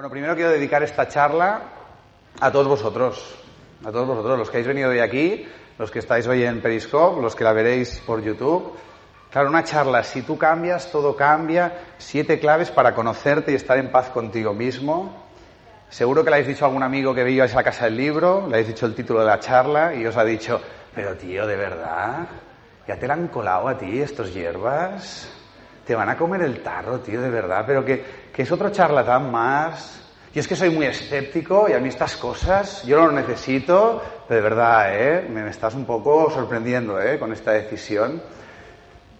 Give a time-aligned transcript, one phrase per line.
[0.00, 1.60] Bueno, primero quiero dedicar esta charla
[2.40, 3.36] a todos vosotros,
[3.84, 5.46] a todos vosotros, los que habéis venido hoy aquí,
[5.76, 8.78] los que estáis hoy en Periscope, los que la veréis por YouTube.
[9.30, 13.92] Claro, una charla, si tú cambias, todo cambia, siete claves para conocerte y estar en
[13.92, 15.14] paz contigo mismo.
[15.90, 18.46] Seguro que le habéis dicho a algún amigo que veíais a la casa del libro,
[18.48, 20.62] le habéis dicho el título de la charla y os ha dicho,
[20.94, 22.26] pero tío, ¿de verdad?
[22.88, 25.39] ¿Ya te la han colado a ti estos hierbas?
[25.90, 27.64] ¿Te van a comer el tarro, tío, de verdad?
[27.66, 30.00] Pero que, que es otro charlatán más.
[30.32, 34.00] Yo es que soy muy escéptico y a mí estas cosas, yo no lo necesito,
[34.28, 35.26] pero de verdad, ¿eh?
[35.28, 37.18] Me estás un poco sorprendiendo, ¿eh?
[37.18, 38.22] Con esta decisión.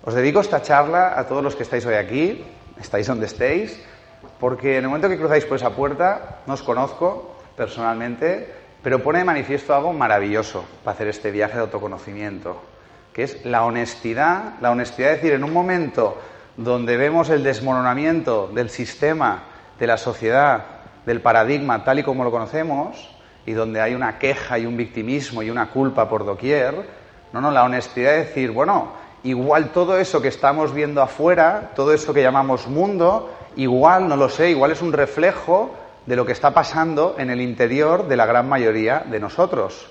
[0.05, 2.45] Os dedico esta charla a todos los que estáis hoy aquí,
[2.81, 3.83] estáis donde estéis,
[4.39, 8.49] porque en el momento que cruzáis por esa puerta, no os conozco personalmente,
[8.81, 12.63] pero pone de manifiesto algo maravilloso para hacer este viaje de autoconocimiento,
[13.13, 16.17] que es la honestidad, la honestidad de decir, en un momento
[16.65, 19.45] donde vemos el desmoronamiento del sistema,
[19.79, 20.65] de la sociedad,
[21.07, 23.09] del paradigma tal y como lo conocemos,
[23.47, 26.87] y donde hay una queja y un victimismo y una culpa por doquier,
[27.33, 31.95] no, no, la honestidad de decir, bueno, igual todo eso que estamos viendo afuera, todo
[31.95, 35.71] eso que llamamos mundo, igual, no lo sé, igual es un reflejo
[36.05, 39.89] de lo que está pasando en el interior de la gran mayoría de nosotros.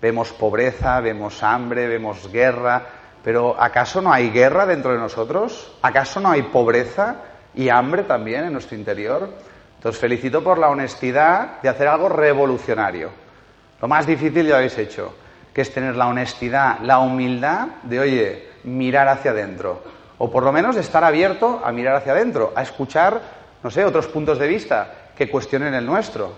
[0.00, 2.86] Vemos pobreza, vemos hambre, vemos guerra,
[3.22, 5.76] pero ¿acaso no hay guerra dentro de nosotros?
[5.82, 7.16] ¿Acaso no hay pobreza
[7.54, 9.30] y hambre también en nuestro interior?
[9.76, 13.10] Entonces felicito por la honestidad de hacer algo revolucionario.
[13.80, 15.14] Lo más difícil ya habéis hecho,
[15.52, 19.82] que es tener la honestidad, la humildad de, oye, mirar hacia adentro.
[20.18, 23.20] O por lo menos estar abierto a mirar hacia adentro, a escuchar,
[23.62, 26.32] no sé, otros puntos de vista que cuestionen el nuestro.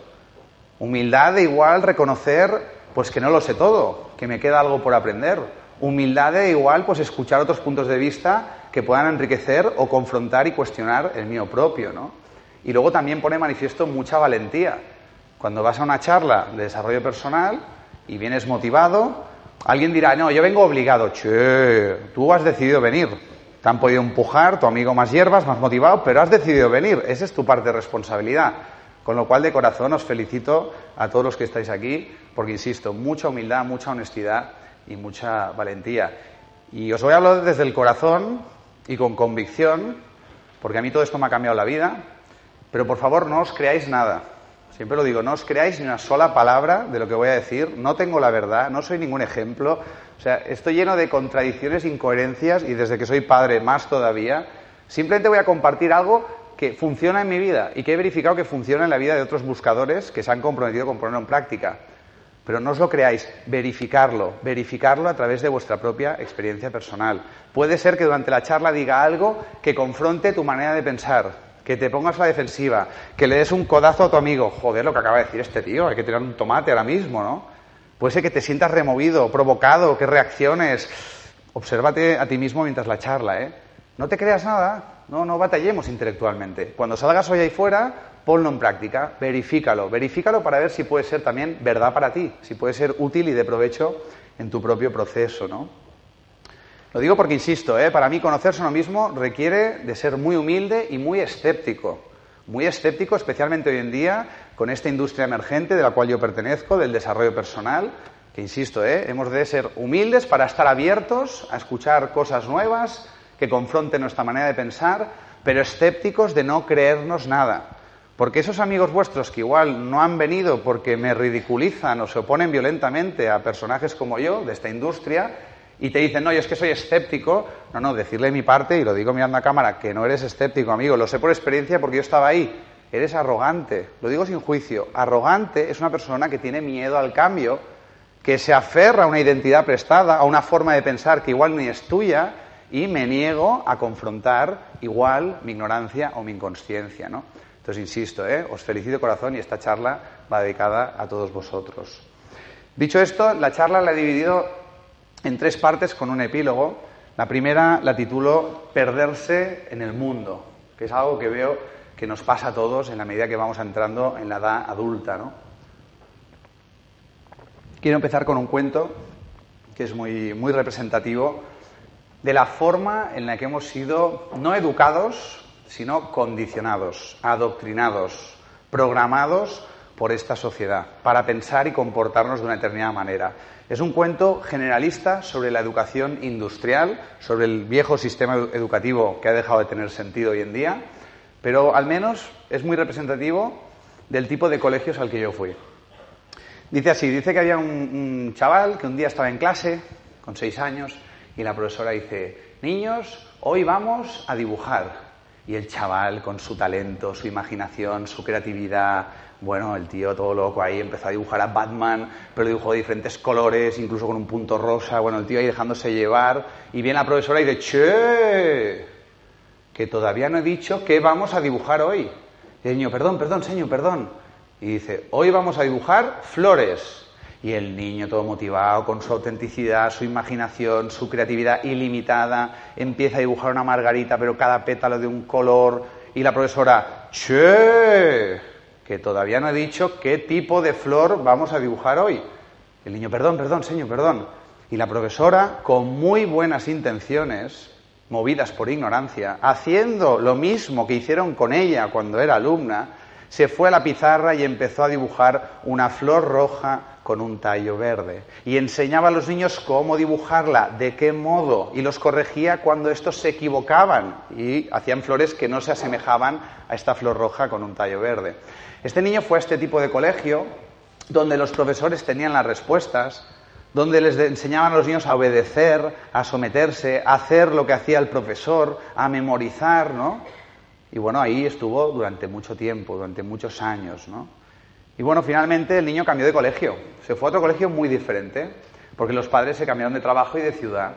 [0.79, 2.51] Humildad de igual reconocer,
[2.95, 5.64] pues que no lo sé todo, que me queda algo por aprender.
[5.85, 10.53] Humildad de igual, pues escuchar otros puntos de vista que puedan enriquecer o confrontar y
[10.53, 12.11] cuestionar el mío propio, ¿no?
[12.65, 14.79] Y luego también pone manifiesto mucha valentía.
[15.37, 17.61] Cuando vas a una charla de desarrollo personal
[18.09, 19.27] y vienes motivado,
[19.67, 21.11] alguien dirá, no, yo vengo obligado.
[21.11, 23.11] Che, tú has decidido venir.
[23.63, 27.05] Te han podido empujar, tu amigo más hierbas, más motivado, pero has decidido venir.
[27.07, 28.55] Esa es tu parte de responsabilidad.
[29.03, 32.95] Con lo cual, de corazón, os felicito a todos los que estáis aquí, porque, insisto,
[32.95, 36.13] mucha humildad, mucha honestidad y mucha valentía.
[36.73, 38.43] Y os voy a hablar desde el corazón
[38.87, 39.97] y con convicción,
[40.61, 41.97] porque a mí todo esto me ha cambiado la vida,
[42.71, 44.23] pero por favor no os creáis nada.
[44.77, 47.35] Siempre lo digo, no os creáis ni una sola palabra de lo que voy a
[47.35, 49.79] decir, no tengo la verdad, no soy ningún ejemplo.
[50.19, 54.47] O sea, estoy lleno de contradicciones, incoherencias y desde que soy padre más todavía.
[54.89, 58.45] Simplemente voy a compartir algo que funciona en mi vida y que he verificado que
[58.45, 61.79] funciona en la vida de otros buscadores que se han comprometido con ponerlo en práctica.
[62.45, 67.23] Pero no os lo creáis, verificarlo, verificarlo a través de vuestra propia experiencia personal.
[67.53, 71.33] Puede ser que durante la charla diga algo que confronte tu manera de pensar,
[71.65, 74.51] que te pongas la defensiva, que le des un codazo a tu amigo.
[74.51, 77.23] Joder, lo que acaba de decir este tío, hay que tirar un tomate ahora mismo,
[77.23, 77.47] ¿no?
[77.99, 80.91] Puede ser que te sientas removido, provocado, que reacciones.
[81.55, 83.55] Obsérvate a ti mismo mientras la charla, ¿eh?
[83.97, 86.75] No te creas nada, no, no batallemos intelectualmente.
[86.77, 91.23] Cuando salgas hoy ahí fuera, ponlo en práctica, verifícalo, verifícalo para ver si puede ser
[91.23, 94.03] también verdad para ti, si puede ser útil y de provecho
[94.39, 95.69] en tu propio proceso, ¿no?
[96.95, 97.91] Lo digo porque, insisto, ¿eh?
[97.91, 101.99] para mí conocerse uno mismo requiere de ser muy humilde y muy escéptico.
[102.47, 106.79] Muy escéptico, especialmente hoy en día, con esta industria emergente de la cual yo pertenezco,
[106.79, 107.91] del desarrollo personal,
[108.33, 109.07] que, insisto, ¿eh?
[109.09, 113.09] hemos de ser humildes para estar abiertos a escuchar cosas nuevas
[113.41, 115.11] que confronten nuestra manera de pensar,
[115.43, 117.71] pero escépticos de no creernos nada.
[118.17, 122.53] Porque esos amigos vuestros que igual no han venido porque me ridiculizan o se oponen
[122.53, 125.33] violentamente a personajes como yo de esta industria,
[125.81, 128.79] y te dicen, no, yo es que soy escéptico, no, no, decirle de mi parte,
[128.79, 131.81] y lo digo mirando a cámara, que no eres escéptico, amigo, lo sé por experiencia
[131.81, 132.63] porque yo estaba ahí,
[132.93, 137.59] eres arrogante, lo digo sin juicio, arrogante es una persona que tiene miedo al cambio,
[138.23, 141.67] que se aferra a una identidad prestada, a una forma de pensar que igual ni
[141.67, 142.35] es tuya,
[142.71, 147.25] y me niego a confrontar igual mi ignorancia o mi inconsciencia, ¿no?
[147.65, 148.47] Entonces, insisto, ¿eh?
[148.51, 149.99] os felicito corazón y esta charla
[150.31, 152.03] va dedicada a todos vosotros.
[152.77, 154.45] Dicho esto, la charla la he dividido
[155.23, 156.77] en tres partes con un epílogo.
[157.17, 160.45] La primera la titulo Perderse en el mundo,
[160.77, 161.57] que es algo que veo
[161.97, 165.19] que nos pasa a todos en la medida que vamos entrando en la edad adulta.
[167.81, 168.95] Quiero empezar con un cuento
[169.75, 171.43] que es muy, muy representativo
[172.23, 178.37] de la forma en la que hemos sido no educados, sino condicionados, adoctrinados,
[178.71, 179.67] programados
[179.97, 183.33] por esta sociedad para pensar y comportarnos de una determinada manera.
[183.69, 189.33] Es un cuento generalista sobre la educación industrial, sobre el viejo sistema educativo que ha
[189.33, 190.85] dejado de tener sentido hoy en día,
[191.41, 193.63] pero al menos es muy representativo
[194.09, 195.55] del tipo de colegios al que yo fui.
[196.71, 199.81] Dice así, dice que había un, chaval que un día estaba en clase,
[200.21, 200.95] con seis años,
[201.37, 205.04] y la profesora dice, niños, hoy vamos a dibujar.
[205.47, 209.07] Y el chaval, con su talento, su imaginación, su creatividad,
[209.41, 213.19] bueno, el tío todo loco ahí empezó a dibujar a Batman, pero dibujó de diferentes
[213.19, 215.01] colores, incluso con un punto rosa.
[215.01, 216.47] Bueno, el tío ahí dejándose llevar.
[216.73, 218.87] Y viene la profesora y dice, ¡che!
[219.75, 222.11] Que todavía no he dicho qué vamos a dibujar hoy.
[222.63, 224.09] Y el niño, perdón, perdón, señor, perdón.
[224.63, 227.04] Y dice, hoy vamos a dibujar flores.
[227.45, 233.21] Y el niño, todo motivado, con su autenticidad, su imaginación, su creatividad ilimitada, empieza a
[233.21, 235.85] dibujar una margarita, pero cada pétalo de un color.
[236.15, 238.41] Y la profesora, ¡che!
[238.87, 242.19] Que todavía no he dicho qué tipo de flor vamos a dibujar hoy.
[242.83, 244.27] El niño, perdón, perdón, señor, perdón.
[244.71, 247.71] Y la profesora, con muy buenas intenciones,
[248.09, 252.89] movidas por ignorancia, haciendo lo mismo que hicieron con ella cuando era alumna,
[253.29, 257.77] se fue a la pizarra y empezó a dibujar una flor roja con un tallo
[257.77, 258.25] verde.
[258.45, 263.19] Y enseñaba a los niños cómo dibujarla, de qué modo, y los corregía cuando estos
[263.19, 267.75] se equivocaban y hacían flores que no se asemejaban a esta flor roja con un
[267.75, 268.35] tallo verde.
[268.83, 270.47] Este niño fue a este tipo de colegio
[271.09, 273.27] donde los profesores tenían las respuestas,
[273.75, 277.99] donde les enseñaban a los niños a obedecer, a someterse, a hacer lo que hacía
[277.99, 280.23] el profesor, a memorizar, ¿no?
[280.91, 284.29] Y bueno, ahí estuvo durante mucho tiempo, durante muchos años, ¿no?
[284.97, 286.77] Y bueno, finalmente el niño cambió de colegio.
[287.05, 288.51] Se fue a otro colegio muy diferente,
[288.97, 290.93] porque los padres se cambiaron de trabajo y de ciudad.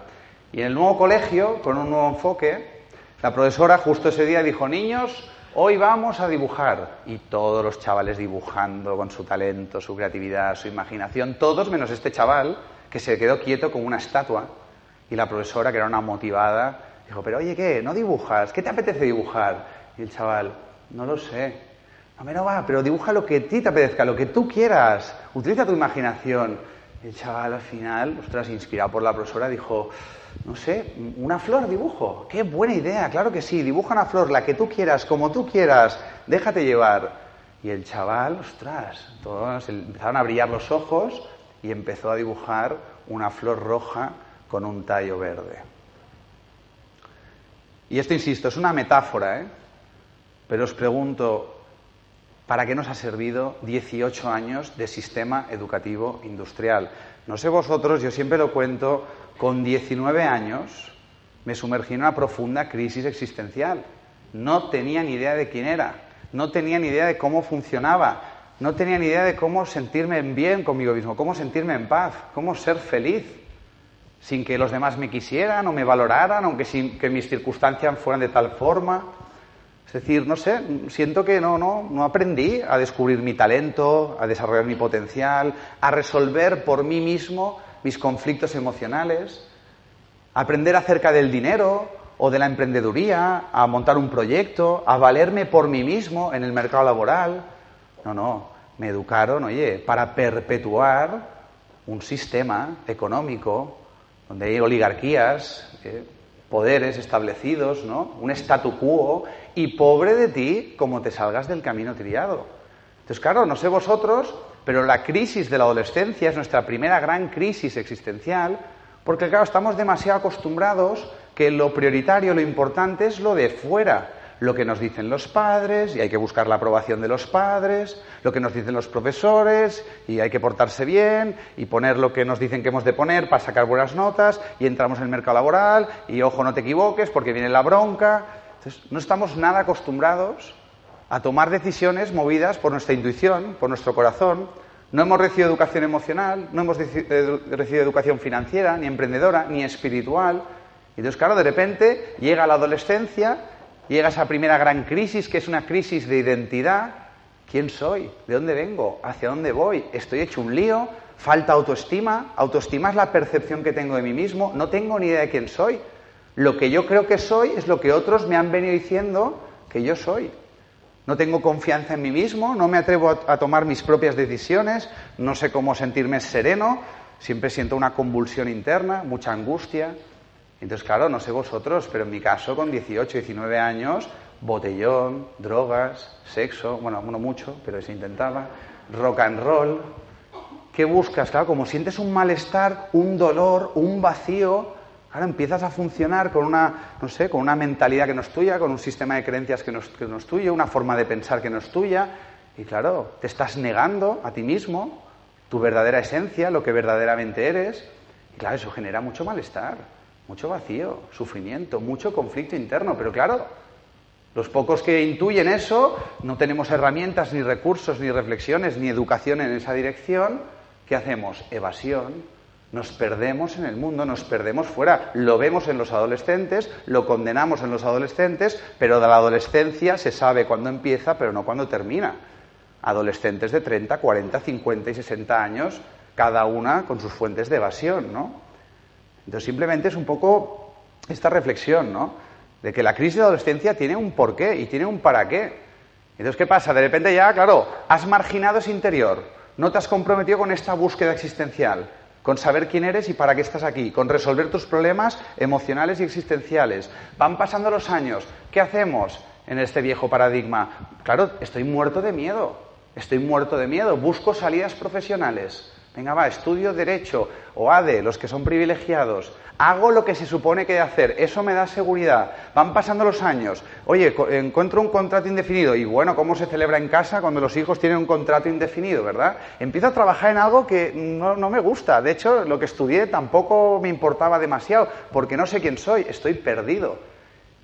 [0.51, 2.83] Y en el nuevo colegio, con un nuevo enfoque,
[3.23, 6.99] la profesora justo ese día dijo, niños, hoy vamos a dibujar.
[7.07, 12.11] Y todos los chavales dibujando con su talento, su creatividad, su imaginación, todos menos este
[12.11, 12.57] chaval,
[12.91, 14.47] que se quedó quieto como una estatua.
[15.09, 17.81] Y la profesora, que era una motivada, dijo, pero oye, ¿qué?
[17.81, 18.53] ¿No dibujas?
[18.53, 19.65] ¿Qué te apetece dibujar?
[19.97, 20.53] Y el chaval,
[20.91, 21.66] no lo sé.
[22.17, 24.47] No, me no va, pero dibuja lo que a ti te apetezca, lo que tú
[24.47, 25.15] quieras.
[25.35, 26.57] Utiliza tu imaginación.
[27.03, 29.91] el chaval al final, ostras, inspirado por la profesora, dijo,
[30.45, 32.27] no sé, una flor dibujo.
[32.27, 33.61] Qué buena idea, claro que sí.
[33.61, 35.99] Dibuja una flor, la que tú quieras, como tú quieras.
[36.25, 37.27] Déjate llevar.
[37.61, 41.21] Y el chaval, ostras, todos empezaron a brillar los ojos
[41.61, 42.77] y empezó a dibujar
[43.07, 44.11] una flor roja
[44.49, 45.59] con un tallo verde.
[47.89, 49.47] Y esto, insisto, es una metáfora, ¿eh?
[50.47, 51.56] Pero os pregunto,
[52.47, 56.89] ¿Para qué nos ha servido 18 años de sistema educativo industrial?
[57.27, 59.05] No sé vosotros, yo siempre lo cuento,
[59.37, 60.93] con 19 años
[61.43, 63.83] me sumergí en una profunda crisis existencial.
[64.31, 65.95] No tenía ni idea de quién era,
[66.31, 68.21] no tenía ni idea de cómo funcionaba,
[68.61, 72.55] no tenía ni idea de cómo sentirme bien conmigo mismo, cómo sentirme en paz, cómo
[72.55, 73.25] ser feliz,
[74.21, 78.21] sin que los demás me quisieran o me valoraran, aunque sin que mis circunstancias fueran
[78.21, 79.03] de tal forma.
[79.87, 84.27] Es decir, no sé, siento que no, no, no aprendí a descubrir mi talento, a
[84.27, 89.47] desarrollar mi potencial, a resolver por mí mismo mis conflictos emocionales,
[90.33, 95.45] a aprender acerca del dinero o de la emprendeduría, a montar un proyecto, a valerme
[95.45, 97.45] por mí mismo en el mercado laboral.
[98.03, 98.47] No, no,
[98.77, 101.37] me educaron, oye, para perpetuar
[101.85, 103.77] un sistema económico
[104.27, 106.03] donde hay oligarquías, eh,
[106.49, 108.17] poderes establecidos, ¿no?
[108.21, 109.23] Un statu quo
[109.57, 112.45] y pobre de ti como te salgas del camino triado.
[112.99, 117.29] Entonces, claro, no sé vosotros, pero la crisis de la adolescencia es nuestra primera gran
[117.29, 118.59] crisis existencial,
[119.03, 124.11] porque claro, estamos demasiado acostumbrados que lo prioritario, lo importante es lo de fuera,
[124.41, 127.99] lo que nos dicen los padres y hay que buscar la aprobación de los padres,
[128.21, 132.25] lo que nos dicen los profesores y hay que portarse bien y poner lo que
[132.25, 135.33] nos dicen que hemos de poner para sacar buenas notas y entramos en el mercado
[135.33, 138.25] laboral y ojo no te equivoques porque viene la bronca
[138.89, 140.53] no estamos nada acostumbrados
[141.09, 144.49] a tomar decisiones movidas por nuestra intuición, por nuestro corazón.
[144.91, 150.43] No hemos recibido educación emocional, no hemos eh, recibido educación financiera, ni emprendedora, ni espiritual.
[150.95, 153.37] Entonces, claro, de repente llega la adolescencia,
[153.87, 156.93] llega esa primera gran crisis, que es una crisis de identidad.
[157.49, 158.11] ¿Quién soy?
[158.27, 158.99] ¿De dónde vengo?
[159.03, 159.85] ¿Hacia dónde voy?
[159.93, 160.89] ¿Estoy hecho un lío?
[161.17, 162.33] ¿Falta autoestima?
[162.35, 164.51] Autoestima es la percepción que tengo de mí mismo.
[164.55, 165.79] No tengo ni idea de quién soy.
[166.37, 169.39] Lo que yo creo que soy es lo que otros me han venido diciendo
[169.69, 170.29] que yo soy.
[171.07, 175.33] no tengo confianza en mí mismo, no me atrevo a, tomar mis propias decisiones, no
[175.33, 176.81] sé cómo sentirme sereno,
[177.17, 179.95] siempre siento una convulsión interna, mucha angustia.
[180.61, 184.07] Entonces, claro, no sé vosotros, pero en mi caso, con 18, 19 años,
[184.41, 188.49] botellón, drogas, sexo, bueno, no mucho, pero se intentaba,
[188.93, 189.81] rock and roll.
[190.71, 191.31] ¿Qué buscas?
[191.31, 194.76] Claro, como sientes un malestar, un dolor, un vacío,
[195.11, 198.59] ahora empiezas a funcionar con una, no sé, con una mentalidad que no es tuya,
[198.59, 201.05] con un sistema de creencias que no es, que no es tuyo, una forma de
[201.05, 202.09] pensar que no es tuya,
[202.57, 205.03] y claro, te estás negando a ti mismo
[205.49, 207.87] tu verdadera esencia, lo que verdaderamente eres,
[208.35, 209.77] y claro, eso genera mucho malestar,
[210.27, 213.45] mucho vacío, sufrimiento, mucho conflicto interno, pero claro,
[214.37, 219.51] los pocos que intuyen eso, no tenemos herramientas, ni recursos, ni reflexiones, ni educación en
[219.51, 220.41] esa dirección.
[220.85, 221.43] ¿Qué hacemos?
[221.49, 222.36] Evasión.
[222.71, 225.11] Nos perdemos en el mundo, nos perdemos fuera.
[225.13, 230.11] Lo vemos en los adolescentes, lo condenamos en los adolescentes, pero de la adolescencia se
[230.11, 232.15] sabe cuándo empieza, pero no cuándo termina.
[232.81, 235.81] Adolescentes de 30, 40, 50 y 60 años,
[236.15, 238.33] cada una con sus fuentes de evasión, ¿no?
[239.25, 240.75] Entonces simplemente es un poco
[241.09, 242.27] esta reflexión, ¿no?
[242.61, 245.67] de que la crisis de adolescencia tiene un porqué y tiene un para qué.
[246.17, 246.73] Entonces, ¿qué pasa?
[246.73, 249.23] De repente ya, claro, has marginado ese interior,
[249.57, 251.89] no te has comprometido con esta búsqueda existencial,
[252.27, 256.03] con saber quién eres y para qué estás aquí, con resolver tus problemas emocionales y
[256.03, 256.89] existenciales.
[257.17, 259.17] Van pasando los años, ¿qué hacemos
[259.47, 260.89] en este viejo paradigma?
[261.03, 262.59] Claro, estoy muerto de miedo,
[262.97, 265.71] estoy muerto de miedo, busco salidas profesionales.
[265.97, 269.33] Venga, va, estudio Derecho o ADE, los que son privilegiados.
[269.57, 271.15] Hago lo que se supone que de hacer.
[271.17, 272.33] Eso me da seguridad.
[272.53, 273.63] Van pasando los años.
[273.87, 275.73] Oye, encuentro un contrato indefinido.
[275.73, 279.37] Y bueno, ¿cómo se celebra en casa cuando los hijos tienen un contrato indefinido, verdad?
[279.59, 281.99] Empiezo a trabajar en algo que no, no me gusta.
[281.99, 286.05] De hecho, lo que estudié tampoco me importaba demasiado, porque no sé quién soy.
[286.07, 286.99] Estoy perdido.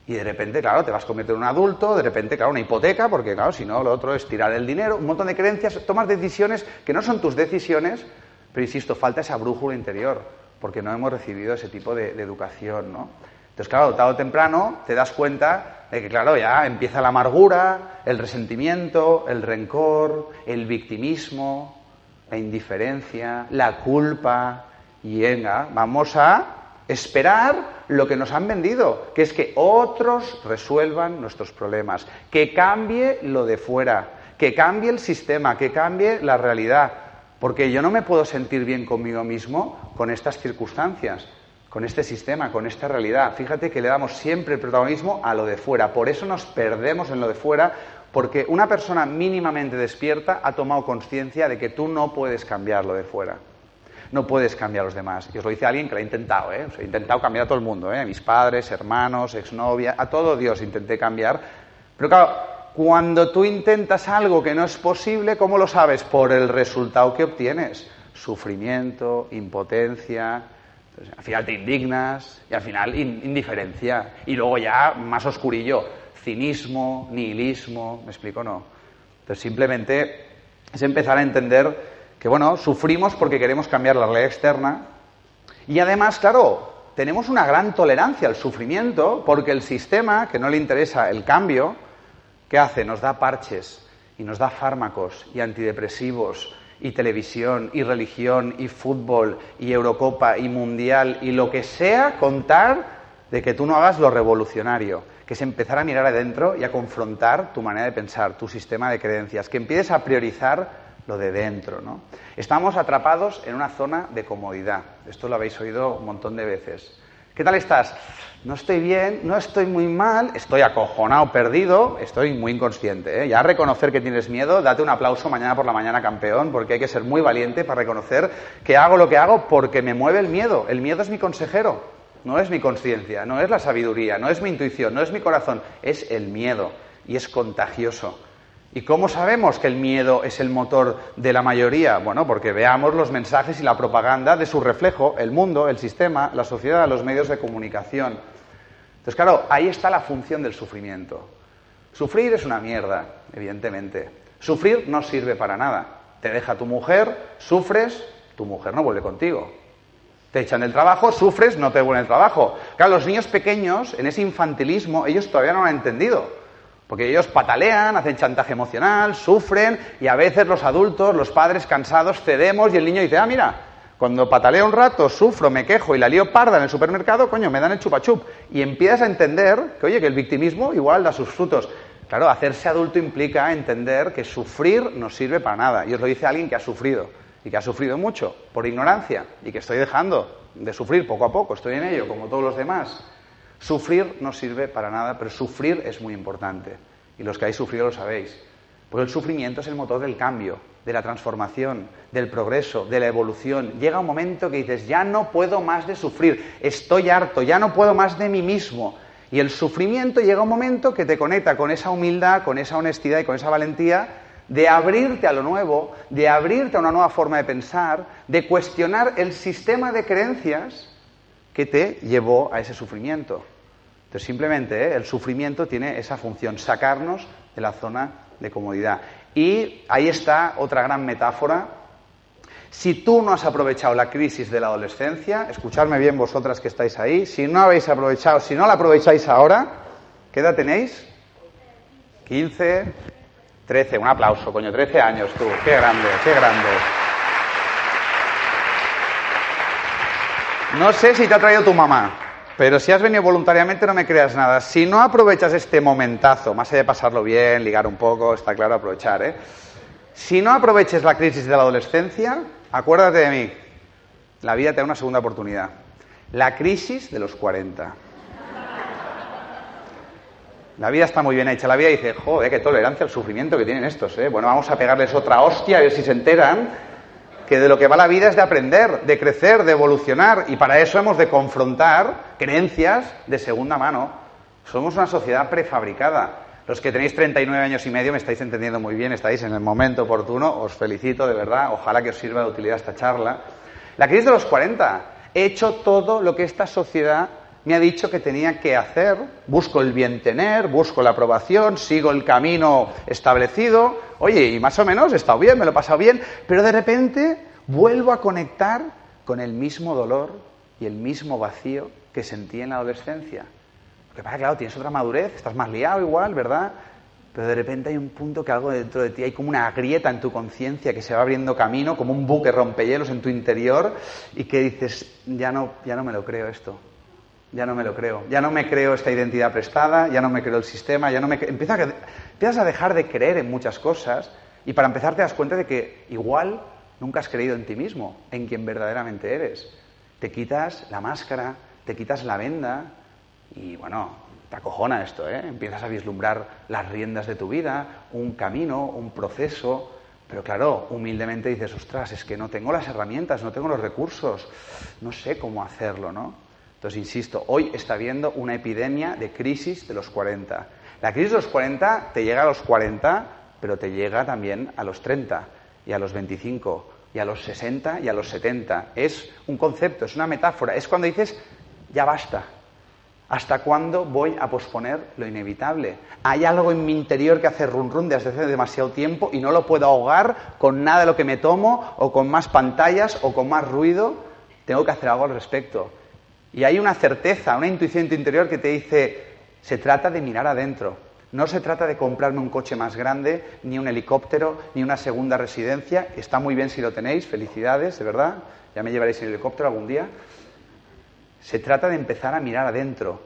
[0.07, 2.59] Y de repente, claro, te vas a convertir en un adulto, de repente, claro, una
[2.59, 5.79] hipoteca, porque claro, si no, lo otro es tirar el dinero, un montón de creencias,
[5.85, 8.05] tomas decisiones que no son tus decisiones,
[8.53, 10.21] pero insisto, falta esa brújula interior,
[10.61, 13.09] porque no hemos recibido ese tipo de, educación, ¿no?
[13.49, 18.01] Entonces, claro, tarde o temprano te das cuenta de que, claro, ya empieza la amargura,
[18.05, 21.83] el resentimiento, el rencor, el victimismo,
[22.31, 24.65] la indiferencia, la culpa,
[25.03, 26.45] y venga, vamos a
[26.87, 33.19] esperar lo que nos han vendido, que es que otros resuelvan nuestros problemas, que cambie
[33.23, 34.07] lo de fuera,
[34.37, 37.02] que cambie el sistema, que cambie la realidad.
[37.43, 41.27] Porque yo no me puedo sentir bien conmigo mismo con estas circunstancias,
[41.67, 43.35] con este sistema, con esta realidad.
[43.35, 45.91] Fíjate que le damos siempre el protagonismo a lo de fuera.
[45.91, 47.73] Por eso nos perdemos en lo de fuera,
[48.13, 52.93] porque una persona mínimamente despierta ha tomado conciencia de que tú no puedes cambiar lo
[52.93, 53.35] de fuera.
[54.13, 55.29] No puedes cambiar a los demás.
[55.33, 56.65] Y os lo dice alguien que lo ha intentado, ¿eh?
[56.79, 57.99] he intentado cambiar a todo el mundo, ¿eh?
[57.99, 61.41] A mis padres, hermanos, exnovia, a todo Dios intenté cambiar.
[61.97, 66.03] Pero claro, cuando tú intentas algo que no es posible, ¿cómo lo sabes?
[66.03, 67.87] Por el resultado que obtienes.
[68.13, 70.43] Sufrimiento, impotencia,
[71.17, 74.13] al final te indignas y al final indiferencia.
[74.25, 75.83] Y luego ya más oscurillo,
[76.23, 78.43] cinismo, nihilismo, ¿me explico?
[78.43, 78.63] No.
[79.21, 80.25] Entonces simplemente
[80.71, 84.87] es empezar a entender que, bueno, sufrimos porque queremos cambiar la realidad externa
[85.67, 90.57] y además, claro, tenemos una gran tolerancia al sufrimiento porque el sistema, que no le
[90.57, 91.75] interesa el cambio,
[92.53, 92.85] ¿Qué hace?
[92.85, 93.83] Nos da parches
[94.15, 100.49] y nos da fármacos y antidepresivos y televisión y religión y fútbol y Eurocopa y
[100.49, 102.85] Mundial y lo que sea contar
[103.31, 106.71] de que tú no hagas lo revolucionario, que es empezar a mirar adentro y a
[106.71, 110.69] confrontar tu manera de pensar, tu sistema de creencias, que empieces a priorizar
[111.07, 112.01] lo de dentro, ¿no?
[112.37, 114.83] Estamos atrapados en una zona de comodidad.
[115.09, 116.99] Esto lo habéis oído un montón de veces.
[117.35, 117.95] ¿Qué tal estás?
[118.43, 123.23] No estoy bien, no estoy muy mal, estoy acojonado, perdido, estoy muy inconsciente.
[123.23, 123.27] ¿eh?
[123.27, 126.79] Ya reconocer que tienes miedo, date un aplauso mañana por la mañana, campeón, porque hay
[126.79, 128.29] que ser muy valiente para reconocer
[128.63, 130.67] que hago lo que hago porque me mueve el miedo.
[130.69, 131.81] El miedo es mi consejero,
[132.23, 135.19] no es mi conciencia, no es la sabiduría, no es mi intuición, no es mi
[135.19, 136.71] corazón, es el miedo
[137.07, 138.19] y es contagioso.
[138.75, 141.99] ¿Y cómo sabemos que el miedo es el motor de la mayoría?
[141.99, 146.31] Bueno, porque veamos los mensajes y la propaganda de su reflejo, el mundo, el sistema,
[146.33, 148.17] la sociedad, los medios de comunicación.
[148.93, 151.29] Entonces, claro, ahí está la función del sufrimiento.
[151.93, 154.09] Sufrir es una mierda, evidentemente.
[154.39, 155.85] Sufrir no sirve para nada.
[156.19, 158.03] Te deja tu mujer, sufres,
[158.35, 159.53] tu mujer no vuelve contigo.
[160.31, 162.57] Te echan del trabajo, sufres, no te vuelve el trabajo.
[162.75, 166.42] Claro, los niños pequeños, en ese infantilismo, ellos todavía no lo han entendido.
[166.93, 172.21] Porque ellos patalean, hacen chantaje emocional, sufren y a veces los adultos, los padres cansados,
[172.21, 173.61] cedemos y el niño dice, ah, mira,
[173.97, 177.49] cuando pataleo un rato, sufro, me quejo y la lío parda en el supermercado, coño,
[177.49, 178.21] me dan el chupachup.
[178.51, 181.67] Y empiezas a entender que, oye, que el victimismo igual da sus frutos.
[182.07, 185.87] Claro, hacerse adulto implica entender que sufrir no sirve para nada.
[185.87, 187.09] Y os lo dice alguien que ha sufrido
[187.43, 191.31] y que ha sufrido mucho por ignorancia y que estoy dejando de sufrir poco a
[191.31, 193.03] poco, estoy en ello, como todos los demás.
[193.63, 196.75] Sufrir no sirve para nada, pero sufrir es muy importante.
[197.17, 198.37] Y los que habéis sufrido lo sabéis.
[198.89, 203.07] Porque el sufrimiento es el motor del cambio, de la transformación, del progreso, de la
[203.07, 203.79] evolución.
[203.79, 207.73] Llega un momento que dices, ya no puedo más de sufrir, estoy harto, ya no
[207.73, 208.97] puedo más de mí mismo.
[209.31, 213.19] Y el sufrimiento llega un momento que te conecta con esa humildad, con esa honestidad
[213.19, 214.09] y con esa valentía
[214.49, 219.13] de abrirte a lo nuevo, de abrirte a una nueva forma de pensar, de cuestionar
[219.15, 220.89] el sistema de creencias
[221.53, 223.45] que te llevó a ese sufrimiento.
[224.13, 224.93] Entonces, simplemente ¿eh?
[224.93, 229.01] el sufrimiento tiene esa función, sacarnos de la zona de comodidad.
[229.33, 231.65] Y ahí está otra gran metáfora.
[232.69, 236.99] Si tú no has aprovechado la crisis de la adolescencia, escuchadme bien vosotras que estáis
[236.99, 239.65] ahí, si no habéis aprovechado, si no la aprovecháis ahora,
[240.31, 241.07] ¿qué edad tenéis?
[242.25, 242.93] 15,
[243.65, 246.69] 13, un aplauso, coño, 13 años tú, qué grande, qué grande.
[250.77, 252.22] No sé si te ha traído tu mamá,
[252.57, 254.61] pero si has venido voluntariamente no me creas nada.
[254.61, 258.75] Si no aprovechas este momentazo, más allá de pasarlo bien, ligar un poco, está claro,
[258.75, 259.35] aprovechar, ¿eh?
[260.13, 263.53] Si no aproveches la crisis de la adolescencia, acuérdate de mí,
[264.41, 265.69] la vida te da una segunda oportunidad.
[266.31, 267.93] La crisis de los 40.
[270.79, 271.67] La vida está muy bien hecha.
[271.67, 274.29] La vida dice, joder, qué tolerancia al sufrimiento que tienen estos, ¿eh?
[274.29, 276.69] Bueno, vamos a pegarles otra hostia a ver si se enteran
[277.47, 280.45] que de lo que va la vida es de aprender, de crecer, de evolucionar.
[280.47, 284.11] Y para eso hemos de confrontar creencias de segunda mano.
[284.69, 286.39] Somos una sociedad prefabricada.
[286.67, 289.61] Los que tenéis 39 años y medio me estáis entendiendo muy bien, estáis en el
[289.61, 293.39] momento oportuno, os felicito de verdad, ojalá que os sirva de utilidad esta charla.
[293.95, 295.05] La crisis de los 40.
[295.33, 297.29] He hecho todo lo que esta sociedad
[297.63, 302.11] me ha dicho que tenía que hacer, busco el bien tener, busco la aprobación, sigo
[302.11, 305.97] el camino establecido, oye, y más o menos he estado bien, me lo he pasado
[305.97, 308.81] bien, pero de repente vuelvo a conectar
[309.23, 310.41] con el mismo dolor
[310.81, 313.45] y el mismo vacío que sentí en la adolescencia.
[314.07, 316.71] Porque para, claro, tienes otra madurez, estás más liado igual, ¿verdad?
[317.33, 320.09] Pero de repente hay un punto que algo dentro de ti, hay como una grieta
[320.09, 323.95] en tu conciencia que se va abriendo camino, como un buque rompehielos en tu interior,
[324.35, 326.79] y que dices, ya no, ya no me lo creo esto
[327.53, 328.23] ya no me lo creo.
[328.29, 331.27] Ya no me creo esta identidad prestada, ya no me creo el sistema, ya no
[331.27, 331.83] me empiezas a,
[332.33, 334.29] empiezas a dejar de creer en muchas cosas
[334.65, 336.61] y para empezar te das cuenta de que igual
[336.99, 339.69] nunca has creído en ti mismo, en quien verdaderamente eres.
[340.19, 342.85] Te quitas la máscara, te quitas la venda
[343.55, 344.11] y bueno,
[344.49, 345.39] te acojona esto, ¿eh?
[345.47, 349.91] Empiezas a vislumbrar las riendas de tu vida, un camino, un proceso,
[350.27, 354.47] pero claro, humildemente dices, ostras, es que no tengo las herramientas, no tengo los recursos,
[355.01, 356.33] no sé cómo hacerlo, ¿no?
[356.75, 360.67] Entonces, insisto, hoy está habiendo una epidemia de crisis de los 40.
[361.01, 363.25] La crisis de los 40 te llega a los 40,
[363.61, 365.47] pero te llega también a los 30
[365.85, 368.91] y a los 25 y a los 60 y a los 70.
[368.95, 371.39] Es un concepto, es una metáfora, es cuando dices,
[371.93, 372.43] ya basta.
[373.29, 375.95] ¿Hasta cuándo voy a posponer lo inevitable?
[376.23, 379.51] Hay algo en mi interior que hace run run desde hace demasiado tiempo y no
[379.51, 383.33] lo puedo ahogar con nada de lo que me tomo o con más pantallas o
[383.33, 384.15] con más ruido.
[384.65, 385.89] Tengo que hacer algo al respecto.
[386.51, 389.23] Y hay una certeza, una intuición interior que te dice,
[389.61, 390.97] se trata de mirar adentro.
[391.31, 395.35] No se trata de comprarme un coche más grande, ni un helicóptero, ni una segunda
[395.35, 396.09] residencia.
[396.15, 398.35] Está muy bien si lo tenéis, felicidades, de verdad.
[398.75, 400.07] Ya me llevaréis en helicóptero algún día.
[401.43, 403.21] Se trata de empezar a mirar adentro.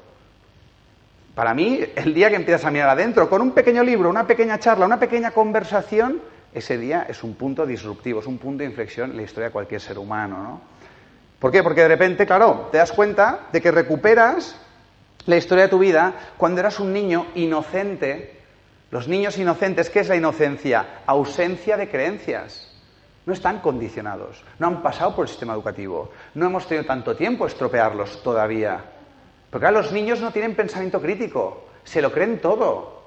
[1.36, 4.60] Para mí, el día que empiezas a mirar adentro, con un pequeño libro, una pequeña
[4.60, 6.20] charla, una pequeña conversación,
[6.52, 9.54] ese día es un punto disruptivo, es un punto de inflexión en la historia de
[9.54, 10.62] cualquier ser humano, ¿no?
[11.40, 11.62] ¿Por qué?
[11.62, 14.60] Porque de repente, claro, te das cuenta de que recuperas
[15.28, 18.42] la historia de tu vida cuando eras un niño inocente.
[18.90, 21.02] Los niños inocentes, ¿qué es la inocencia?
[21.06, 22.68] Ausencia de creencias.
[23.28, 27.46] No están condicionados, no han pasado por el sistema educativo, no hemos tenido tanto tiempo
[27.46, 28.82] estropearlos todavía.
[29.50, 33.04] Porque ahora los niños no tienen pensamiento crítico, se lo creen todo.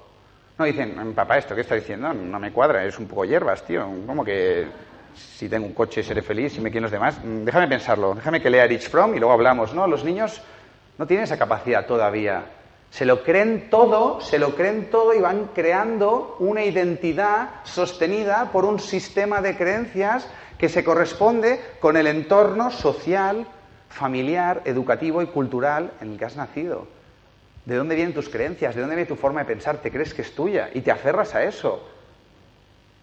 [0.59, 2.13] No dicen, papá, ¿esto qué está diciendo?
[2.13, 3.83] No me cuadra, es un poco hierbas, tío.
[4.05, 4.67] Como que
[5.15, 7.19] si tengo un coche seré feliz, si me quieren los demás.
[7.23, 9.73] Mm, déjame pensarlo, déjame que lea Rich Fromm y luego hablamos.
[9.73, 10.39] No, los niños
[10.99, 12.45] no tienen esa capacidad todavía.
[12.91, 18.65] Se lo creen todo, se lo creen todo y van creando una identidad sostenida por
[18.65, 20.27] un sistema de creencias
[20.57, 23.47] que se corresponde con el entorno social,
[23.87, 26.85] familiar, educativo y cultural en el que has nacido.
[27.65, 28.75] ¿De dónde vienen tus creencias?
[28.75, 29.77] ¿De dónde viene tu forma de pensar?
[29.77, 30.69] ¿Te crees que es tuya?
[30.73, 31.81] Y te aferras a eso.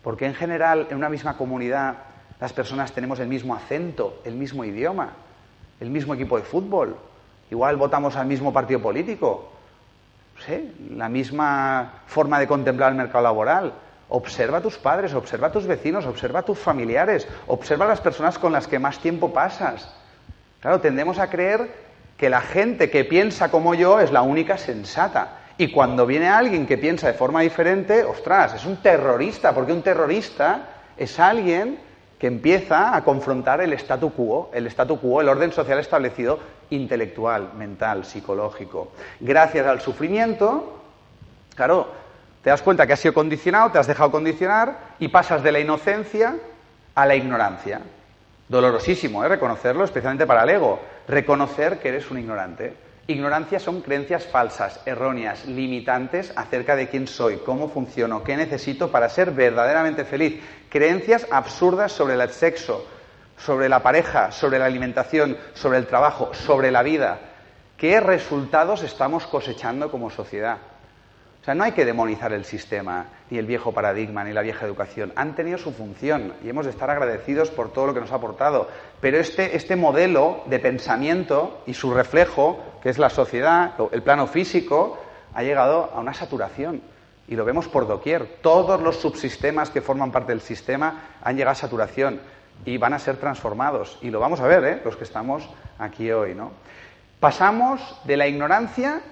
[0.02, 1.96] Porque en general en una misma comunidad
[2.38, 5.14] las personas tenemos el mismo acento, el mismo idioma,
[5.80, 6.94] el mismo equipo de fútbol.
[7.50, 9.52] Igual votamos al mismo partido político.
[10.90, 13.72] La misma forma de contemplar el mercado laboral.
[14.08, 18.00] Observa a tus padres, observa a tus vecinos, observa a tus familiares, observa a las
[18.00, 19.94] personas con las que más tiempo pasas.
[20.60, 21.70] Claro, tendemos a creer
[22.16, 25.38] que la gente que piensa como yo es la única sensata.
[25.56, 29.82] Y cuando viene alguien que piensa de forma diferente, ostras, es un terrorista, porque un
[29.82, 30.62] terrorista
[30.96, 31.78] es alguien
[32.18, 36.38] que empieza a confrontar el statu quo, el statu quo, el orden social establecido
[36.70, 38.92] intelectual, mental, psicológico.
[39.20, 40.80] Gracias al sufrimiento,
[41.54, 41.88] claro,
[42.42, 45.60] te das cuenta que has sido condicionado, te has dejado condicionar y pasas de la
[45.60, 46.36] inocencia
[46.94, 47.80] a la ignorancia.
[48.48, 49.28] Dolorosísimo, ¿eh?
[49.28, 50.80] Reconocerlo, especialmente para el ego.
[51.06, 52.87] Reconocer que eres un ignorante.
[53.10, 59.08] Ignorancia son creencias falsas, erróneas, limitantes acerca de quién soy, cómo funciono, qué necesito para
[59.08, 60.42] ser verdaderamente feliz.
[60.68, 62.86] Creencias absurdas sobre el sexo,
[63.38, 67.18] sobre la pareja, sobre la alimentación, sobre el trabajo, sobre la vida.
[67.78, 70.58] ¿Qué resultados estamos cosechando como sociedad?
[71.40, 74.66] O sea, no hay que demonizar el sistema, ni el viejo paradigma, ni la vieja
[74.66, 75.14] educación.
[75.16, 78.16] Han tenido su función y hemos de estar agradecidos por todo lo que nos ha
[78.16, 78.68] aportado.
[79.00, 84.98] Pero este, este modelo de pensamiento y su reflejo, es la sociedad, el plano físico,
[85.34, 86.80] ha llegado a una saturación.
[87.28, 88.38] Y lo vemos por doquier.
[88.40, 92.20] Todos los subsistemas que forman parte del sistema han llegado a saturación
[92.64, 93.98] y van a ser transformados.
[94.00, 94.80] Y lo vamos a ver, ¿eh?
[94.84, 95.46] los que estamos
[95.78, 96.34] aquí hoy.
[96.34, 96.52] ¿no?
[97.20, 99.02] Pasamos de la ignorancia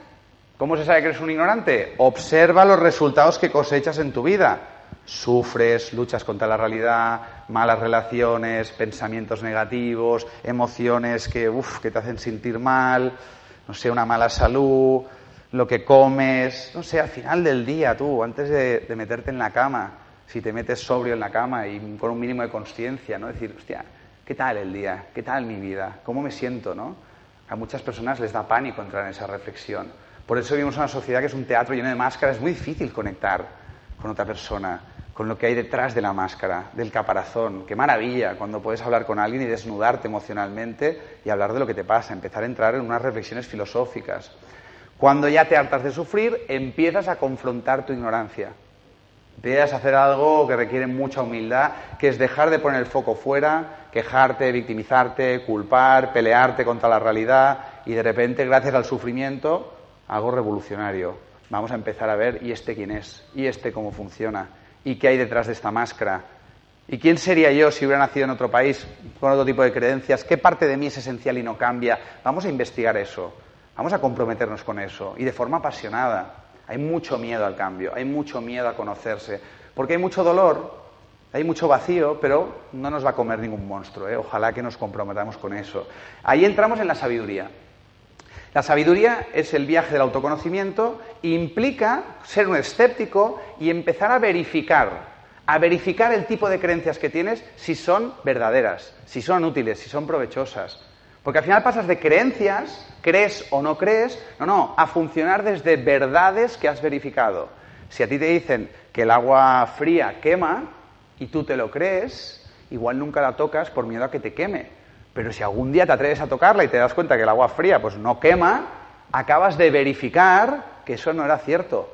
[0.59, 1.93] ¿Cómo se sabe que eres un ignorante?
[1.99, 4.59] Observa los resultados que cosechas en tu vida.
[5.05, 12.59] Sufres, luchas contra la realidad, malas relaciones, pensamientos negativos, emociones que, que te hacen sentir
[12.59, 13.13] mal,
[13.67, 15.03] no sé, una mala salud,
[15.53, 19.51] lo que comes, no sé, al final del día tú, antes de, meterte en la
[19.51, 19.93] cama,
[20.27, 23.29] si te metes sobrio en la cama y con un mínimo de conciencia, ¿no?
[23.29, 23.85] Decir, hostia,
[24.25, 25.07] ¿qué tal el día?
[25.15, 26.01] ¿Qué tal mi vida?
[26.05, 26.97] ¿Cómo me siento, no?
[27.49, 29.87] A muchas personas les da pánico entrar en esa reflexión.
[30.27, 32.37] Por eso vivimos una sociedad que es un teatro lleno de máscaras.
[32.37, 33.47] Es muy difícil conectar
[34.01, 34.81] con otra persona,
[35.17, 37.65] con lo que hay detrás de la máscara, del caparazón.
[37.67, 41.73] Qué maravilla cuando puedes hablar con alguien y desnudarte emocionalmente y hablar de lo que
[41.73, 44.31] te pasa, empezar a entrar en unas reflexiones filosóficas.
[44.99, 48.51] Cuando ya te hartas de sufrir, empiezas a confrontar tu ignorancia.
[49.37, 53.15] Empiezas a hacer algo que requiere mucha humildad, que es dejar de poner el foco
[53.15, 60.31] fuera, quejarte, victimizarte, culpar, pelearte contra la realidad y de repente, gracias al sufrimiento, algo
[60.31, 61.17] revolucionario.
[61.49, 63.27] Vamos a empezar a ver, ¿y este quién es?
[63.35, 64.66] ¿Y este cómo funciona?
[64.87, 66.23] ¿Y qué hay detrás de esta máscara?
[66.87, 68.87] ¿Y quién sería yo si hubiera nacido en otro país
[69.19, 70.23] con otro tipo de creencias?
[70.23, 71.99] ¿Qué parte de mí es esencial y no cambia?
[72.23, 73.35] Vamos a investigar eso.
[73.77, 75.17] Vamos a comprometernos con eso.
[75.19, 76.37] Y de forma apasionada.
[76.69, 79.41] Hay mucho miedo al cambio, hay mucho miedo a conocerse.
[79.75, 80.79] Porque hay mucho dolor,
[81.33, 84.09] hay mucho vacío, pero no nos va a comer ningún monstruo.
[84.09, 84.17] ¿eh?
[84.17, 85.89] Ojalá que nos comprometamos con eso.
[86.23, 87.51] Ahí entramos en la sabiduría.
[88.57, 95.09] La sabiduría es el viaje del autoconocimiento implica ser un escéptico y empezar a verificar,
[95.45, 99.91] a verificar el tipo de creencias que tienes si son verdaderas, si son útiles, si
[99.91, 100.81] son provechosas.
[101.23, 105.77] Porque al final pasas de creencias, crees o no crees, no, no, a funcionar desde
[105.77, 107.51] verdades que has verificado.
[107.91, 110.71] Si a ti te dicen que el agua fría quema
[111.19, 114.86] y tú te lo crees, igual nunca la tocas por miedo a que te queme.
[115.17, 117.49] Pero si algún día te atreves a tocarla y te das cuenta que el agua
[117.49, 118.67] fría pues no quema,
[119.11, 121.89] acabas de verificar que eso no era cierto.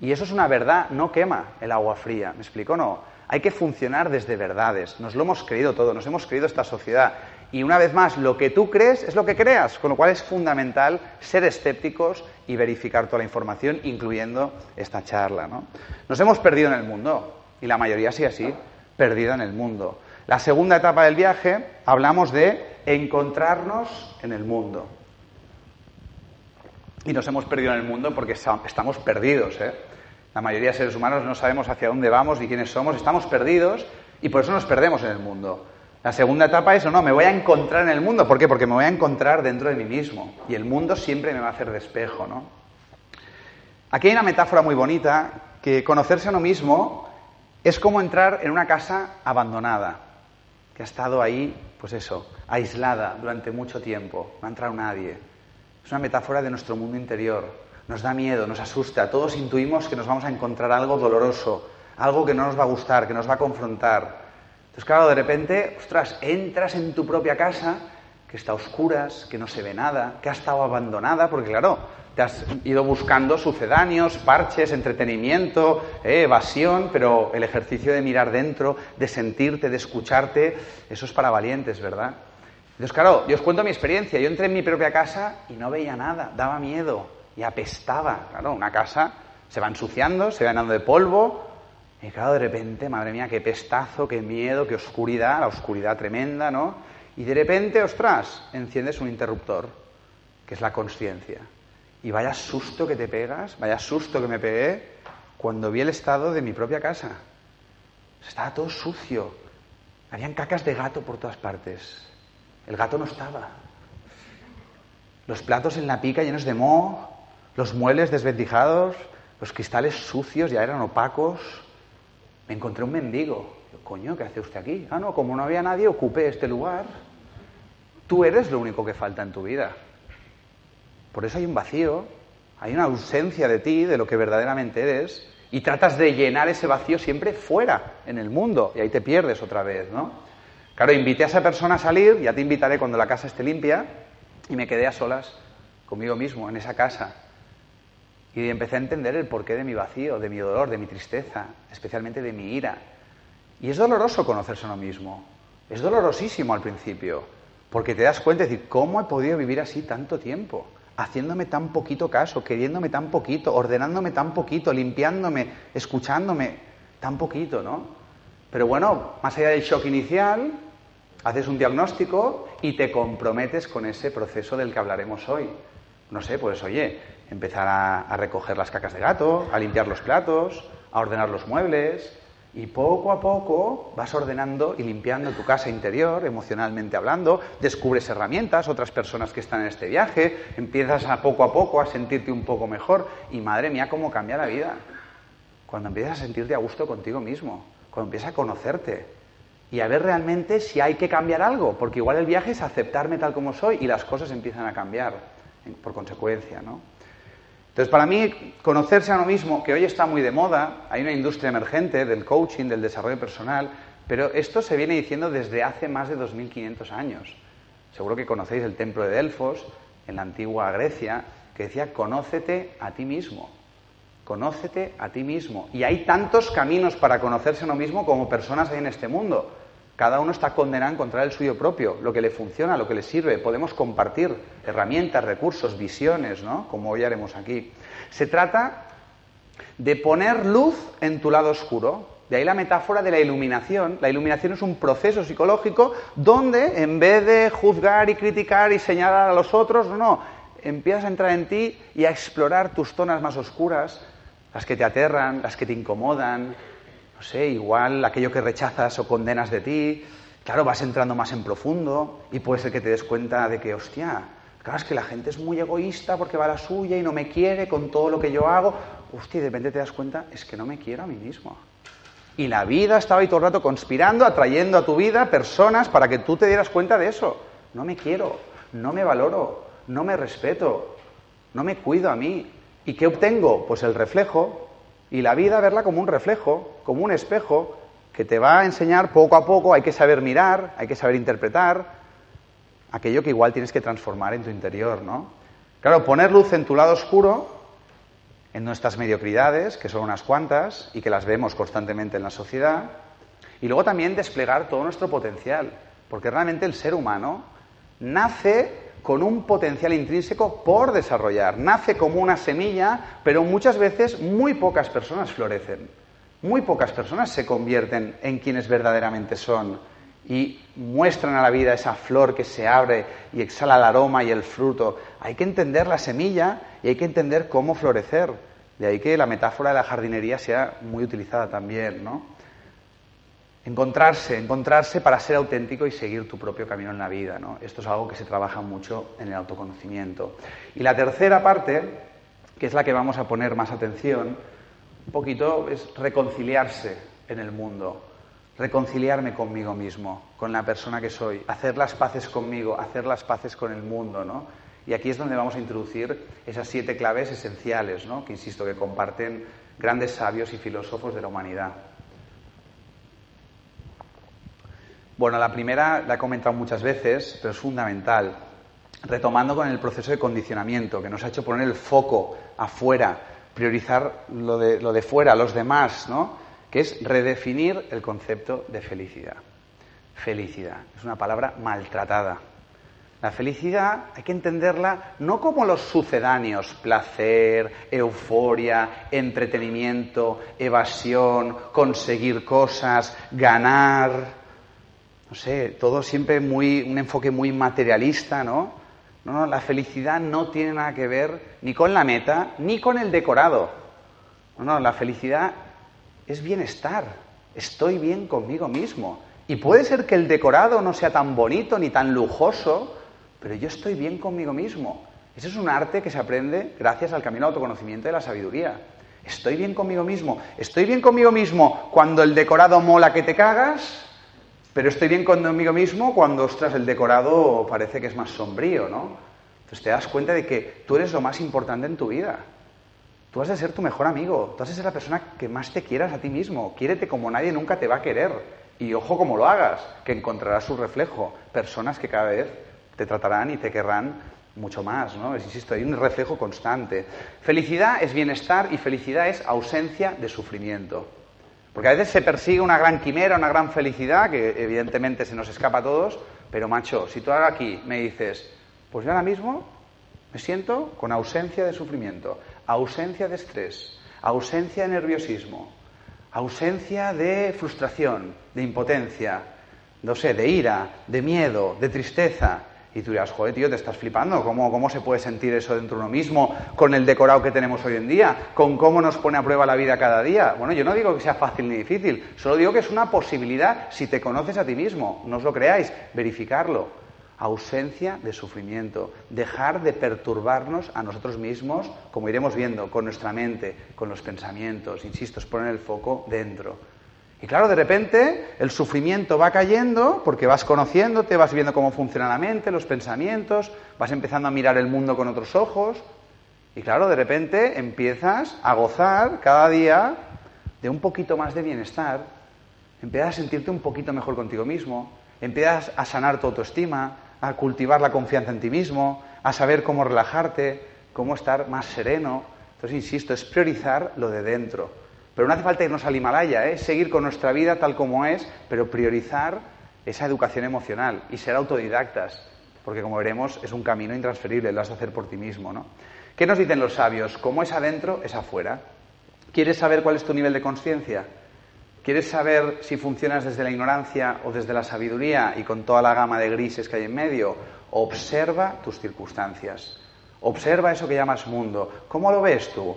[0.00, 2.32] Y eso es una verdad, no quema el agua fría.
[2.32, 2.76] ¿Me explico?
[2.76, 3.00] No.
[3.26, 5.00] Hay que funcionar desde verdades.
[5.00, 7.14] Nos lo hemos creído todo, nos hemos creído esta sociedad.
[7.50, 10.10] Y una vez más, lo que tú crees es lo que creas, con lo cual
[10.10, 15.48] es fundamental ser escépticos y verificar toda la información, incluyendo esta charla.
[15.48, 15.64] ¿no?
[16.08, 18.54] Nos hemos perdido en el mundo, y la mayoría sí así,
[18.96, 19.98] perdida en el mundo.
[20.32, 24.88] La segunda etapa del viaje hablamos de encontrarnos en el mundo.
[27.04, 29.60] Y nos hemos perdido en el mundo porque estamos perdidos.
[29.60, 29.74] ¿eh?
[30.34, 33.84] La mayoría de seres humanos no sabemos hacia dónde vamos ni quiénes somos, estamos perdidos
[34.22, 35.66] y por eso nos perdemos en el mundo.
[36.02, 38.26] La segunda etapa es, no, me voy a encontrar en el mundo.
[38.26, 38.48] ¿Por qué?
[38.48, 40.34] Porque me voy a encontrar dentro de mí mismo.
[40.48, 42.44] Y el mundo siempre me va a hacer de espejo, ¿no?
[43.90, 47.06] Aquí hay una metáfora muy bonita, que conocerse a uno mismo
[47.62, 50.11] es como entrar en una casa abandonada
[50.74, 55.18] que ha estado ahí, pues eso, aislada durante mucho tiempo, no ha entrado nadie.
[55.84, 57.44] Es una metáfora de nuestro mundo interior.
[57.88, 59.10] Nos da miedo, nos asusta.
[59.10, 62.66] Todos intuimos que nos vamos a encontrar algo doloroso, algo que no nos va a
[62.66, 64.22] gustar, que nos va a confrontar.
[64.62, 67.78] Entonces, claro, de repente, ostras, entras en tu propia casa,
[68.28, 71.78] que está a oscuras, que no se ve nada, que ha estado abandonada, porque claro,
[72.14, 78.76] te has ido buscando sucedáneos, parches, entretenimiento, eh, evasión, pero el ejercicio de mirar dentro,
[78.96, 80.56] de sentirte, de escucharte,
[80.90, 82.14] eso es para valientes, ¿verdad?
[82.72, 84.18] Entonces, claro, yo os cuento mi experiencia.
[84.18, 87.22] Yo entré en mi propia casa y no veía nada, daba miedo.
[87.34, 88.26] y apestaba.
[88.30, 89.14] Claro, una casa
[89.48, 91.52] se va ensuciando, se va llenando de polvo,
[92.02, 96.50] y claro, de repente, madre mía, qué pestazo, qué miedo, qué oscuridad, la oscuridad tremenda,
[96.50, 96.74] ¿no?
[97.16, 99.68] Y de repente, ostras, enciendes un interruptor,
[100.44, 101.38] que es la conciencia.
[102.02, 104.92] Y vaya susto que te pegas, vaya susto que me pegué
[105.36, 107.10] cuando vi el estado de mi propia casa.
[108.26, 109.34] Estaba todo sucio.
[110.10, 112.06] Habían cacas de gato por todas partes.
[112.66, 113.48] El gato no estaba.
[115.26, 117.08] Los platos en la pica llenos de moho,
[117.56, 118.96] los muebles desventijados,
[119.40, 121.40] los cristales sucios ya eran opacos.
[122.48, 123.56] Me encontré un mendigo.
[123.84, 124.86] Coño, ¿qué hace usted aquí?
[124.90, 126.84] Ah, no, como no había nadie, ocupé este lugar.
[128.06, 129.72] Tú eres lo único que falta en tu vida.
[131.12, 132.04] Por eso hay un vacío,
[132.60, 136.66] hay una ausencia de ti, de lo que verdaderamente eres, y tratas de llenar ese
[136.66, 140.12] vacío siempre fuera, en el mundo, y ahí te pierdes otra vez, ¿no?
[140.74, 143.84] Claro, invité a esa persona a salir, ya te invitaré cuando la casa esté limpia,
[144.48, 145.32] y me quedé a solas
[145.86, 147.14] conmigo mismo, en esa casa.
[148.34, 151.48] Y empecé a entender el porqué de mi vacío, de mi dolor, de mi tristeza,
[151.70, 152.78] especialmente de mi ira.
[153.60, 155.24] Y es doloroso conocerse a uno mismo.
[155.68, 157.24] Es dolorosísimo al principio,
[157.68, 160.66] porque te das cuenta de decir, ¿cómo he podido vivir así tanto tiempo?
[161.02, 166.58] Haciéndome tan poquito caso, queriéndome tan poquito, ordenándome tan poquito, limpiándome, escuchándome
[167.00, 167.88] tan poquito, ¿no?
[168.52, 170.52] Pero bueno, más allá del shock inicial,
[171.24, 175.50] haces un diagnóstico y te comprometes con ese proceso del que hablaremos hoy.
[176.12, 180.62] No sé, pues oye, empezar a, recoger las cacas de gato, a limpiar los platos,
[180.92, 182.16] a ordenar los muebles,
[182.54, 188.68] y poco a poco vas ordenando y limpiando tu casa interior, emocionalmente hablando, descubres herramientas,
[188.68, 192.44] otras personas que están en este viaje, empiezas a poco a poco a sentirte un
[192.44, 194.74] poco mejor y madre mía, cómo cambia la vida.
[195.66, 199.06] Cuando empiezas a sentirte a gusto contigo mismo, cuando empiezas a conocerte
[199.70, 203.16] y a ver realmente si hay que cambiar algo, porque igual el viaje es aceptarme
[203.16, 205.14] tal como soy y las cosas empiezan a cambiar
[205.82, 206.80] por consecuencia, ¿no?
[207.72, 211.12] Entonces, para mí, conocerse a uno mismo, que hoy está muy de moda, hay una
[211.12, 213.70] industria emergente del coaching, del desarrollo personal,
[214.06, 217.34] pero esto se viene diciendo desde hace más de 2.500 años.
[217.96, 219.64] Seguro que conocéis el templo de Delfos,
[220.06, 221.24] en la antigua Grecia,
[221.56, 223.48] que decía, conócete a ti mismo,
[224.24, 225.70] conócete a ti mismo.
[225.72, 229.50] Y hay tantos caminos para conocerse a uno mismo como personas hay en este mundo.
[230.02, 232.94] Cada uno está condenado a encontrar el suyo propio, lo que le funciona, lo que
[232.94, 233.38] le sirve.
[233.38, 234.34] Podemos compartir
[234.66, 236.66] herramientas, recursos, visiones, ¿no?
[236.66, 237.70] Como hoy haremos aquí.
[238.10, 238.86] Se trata
[239.78, 242.08] de poner luz en tu lado oscuro.
[242.28, 243.98] De ahí la metáfora de la iluminación.
[244.00, 249.30] La iluminación es un proceso psicológico donde en vez de juzgar y criticar y señalar
[249.30, 250.20] a los otros, no,
[250.64, 254.00] empiezas a entrar en ti y a explorar tus zonas más oscuras,
[254.52, 256.56] las que te aterran, las que te incomodan,
[257.22, 260.04] no sé, igual aquello que rechazas o condenas de ti,
[260.42, 263.74] claro, vas entrando más en profundo y puede ser que te des cuenta de que,
[263.74, 264.24] hostia,
[264.60, 267.12] claro, es que la gente es muy egoísta porque va a la suya y no
[267.12, 268.74] me quiere con todo lo que yo hago.
[269.16, 271.56] Hostia, y de repente te das cuenta, es que no me quiero a mí mismo.
[272.36, 276.08] Y la vida estaba ahí todo el rato conspirando, atrayendo a tu vida personas para
[276.08, 277.36] que tú te dieras cuenta de eso.
[277.72, 278.40] No me quiero,
[278.72, 280.96] no me valoro, no me respeto,
[281.54, 282.50] no me cuido a mí.
[282.84, 283.64] ¿Y qué obtengo?
[283.68, 284.71] Pues el reflejo
[285.12, 287.76] y la vida verla como un reflejo, como un espejo,
[288.14, 291.16] que te va a enseñar poco a poco, hay que saber mirar, hay que saber
[291.16, 291.84] interpretar
[292.90, 295.26] aquello que igual tienes que transformar en tu interior, ¿no?
[295.82, 297.46] Claro, poner luz en tu lado oscuro,
[298.54, 302.84] en nuestras mediocridades, que son unas cuantas y que las vemos constantemente en la sociedad,
[303.60, 305.72] y luego también desplegar todo nuestro potencial,
[306.08, 307.44] porque realmente el ser humano
[308.00, 311.58] nace con un potencial intrínseco por desarrollar.
[311.58, 315.88] Nace como una semilla, pero muchas veces muy pocas personas florecen.
[316.42, 319.78] Muy pocas personas se convierten en quienes verdaderamente son
[320.28, 324.30] y muestran a la vida esa flor que se abre y exhala el aroma y
[324.30, 324.98] el fruto.
[325.20, 328.32] Hay que entender la semilla y hay que entender cómo florecer.
[328.78, 332.31] De ahí que la metáfora de la jardinería sea muy utilizada también, ¿no?
[333.64, 337.38] Encontrarse, encontrarse para ser auténtico y seguir tu propio camino en la vida.
[337.38, 337.58] ¿no?
[337.60, 340.36] Esto es algo que se trabaja mucho en el autoconocimiento.
[340.74, 341.82] Y la tercera parte,
[342.58, 344.36] que es la que vamos a poner más atención,
[345.06, 346.96] un poquito es reconciliarse
[347.28, 348.04] en el mundo,
[348.58, 353.54] reconciliarme conmigo mismo, con la persona que soy, hacer las paces conmigo, hacer las paces
[353.54, 354.24] con el mundo.
[354.24, 354.46] ¿no?
[354.88, 358.24] Y aquí es donde vamos a introducir esas siete claves esenciales, ¿no?
[358.24, 359.44] que insisto que comparten
[359.78, 361.91] grandes sabios y filósofos de la humanidad.
[365.22, 368.34] Bueno, la primera la he comentado muchas veces, pero es fundamental.
[369.04, 373.20] Retomando con el proceso de condicionamiento, que nos ha hecho poner el foco afuera,
[373.54, 376.38] priorizar lo de, lo de fuera, los demás, ¿no?
[376.68, 379.36] Que es redefinir el concepto de felicidad.
[380.12, 380.78] Felicidad.
[380.96, 382.38] Es una palabra maltratada.
[383.22, 393.16] La felicidad hay que entenderla no como los sucedáneos, placer, euforia, entretenimiento, evasión, conseguir cosas,
[393.30, 394.41] ganar,
[395.32, 398.70] no sé, todo siempre muy, un enfoque muy materialista, ¿no?
[399.24, 402.98] No, no, la felicidad no tiene nada que ver ni con la meta, ni con
[402.98, 403.70] el decorado.
[404.58, 405.52] No, no, la felicidad
[406.26, 407.04] es bienestar.
[407.54, 409.22] Estoy bien conmigo mismo.
[409.48, 412.94] Y puede ser que el decorado no sea tan bonito ni tan lujoso,
[413.40, 415.06] pero yo estoy bien conmigo mismo.
[415.34, 418.82] Ese es un arte que se aprende gracias al camino al autoconocimiento de la sabiduría.
[419.24, 420.42] Estoy bien conmigo mismo.
[420.58, 424.11] Estoy bien conmigo mismo cuando el decorado mola que te cagas,
[424.72, 429.16] pero estoy bien conmigo mismo cuando, ostras, el decorado parece que es más sombrío, ¿no?
[429.64, 432.38] Entonces te das cuenta de que tú eres lo más importante en tu vida.
[433.32, 435.72] Tú has de ser tu mejor amigo, tú has de ser la persona que más
[435.72, 436.74] te quieras a ti mismo.
[436.76, 438.30] Quiérete como nadie nunca te va a querer.
[438.78, 441.34] Y ojo como lo hagas, que encontrarás su reflejo.
[441.52, 442.48] Personas que cada vez
[442.96, 444.20] te tratarán y te querrán
[444.56, 445.34] mucho más, ¿no?
[445.36, 447.06] Insisto, hay un reflejo constante.
[447.40, 451.06] Felicidad es bienestar y felicidad es ausencia de sufrimiento.
[451.72, 455.48] Porque a veces se persigue una gran quimera, una gran felicidad, que evidentemente se nos
[455.48, 456.18] escapa a todos,
[456.50, 458.48] pero macho, si tú ahora aquí me dices,
[458.90, 459.66] pues yo ahora mismo
[460.32, 465.72] me siento con ausencia de sufrimiento, ausencia de estrés, ausencia de nerviosismo,
[466.32, 469.42] ausencia de frustración, de impotencia,
[470.02, 473.96] no sé, de ira, de miedo, de tristeza, y tú dirás, joder, tío, te estás
[473.96, 474.42] flipando.
[474.42, 477.84] ¿Cómo, ¿Cómo se puede sentir eso dentro de uno mismo con el decorado que tenemos
[477.84, 478.50] hoy en día?
[478.54, 480.54] ¿Con cómo nos pone a prueba la vida cada día?
[480.58, 483.86] Bueno, yo no digo que sea fácil ni difícil, solo digo que es una posibilidad
[483.90, 485.22] si te conoces a ti mismo.
[485.26, 487.00] No os lo creáis, verificarlo.
[487.38, 489.12] Ausencia de sufrimiento.
[489.30, 495.04] Dejar de perturbarnos a nosotros mismos, como iremos viendo, con nuestra mente, con los pensamientos.
[495.04, 496.91] Insisto, es poner el foco dentro.
[497.42, 502.28] Y claro, de repente el sufrimiento va cayendo porque vas conociéndote, vas viendo cómo funciona
[502.28, 506.00] la mente, los pensamientos, vas empezando a mirar el mundo con otros ojos.
[506.76, 510.14] Y claro, de repente empiezas a gozar cada día
[510.80, 512.20] de un poquito más de bienestar,
[513.02, 518.00] empiezas a sentirte un poquito mejor contigo mismo, empiezas a sanar tu autoestima, a cultivar
[518.00, 520.80] la confianza en ti mismo, a saber cómo relajarte,
[521.12, 522.44] cómo estar más sereno.
[522.76, 525.01] Entonces, insisto, es priorizar lo de dentro.
[525.34, 526.78] Pero no hace falta irnos al Himalaya, ¿eh?
[526.78, 529.60] seguir con nuestra vida tal como es, pero priorizar
[530.04, 532.42] esa educación emocional y ser autodidactas,
[532.84, 535.72] porque como veremos es un camino intransferible, lo has de hacer por ti mismo.
[535.72, 535.86] ¿no?
[536.36, 537.38] ¿Qué nos dicen los sabios?
[537.38, 538.80] Como es adentro, es afuera.
[539.52, 541.24] ¿Quieres saber cuál es tu nivel de conciencia?
[542.02, 546.14] ¿Quieres saber si funcionas desde la ignorancia o desde la sabiduría y con toda la
[546.14, 547.56] gama de grises que hay en medio?
[547.92, 549.98] Observa tus circunstancias.
[550.40, 552.06] Observa eso que llamas mundo.
[552.08, 552.96] ¿Cómo lo ves tú?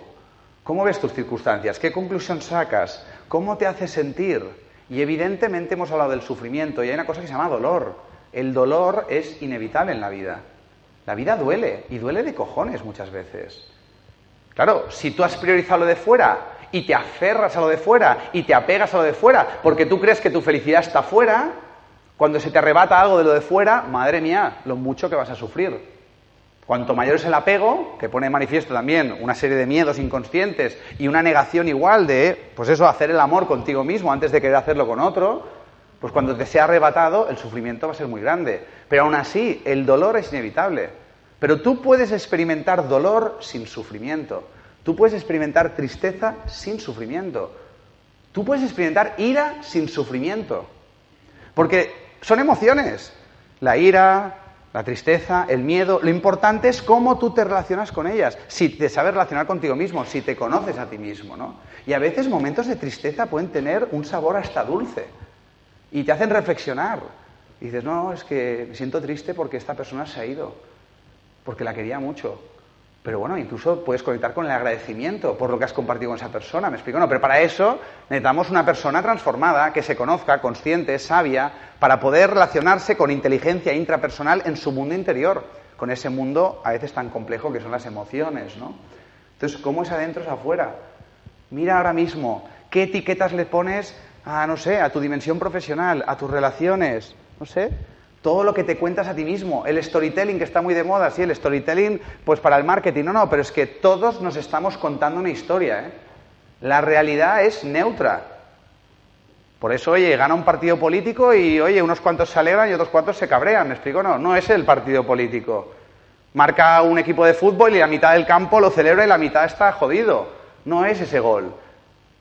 [0.65, 1.77] ¿Cómo ves tus circunstancias?
[1.77, 3.05] ¿Qué conclusión sacas?
[3.27, 4.43] ¿Cómo te hace sentir?
[4.89, 7.95] Y evidentemente hemos hablado del sufrimiento y hay una cosa que se llama dolor.
[8.33, 10.39] El dolor es inevitable en la vida.
[11.05, 13.67] La vida duele y duele de cojones muchas veces.
[14.55, 18.31] Claro, si tú has priorizado lo de fuera y te aferras a lo de fuera
[18.33, 21.51] y te apegas a lo de fuera porque tú crees que tu felicidad está fuera,
[22.17, 25.29] cuando se te arrebata algo de lo de fuera, madre mía, lo mucho que vas
[25.29, 25.94] a sufrir.
[26.65, 30.77] Cuanto mayor es el apego, que pone en manifiesto también una serie de miedos inconscientes
[30.97, 34.55] y una negación igual de, pues eso, hacer el amor contigo mismo antes de querer
[34.55, 35.47] hacerlo con otro,
[35.99, 38.65] pues cuando te sea arrebatado el sufrimiento va a ser muy grande.
[38.89, 40.89] Pero aún así, el dolor es inevitable.
[41.39, 44.47] Pero tú puedes experimentar dolor sin sufrimiento.
[44.83, 47.55] Tú puedes experimentar tristeza sin sufrimiento.
[48.31, 50.65] Tú puedes experimentar ira sin sufrimiento.
[51.53, 53.13] Porque son emociones.
[53.59, 54.44] La ira,
[54.75, 58.89] la tristeza, el miedo, lo importante es cómo tú te relacionas con ellas, si te
[58.89, 61.55] sabes relacionar contigo mismo, si te conoces a ti mismo, ¿no?
[61.87, 65.05] Y a veces momentos de tristeza pueden tener un sabor hasta dulce
[65.93, 66.99] y te hacen reflexionar.
[67.61, 70.53] Y dices, no, es que me siento triste porque esta persona se ha ido,
[71.45, 72.41] porque la quería mucho,
[73.05, 76.29] pero bueno, incluso puedes conectar con el agradecimiento por lo que has compartido con esa
[76.29, 76.71] persona.
[76.71, 76.97] ¿Me explico?
[76.97, 77.77] No, pero para eso
[78.09, 84.41] necesitamos una persona transformada, que se conozca, consciente, sabia, para poder relacionarse con inteligencia intrapersonal
[84.45, 85.43] en su mundo interior,
[85.77, 88.73] con ese mundo a veces tan complejo que son las emociones, ¿no?
[89.33, 90.73] Entonces, ¿cómo es adentro es afuera?
[91.51, 93.95] Mira ahora mismo, ¿qué etiquetas le pones
[94.25, 97.15] a, no sé, a tu dimensión profesional, a tus relaciones?
[97.39, 97.69] No sé,
[98.25, 101.11] todo lo que te cuentas a ti mismo, el storytelling que está muy de moda,
[101.11, 104.79] sí, el storytelling pues para el marketing, no, no, pero es que todos nos estamos
[104.79, 105.91] contando una historia, ¿eh?
[106.61, 108.23] La realidad es neutra.
[109.59, 112.89] Por eso, oye, gana un partido político y, oye, unos cuantos se alegran y otros
[112.89, 114.01] cuantos se cabrean, ¿me explico?
[114.01, 115.75] No, no es el partido político.
[116.33, 119.45] Marca un equipo de fútbol y la mitad del campo lo celebra y la mitad
[119.45, 120.29] está jodido.
[120.65, 121.53] No es ese gol.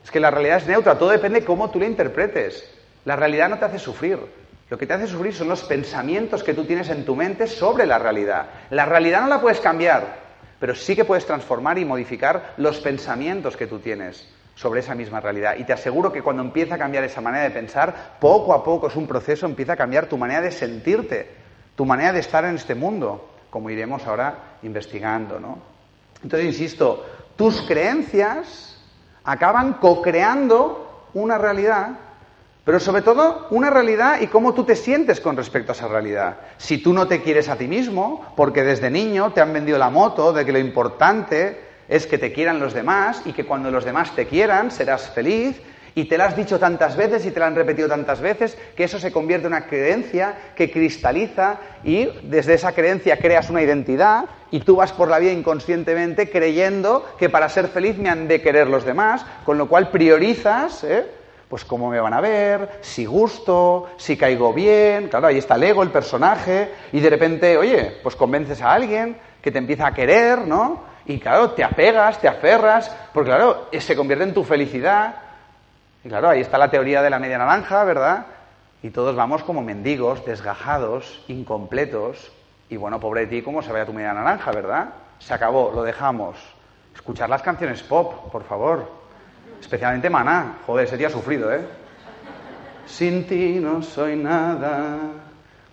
[0.05, 2.71] Es que la realidad es neutra, todo depende de cómo tú la interpretes.
[3.07, 4.44] La realidad no te hace sufrir.
[4.71, 7.87] Lo que te hace sufrir son los pensamientos que tú tienes en tu mente sobre
[7.87, 8.47] la realidad.
[8.71, 10.19] La realidad no la puedes cambiar,
[10.59, 15.21] pero sí que puedes transformar y modificar los pensamientos que tú tienes sobre esa misma
[15.21, 15.57] realidad.
[15.59, 18.89] Y te aseguro que cuando empieza a cambiar esa manera de pensar, poco a poco
[18.89, 21.31] es un proceso, empieza a cambiar tu manera de sentirte,
[21.75, 25.59] tu manera de estar en este mundo, como iremos ahora investigando, ¿no?
[26.23, 27.05] Entonces, insisto,
[27.37, 28.81] tus creencias
[29.25, 31.91] acaban co-creando una realidad
[32.65, 36.37] pero sobre todo, una realidad y cómo tú te sientes con respecto a esa realidad.
[36.57, 39.91] Si tú no te quieres a ti mismo, porque desde niño te han vendido la
[39.91, 43.85] moto de que lo importante es que te quieran los demás y que cuando los
[43.85, 45.61] demás te quieran serás feliz,
[45.95, 48.85] y te lo has dicho tantas veces y te lo han repetido tantas veces que
[48.85, 54.25] eso se convierte en una creencia que cristaliza y desde esa creencia creas una identidad
[54.51, 58.43] y tú vas por la vida inconscientemente creyendo que para ser feliz me han de
[58.43, 61.07] querer los demás, con lo cual priorizas ¿eh?
[61.49, 65.65] Pues cómo me van a ver, si gusto, si caigo bien, claro, ahí está el
[65.65, 69.95] ego, el personaje, y de repente, oye, pues convences a alguien que te empieza a
[69.95, 70.83] querer, ¿no?
[71.07, 75.17] Y claro, te apegas, te aferras, porque claro, se convierte en tu felicidad.
[76.03, 78.27] Y claro, ahí está la teoría de la media naranja, ¿verdad?
[78.83, 82.33] Y todos vamos como mendigos, desgajados, incompletos.
[82.71, 84.89] Y bueno, pobre de ti, ¿cómo se vaya tu media naranja, verdad?
[85.19, 86.37] Se acabó, lo dejamos.
[86.95, 89.04] Escuchar las canciones pop, por favor.
[89.65, 90.59] Especialmente Maná.
[90.67, 91.63] Joder, ese día ha sufrido, ¿eh?
[92.87, 94.99] Sin ti no soy nada,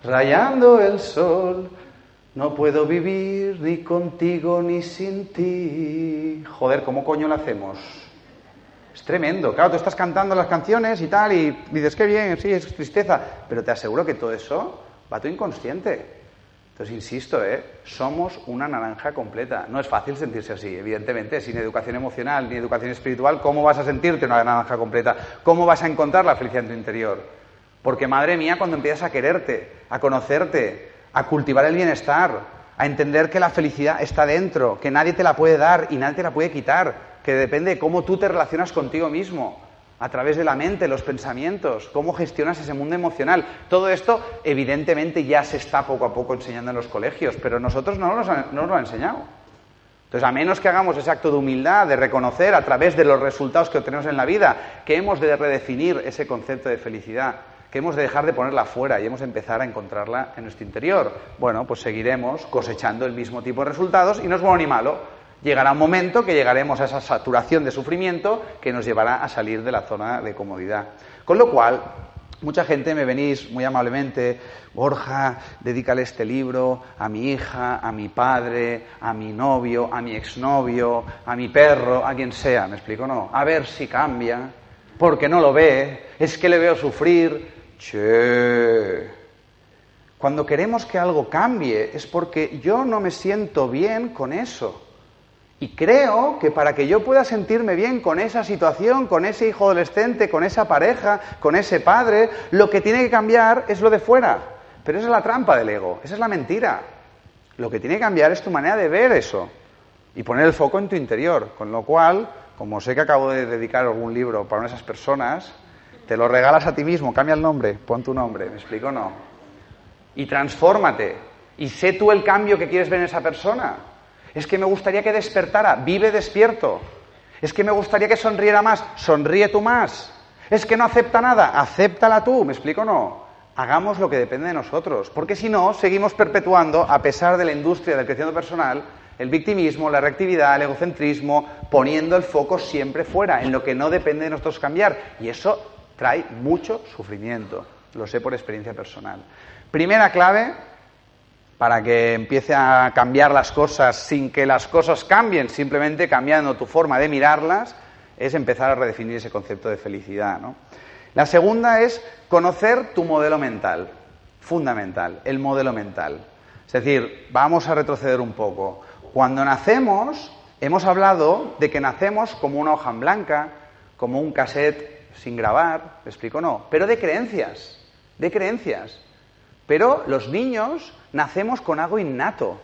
[0.02, 1.68] rayando el sol.
[2.34, 6.42] No puedo vivir ni contigo ni sin ti.
[6.58, 7.78] Joder, ¿cómo coño lo hacemos?
[8.94, 9.54] Es tremendo.
[9.54, 13.20] Claro, tú estás cantando las canciones y tal, y dices, qué bien, sí, es tristeza.
[13.46, 14.82] Pero te aseguro que todo eso
[15.12, 16.21] va a tu inconsciente.
[16.72, 17.62] Entonces, insisto, ¿eh?
[17.84, 19.66] somos una naranja completa.
[19.68, 21.40] No es fácil sentirse así, evidentemente.
[21.40, 25.14] Sin educación emocional ni educación espiritual, ¿cómo vas a sentirte una naranja completa?
[25.42, 27.22] ¿Cómo vas a encontrar la felicidad en tu interior?
[27.82, 32.40] Porque, madre mía, cuando empiezas a quererte, a conocerte, a cultivar el bienestar,
[32.78, 36.16] a entender que la felicidad está dentro, que nadie te la puede dar y nadie
[36.16, 39.60] te la puede quitar, que depende de cómo tú te relacionas contigo mismo,
[40.02, 43.46] a través de la mente, los pensamientos, cómo gestionas ese mundo emocional.
[43.68, 47.98] Todo esto, evidentemente, ya se está poco a poco enseñando en los colegios, pero nosotros
[47.98, 49.20] no nos, no nos lo han enseñado.
[50.06, 53.20] Entonces, a menos que hagamos ese acto de humildad, de reconocer a través de los
[53.20, 57.36] resultados que obtenemos en la vida, que hemos de redefinir ese concepto de felicidad,
[57.70, 60.66] que hemos de dejar de ponerla fuera y hemos de empezar a encontrarla en nuestro
[60.66, 61.12] interior.
[61.38, 65.21] Bueno, pues seguiremos cosechando el mismo tipo de resultados y no es bueno ni malo
[65.42, 69.62] llegará un momento que llegaremos a esa saturación de sufrimiento que nos llevará a salir
[69.62, 70.88] de la zona de comodidad.
[71.24, 71.82] Con lo cual,
[72.42, 74.40] mucha gente me venís muy amablemente,
[74.74, 80.14] Borja, dedícale este libro a mi hija, a mi padre, a mi novio, a mi
[80.14, 83.06] exnovio, a mi perro, a quien sea, ¿me explico?
[83.06, 84.50] No, a ver si cambia,
[84.98, 87.52] porque no lo ve, es que le veo sufrir.
[87.78, 89.10] Che.
[90.16, 94.91] Cuando queremos que algo cambie es porque yo no me siento bien con eso.
[95.62, 99.66] Y creo que para que yo pueda sentirme bien con esa situación, con ese hijo
[99.66, 104.00] adolescente, con esa pareja, con ese padre, lo que tiene que cambiar es lo de
[104.00, 104.40] fuera.
[104.82, 106.80] Pero esa es la trampa del ego, esa es la mentira.
[107.58, 109.48] Lo que tiene que cambiar es tu manera de ver eso
[110.16, 111.50] y poner el foco en tu interior.
[111.56, 115.52] Con lo cual, como sé que acabo de dedicar algún libro para esas personas,
[116.08, 118.90] te lo regalas a ti mismo, cambia el nombre, pon tu nombre, ¿me explico o
[118.92, 119.12] no?
[120.16, 121.14] Y transfórmate.
[121.56, 123.91] Y sé tú el cambio que quieres ver en esa persona.
[124.34, 126.80] Es que me gustaría que despertara, vive despierto.
[127.40, 130.12] Es que me gustaría que sonriera más, sonríe tú más.
[130.48, 133.22] Es que no acepta nada, acéptala tú, ¿me explico o no?
[133.56, 137.52] Hagamos lo que depende de nosotros, porque si no, seguimos perpetuando, a pesar de la
[137.52, 138.82] industria del crecimiento personal,
[139.18, 143.90] el victimismo, la reactividad, el egocentrismo, poniendo el foco siempre fuera, en lo que no
[143.90, 145.16] depende de nosotros cambiar.
[145.20, 149.22] Y eso trae mucho sufrimiento, lo sé por experiencia personal.
[149.70, 150.54] Primera clave,
[151.62, 156.66] para que empiece a cambiar las cosas sin que las cosas cambien, simplemente cambiando tu
[156.66, 157.76] forma de mirarlas,
[158.16, 160.40] es empezar a redefinir ese concepto de felicidad.
[161.14, 163.90] La segunda es conocer tu modelo mental,
[164.40, 166.24] fundamental, el modelo mental.
[166.66, 168.80] Es decir, vamos a retroceder un poco.
[169.14, 173.48] Cuando nacemos, hemos hablado de que nacemos como una hoja en blanca,
[173.96, 176.40] como un cassette sin grabar, ¿me explico?
[176.40, 177.78] No, pero de creencias,
[178.18, 178.98] de creencias.
[179.68, 182.60] Pero los niños nacemos con algo innato.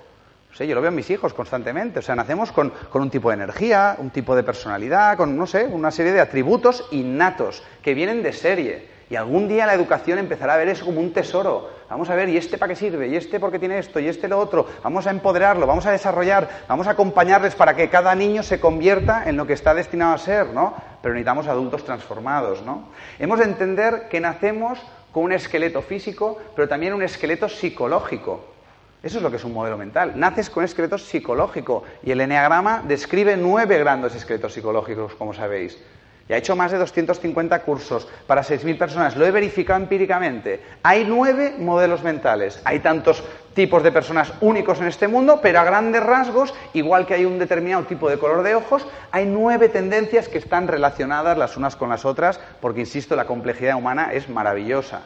[0.59, 2.01] yo lo veo en mis hijos constantemente.
[2.01, 5.65] O sea, nacemos con, un tipo de energía, un tipo de personalidad, con, no sé,
[5.65, 8.99] una serie de atributos innatos que vienen de serie.
[9.11, 11.71] Y algún día la educación empezará a ver eso como un tesoro.
[11.89, 13.09] Vamos a ver, ¿y este para qué sirve?
[13.09, 13.99] ¿Y este por qué tiene esto?
[13.99, 14.67] ¿Y este lo otro?
[14.83, 19.27] Vamos a empoderarlo, vamos a desarrollar, vamos a acompañarles para que cada niño se convierta
[19.27, 20.75] en lo que está destinado a ser, ¿no?
[21.01, 22.89] Pero necesitamos adultos transformados, ¿no?
[23.19, 24.79] Hemos de entender que nacemos
[25.19, 28.55] con un esqueleto físico, pero también un esqueleto psicológico.
[29.03, 30.13] Eso es lo que es un modelo mental.
[30.15, 35.77] Naces con esqueleto psicológico y el eneagrama describe nueve grandes esqueletos psicológicos, como sabéis.
[36.29, 39.17] Y ha hecho más de 250 cursos para 6.000 personas.
[39.17, 40.63] Lo he verificado empíricamente.
[40.85, 42.61] Hay nueve modelos mentales.
[42.65, 43.25] Hay tantos
[43.59, 47.41] tipos de personas únicos en este mundo, pero a grandes rasgos, igual que hay un
[47.41, 51.89] determinado tipo de color de ojos, hay nueve tendencias que están relacionadas las unas con
[51.89, 55.01] las otras, porque, insisto, la complejidad humana es maravillosa.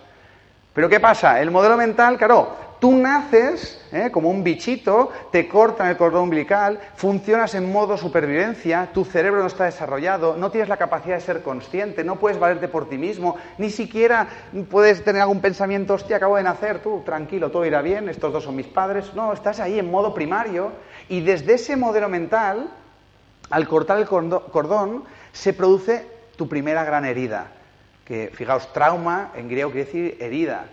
[0.75, 1.41] Pero ¿qué pasa?
[1.41, 4.11] El modelo mental, claro, tú naces ¿eh?
[4.11, 9.49] como un bichito, te cortan el cordón umbilical, funcionas en modo supervivencia, tu cerebro no
[9.49, 13.37] está desarrollado, no tienes la capacidad de ser consciente, no puedes valerte por ti mismo,
[13.59, 14.27] ni siquiera
[14.71, 18.45] puedes tener algún pensamiento, hostia, acabo de nacer, tú, tranquilo, todo irá bien, estos dos
[18.45, 19.13] son mis padres.
[19.15, 20.73] No, estás ahí en modo primario
[21.09, 22.71] y desde ese modelo mental,
[23.51, 26.07] al cortar el cordón, se produce
[26.37, 27.53] tu primera gran herida
[28.05, 30.67] que, fijaos, trauma en griego quiere decir herida,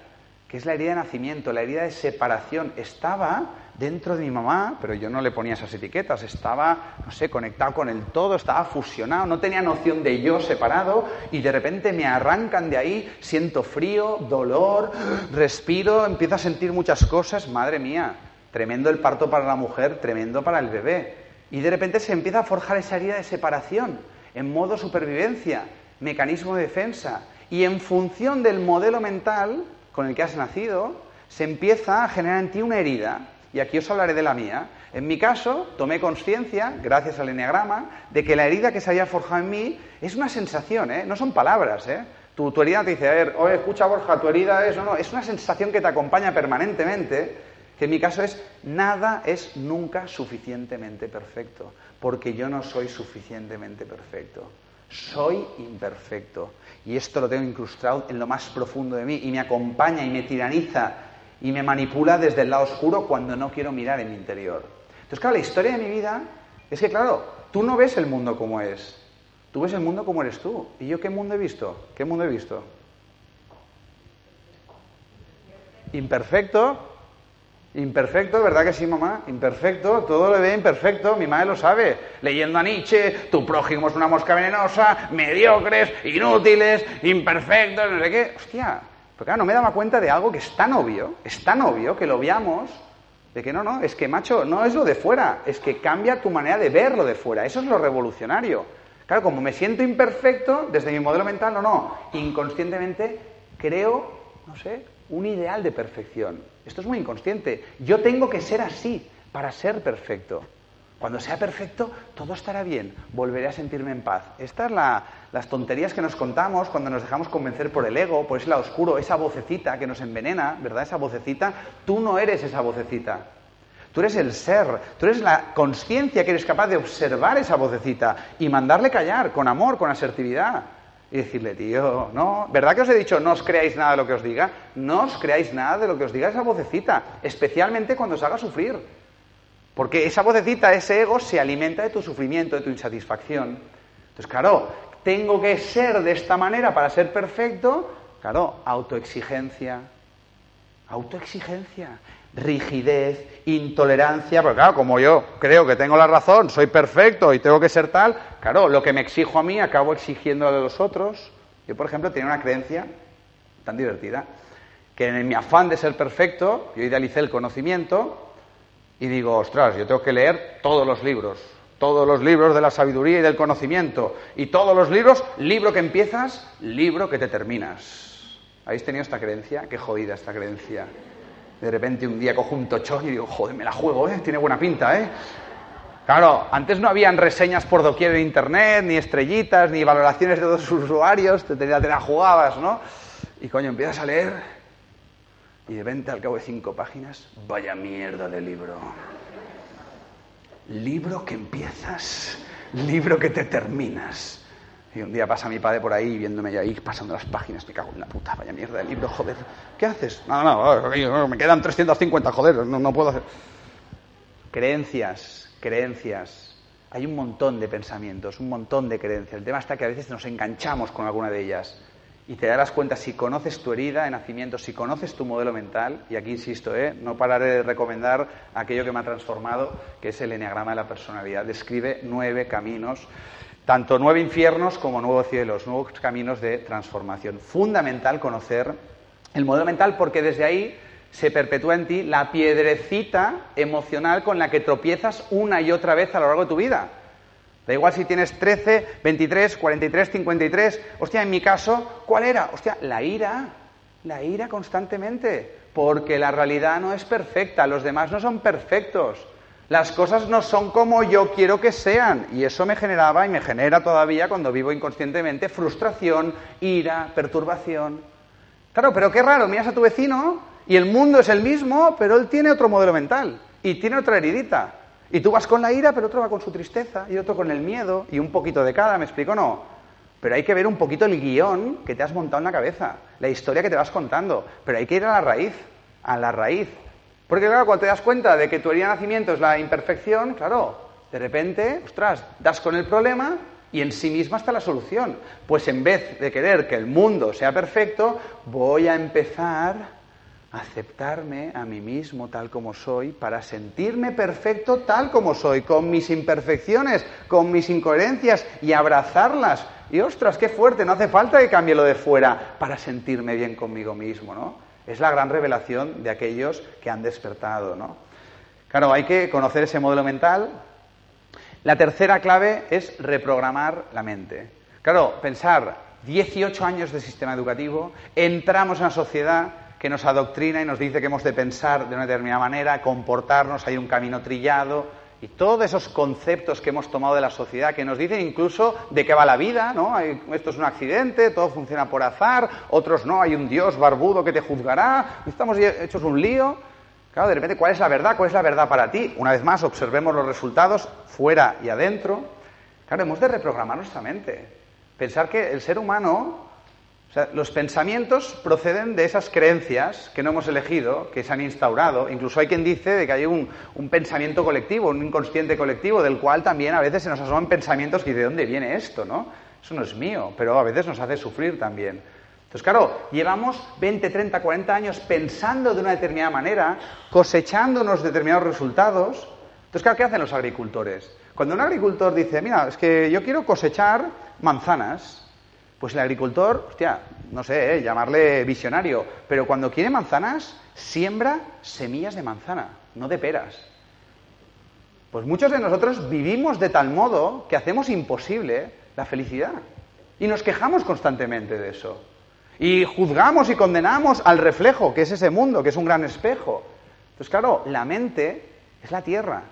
[0.48, 2.74] que es la herida de nacimiento, la herida de separación.
[2.76, 7.30] Estaba dentro de mi mamá, pero yo no le ponía esas etiquetas, estaba, no sé,
[7.30, 11.94] conectado con el todo, estaba fusionado, no tenía noción de yo separado y de repente
[11.94, 14.92] me arrancan de ahí, siento frío, dolor,
[15.32, 18.16] respiro, empiezo a sentir muchas cosas, madre mía,
[18.52, 21.16] tremendo el parto para la mujer, tremendo para el bebé.
[21.52, 24.00] Y de repente se empieza a forjar esa herida de separación,
[24.36, 25.64] en modo supervivencia
[26.00, 27.24] mecanismo de defensa.
[27.50, 30.96] Y en función del modelo mental con el que has nacido,
[31.28, 33.28] se empieza a generar en ti una herida.
[33.54, 34.70] Y aquí os hablaré de la mía.
[34.94, 39.06] En mi caso, tomé conciencia, gracias al enneagrama, de que la herida que se había
[39.06, 41.04] forjado en mí es una sensación, ¿eh?
[41.06, 41.88] no son palabras.
[41.88, 42.04] ¿eh?
[42.36, 44.96] Tu, tu, herida te dice, a ver, oye, escucha Borja, tu herida es o no,
[44.96, 47.36] es una sensación que te acompaña permanentemente,
[47.78, 53.86] que en mi caso es, nada es nunca suficientemente perfecto, porque yo no soy suficientemente
[53.86, 54.50] perfecto.
[54.90, 56.52] Soy imperfecto.
[56.86, 60.10] Y esto lo tengo incrustado en lo más profundo de mí y me acompaña y
[60.10, 60.94] me tiraniza
[61.42, 64.64] y me manipula desde el lado oscuro cuando no quiero mirar en mi interior.
[64.96, 66.24] Entonces, claro, la historia de mi vida
[66.70, 68.98] es que, claro, tú no ves el mundo como es.
[69.52, 70.68] Tú ves el mundo como eres tú.
[70.80, 71.90] ¿Y yo qué mundo he visto?
[71.96, 72.64] ¿Qué mundo he visto?
[75.94, 76.78] Imperfecto,
[77.80, 79.22] Imperfecto, ¿verdad que sí, mamá?
[79.28, 81.98] Imperfecto, todo lo ve imperfecto, mi madre lo sabe.
[82.22, 88.34] Leyendo a Nietzsche, tu prójimo es una mosca venenosa, mediocres, inútiles, imperfectos, no sé qué.
[88.36, 88.82] Hostia,
[89.16, 91.96] pero claro, no me daba cuenta de algo que es tan obvio, es tan obvio
[91.96, 92.70] que lo veamos,
[93.34, 96.22] de que no, no, es que macho, no es lo de fuera, es que cambia
[96.22, 98.66] tu manera de ver lo de fuera, eso es lo revolucionario.
[99.06, 103.20] Claro, como me siento imperfecto, desde mi modelo mental o no, inconscientemente
[103.58, 106.42] creo, no sé, un ideal de perfección.
[106.66, 107.64] Esto es muy inconsciente.
[107.80, 110.44] Yo tengo que ser así para ser perfecto.
[111.00, 114.24] Cuando sea perfecto, todo estará bien, volveré a sentirme en paz.
[114.38, 118.38] Estas son las tonterías que nos contamos cuando nos dejamos convencer por el ego, por
[118.38, 120.84] ese lado oscuro, esa vocecita que nos envenena, ¿verdad?
[120.84, 121.54] Esa vocecita.
[121.86, 123.28] Tú no eres esa vocecita.
[123.94, 124.68] Tú eres el ser,
[125.00, 129.48] tú eres la conciencia que eres capaz de observar esa vocecita y mandarle callar con
[129.48, 130.64] amor, con asertividad
[131.12, 134.08] y decirle, tío, no, ¿verdad que os he dicho no os creáis nada de lo
[134.08, 134.50] que os diga?
[134.76, 138.38] No os creáis nada de lo que os diga esa vocecita, especialmente cuando os haga
[138.38, 138.78] sufrir.
[139.74, 143.58] Porque esa vocecita, ese ego, se alimenta de tu sufrimiento, de tu insatisfacción.
[144.10, 144.70] Entonces, claro,
[145.04, 147.90] tengo que ser de esta manera para ser perfecto.
[148.22, 149.80] Claro, autoexigencia.
[150.90, 151.98] Autoexigencia
[152.36, 157.60] rigidez, intolerancia, porque claro, como yo creo que tengo la razón, soy perfecto y tengo
[157.60, 161.32] que ser tal, claro, lo que me exijo a mí acabo exigiendo a los otros.
[161.68, 162.86] Yo, por ejemplo, tenía una creencia
[163.64, 164.26] tan divertida,
[164.96, 168.34] que en mi afán de ser perfecto, yo idealicé el conocimiento
[169.00, 171.40] y digo, ostras, yo tengo que leer todos los libros,
[171.78, 175.80] todos los libros de la sabiduría y del conocimiento, y todos los libros, libro que
[175.80, 178.38] empiezas, libro que te terminas.
[178.66, 179.68] ¿Habéis tenido esta creencia?
[179.70, 180.86] Qué jodida esta creencia.
[181.62, 184.20] De repente un día cojo un tochón y digo, joder, me la juego, ¿eh?
[184.24, 185.10] Tiene buena pinta, ¿eh?
[186.06, 190.72] Claro, antes no habían reseñas por doquier en internet, ni estrellitas, ni valoraciones de otros
[190.72, 192.80] usuarios, te, te, la jugabas, ¿no?
[193.42, 194.34] Y coño, empiezas a leer
[195.68, 198.74] y de repente al cabo de cinco páginas, vaya mierda de libro.
[200.70, 202.40] Libro que empiezas,
[202.74, 204.39] libro que te terminas.
[205.00, 207.92] Y un día pasa mi padre por ahí viéndome ahí pasando las páginas, me cago
[207.94, 209.38] en la puta, vaya mierda de libro, joder.
[209.78, 210.22] ¿Qué haces?
[210.28, 213.22] No, no, me quedan 350, joder, no, no puedo hacer.
[214.52, 216.54] Creencias, creencias.
[216.92, 219.38] Hay un montón de pensamientos, un montón de creencias.
[219.38, 221.80] El tema está que a veces nos enganchamos con alguna de ellas.
[222.28, 226.04] Y te darás cuenta si conoces tu herida de nacimiento, si conoces tu modelo mental,
[226.10, 226.94] y aquí insisto, ¿eh?
[226.94, 230.88] no pararé de recomendar aquello que me ha transformado, que es el enneagrama de la
[230.90, 231.46] personalidad.
[231.46, 233.08] Describe nueve caminos
[233.70, 237.38] tanto nueve infiernos como nuevos cielos, nuevos caminos de transformación.
[237.38, 238.74] Fundamental conocer
[239.36, 240.76] El modelo mental porque desde ahí
[241.12, 246.16] se perpetúa en ti la piedrecita emocional con la que tropiezas una y otra vez
[246.16, 246.90] a lo largo de tu vida.
[247.68, 250.82] Da igual si tienes 13, 23, 43, 53.
[250.98, 252.50] Hostia, en mi caso, ¿cuál era?
[252.52, 253.50] Hostia, la ira.
[254.04, 255.58] La ira constantemente.
[255.74, 257.68] Porque la realidad no es perfecta.
[257.68, 259.28] Los demás no son perfectos.
[259.70, 262.26] Las cosas no son como yo quiero que sean.
[262.34, 268.02] Y eso me generaba y me genera todavía cuando vivo inconscientemente frustración, ira, perturbación.
[268.74, 272.18] Claro, pero qué raro, miras a tu vecino y el mundo es el mismo, pero
[272.18, 274.74] él tiene otro modelo mental y tiene otra heridita.
[275.12, 277.52] Y tú vas con la ira, pero otro va con su tristeza y otro con
[277.52, 279.36] el miedo y un poquito de cada, ¿me explico?
[279.36, 279.64] No.
[280.20, 282.96] Pero hay que ver un poquito el guion que te has montado en la cabeza,
[283.20, 284.46] la historia que te vas contando.
[284.66, 285.54] Pero hay que ir a la raíz,
[286.02, 286.68] a la raíz.
[287.30, 290.34] Porque claro, cuando te das cuenta de que tu herida de nacimiento es la imperfección,
[290.34, 293.38] claro, de repente, ostras, das con el problema
[293.72, 295.16] y en sí misma está la solución.
[295.46, 300.00] Pues en vez de querer que el mundo sea perfecto, voy a empezar
[300.52, 306.10] aceptarme a mí mismo tal como soy para sentirme perfecto tal como soy, con mis
[306.10, 309.68] imperfecciones, con mis incoherencias y abrazarlas.
[309.92, 313.56] Y ostras, qué fuerte, no hace falta que cambie lo de fuera para sentirme bien
[313.56, 314.69] conmigo mismo, ¿no?
[314.90, 317.96] Es la gran revelación de aquellos que han despertado, ¿no?
[318.70, 320.50] Claro, hay que conocer ese modelo mental.
[321.64, 324.50] La tercera clave es reprogramar la mente.
[324.82, 325.78] Claro, pensar
[326.08, 331.00] 18 años de sistema educativo, entramos en la sociedad, que nos adoctrina y nos dice
[331.00, 334.88] que hemos de pensar de una determinada manera, comportarnos, hay un camino trillado,
[335.22, 339.06] y todos esos conceptos que hemos tomado de la sociedad, que nos dicen incluso de
[339.06, 339.98] qué va la vida, ¿no?
[340.00, 344.32] esto es un accidente, todo funciona por azar, otros no, hay un Dios barbudo que
[344.32, 346.58] te juzgará, estamos hechos un lío.
[347.14, 348.16] Claro, de repente, ¿cuál es la verdad?
[348.16, 349.16] ¿Cuál es la verdad para ti?
[349.18, 352.24] Una vez más, observemos los resultados fuera y adentro.
[352.88, 354.48] Claro, hemos de reprogramar nuestra mente.
[354.98, 356.49] Pensar que el ser humano
[357.10, 361.42] o sea, los pensamientos proceden de esas creencias que no hemos elegido, que se han
[361.42, 362.08] instaurado.
[362.08, 363.50] Incluso hay quien dice de que hay un,
[363.90, 368.14] pensamiento colectivo, un inconsciente colectivo, del cual también a veces se nos asoman pensamientos que
[368.14, 369.28] de dónde viene esto, ¿no?
[369.64, 372.00] Eso no es mío, pero a veces nos hace sufrir también.
[372.44, 376.78] Entonces, claro, llevamos 20, 30, 40 años pensando de una determinada manera,
[377.10, 379.28] cosechando unos determinados resultados.
[379.66, 381.12] Entonces, claro, ¿qué hacen los agricultores?
[381.34, 384.06] Cuando un agricultor dice, mira, es que yo quiero cosechar
[384.42, 385.29] manzanas,
[385.80, 387.00] pues el agricultor, hostia,
[387.32, 393.18] no sé, eh, llamarle visionario, pero cuando quiere manzanas, siembra semillas de manzana, no de
[393.18, 393.56] peras.
[395.12, 399.54] Pues muchos de nosotros vivimos de tal modo que hacemos imposible la felicidad.
[400.20, 402.04] Y nos quejamos constantemente de eso.
[402.60, 406.64] Y juzgamos y condenamos al reflejo, que es ese mundo, que es un gran espejo.
[407.12, 408.50] Entonces, claro, la mente
[408.84, 409.44] es la tierra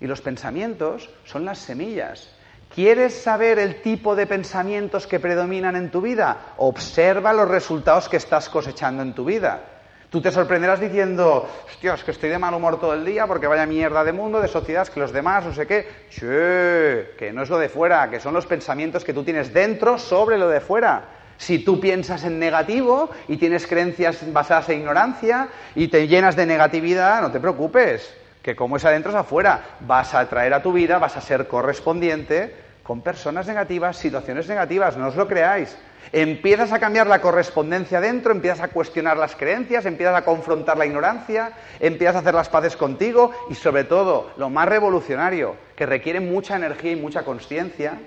[0.00, 2.34] y los pensamientos son las semillas.
[2.76, 6.52] ¿Quieres saber el tipo de pensamientos que predominan en tu vida?
[6.58, 9.62] Observa los resultados que estás cosechando en tu vida.
[10.10, 13.46] Tú te sorprenderás diciendo, hostia, es que estoy de mal humor todo el día porque
[13.46, 15.88] vaya mierda de mundo, de sociedad, que los demás, no sé qué.
[16.10, 19.98] Che, que no es lo de fuera, que son los pensamientos que tú tienes dentro
[19.98, 21.04] sobre lo de fuera.
[21.38, 26.44] Si tú piensas en negativo y tienes creencias basadas en ignorancia y te llenas de
[26.44, 29.78] negatividad, no te preocupes, que como es adentro es afuera.
[29.80, 34.96] Vas a atraer a tu vida, vas a ser correspondiente con personas negativas, situaciones negativas,
[34.96, 35.76] no os lo creáis.
[36.12, 40.86] Empiezas a cambiar la correspondencia dentro, empiezas a cuestionar las creencias, empiezas a confrontar la
[40.86, 46.20] ignorancia, empiezas a hacer las paces contigo y sobre todo, lo más revolucionario, que requiere
[46.20, 47.98] mucha energía y mucha conciencia,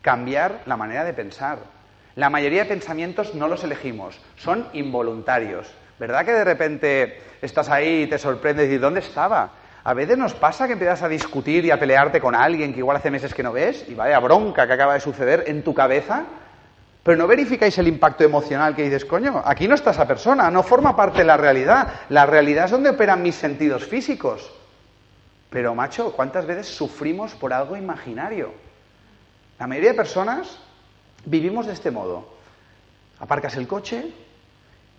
[0.00, 1.58] cambiar la manera de pensar.
[2.14, 5.70] La mayoría de pensamientos no los elegimos, son involuntarios.
[5.98, 9.50] ¿Verdad que de repente estás ahí y te sorprendes y dices, ¿dónde estaba?
[9.84, 12.96] A veces nos pasa que empiezas a discutir y a pelearte con alguien que igual
[12.96, 16.24] hace meses que no ves y vaya bronca que acaba de suceder en tu cabeza,
[17.02, 20.62] pero no verificáis el impacto emocional que dices, coño, aquí no está esa persona, no
[20.62, 22.00] forma parte de la realidad.
[22.08, 24.50] La realidad es donde operan mis sentidos físicos.
[25.50, 28.54] Pero, macho, ¿cuántas veces sufrimos por algo imaginario?
[29.58, 30.58] La mayoría de personas
[31.26, 32.26] vivimos de este modo.
[33.20, 34.12] Aparcas el coche,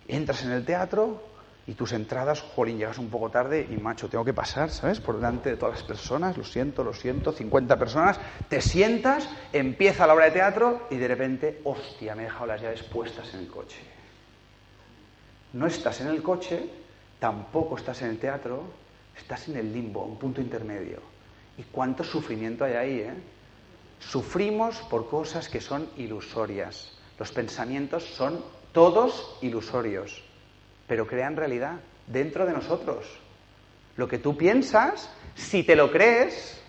[0.06, 1.24] entras en el teatro,
[1.66, 5.00] y tus entradas, jolín, llegas un poco tarde y macho, tengo que pasar, ¿sabes?
[5.00, 10.06] Por delante de todas las personas, lo siento, lo siento, 50 personas, te sientas, empieza
[10.06, 13.40] la obra de teatro y de repente, hostia, me he dejado las llaves puestas en
[13.40, 13.78] el coche.
[15.54, 16.70] No estás en el coche,
[17.18, 18.62] tampoco estás en el teatro,
[19.16, 21.00] estás en el limbo, un punto intermedio.
[21.58, 23.14] ¿Y cuánto sufrimiento hay ahí, eh?
[23.98, 26.92] Sufrimos por cosas que son ilusorias.
[27.18, 30.25] Los pensamientos son todos ilusorios
[30.86, 31.74] pero crean realidad
[32.06, 33.06] dentro de nosotros.
[33.96, 36.62] Lo que tú piensas, si te lo crees,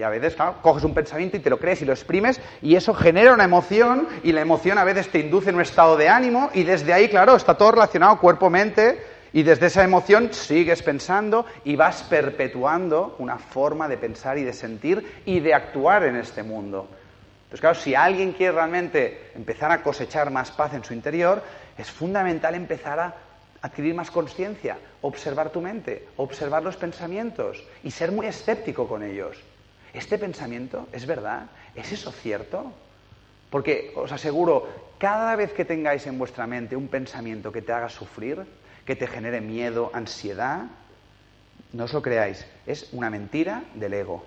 [0.00, 2.74] Y a veces, claro, coges un pensamiento y te lo crees y lo exprimes y
[2.74, 6.08] eso genera una emoción y la emoción a veces te induce en un estado de
[6.08, 8.98] ánimo y desde ahí, claro, está todo relacionado cuerpo-mente
[9.34, 14.54] y desde esa emoción sigues pensando y vas perpetuando una forma de pensar y de
[14.54, 16.88] sentir y de actuar en este mundo.
[17.42, 21.42] Entonces, claro, si alguien quiere realmente empezar a cosechar más paz en su interior,
[21.76, 23.14] es fundamental empezar a
[23.62, 29.36] adquirir más conciencia, observar tu mente, observar los pensamientos y ser muy escéptico con ellos.
[29.92, 31.46] ¿Este pensamiento es verdad?
[31.74, 32.72] ¿Es eso cierto?
[33.50, 37.88] Porque os aseguro, cada vez que tengáis en vuestra mente un pensamiento que te haga
[37.88, 38.44] sufrir,
[38.84, 40.66] que te genere miedo, ansiedad,
[41.72, 44.24] no os lo creáis, es una mentira del ego.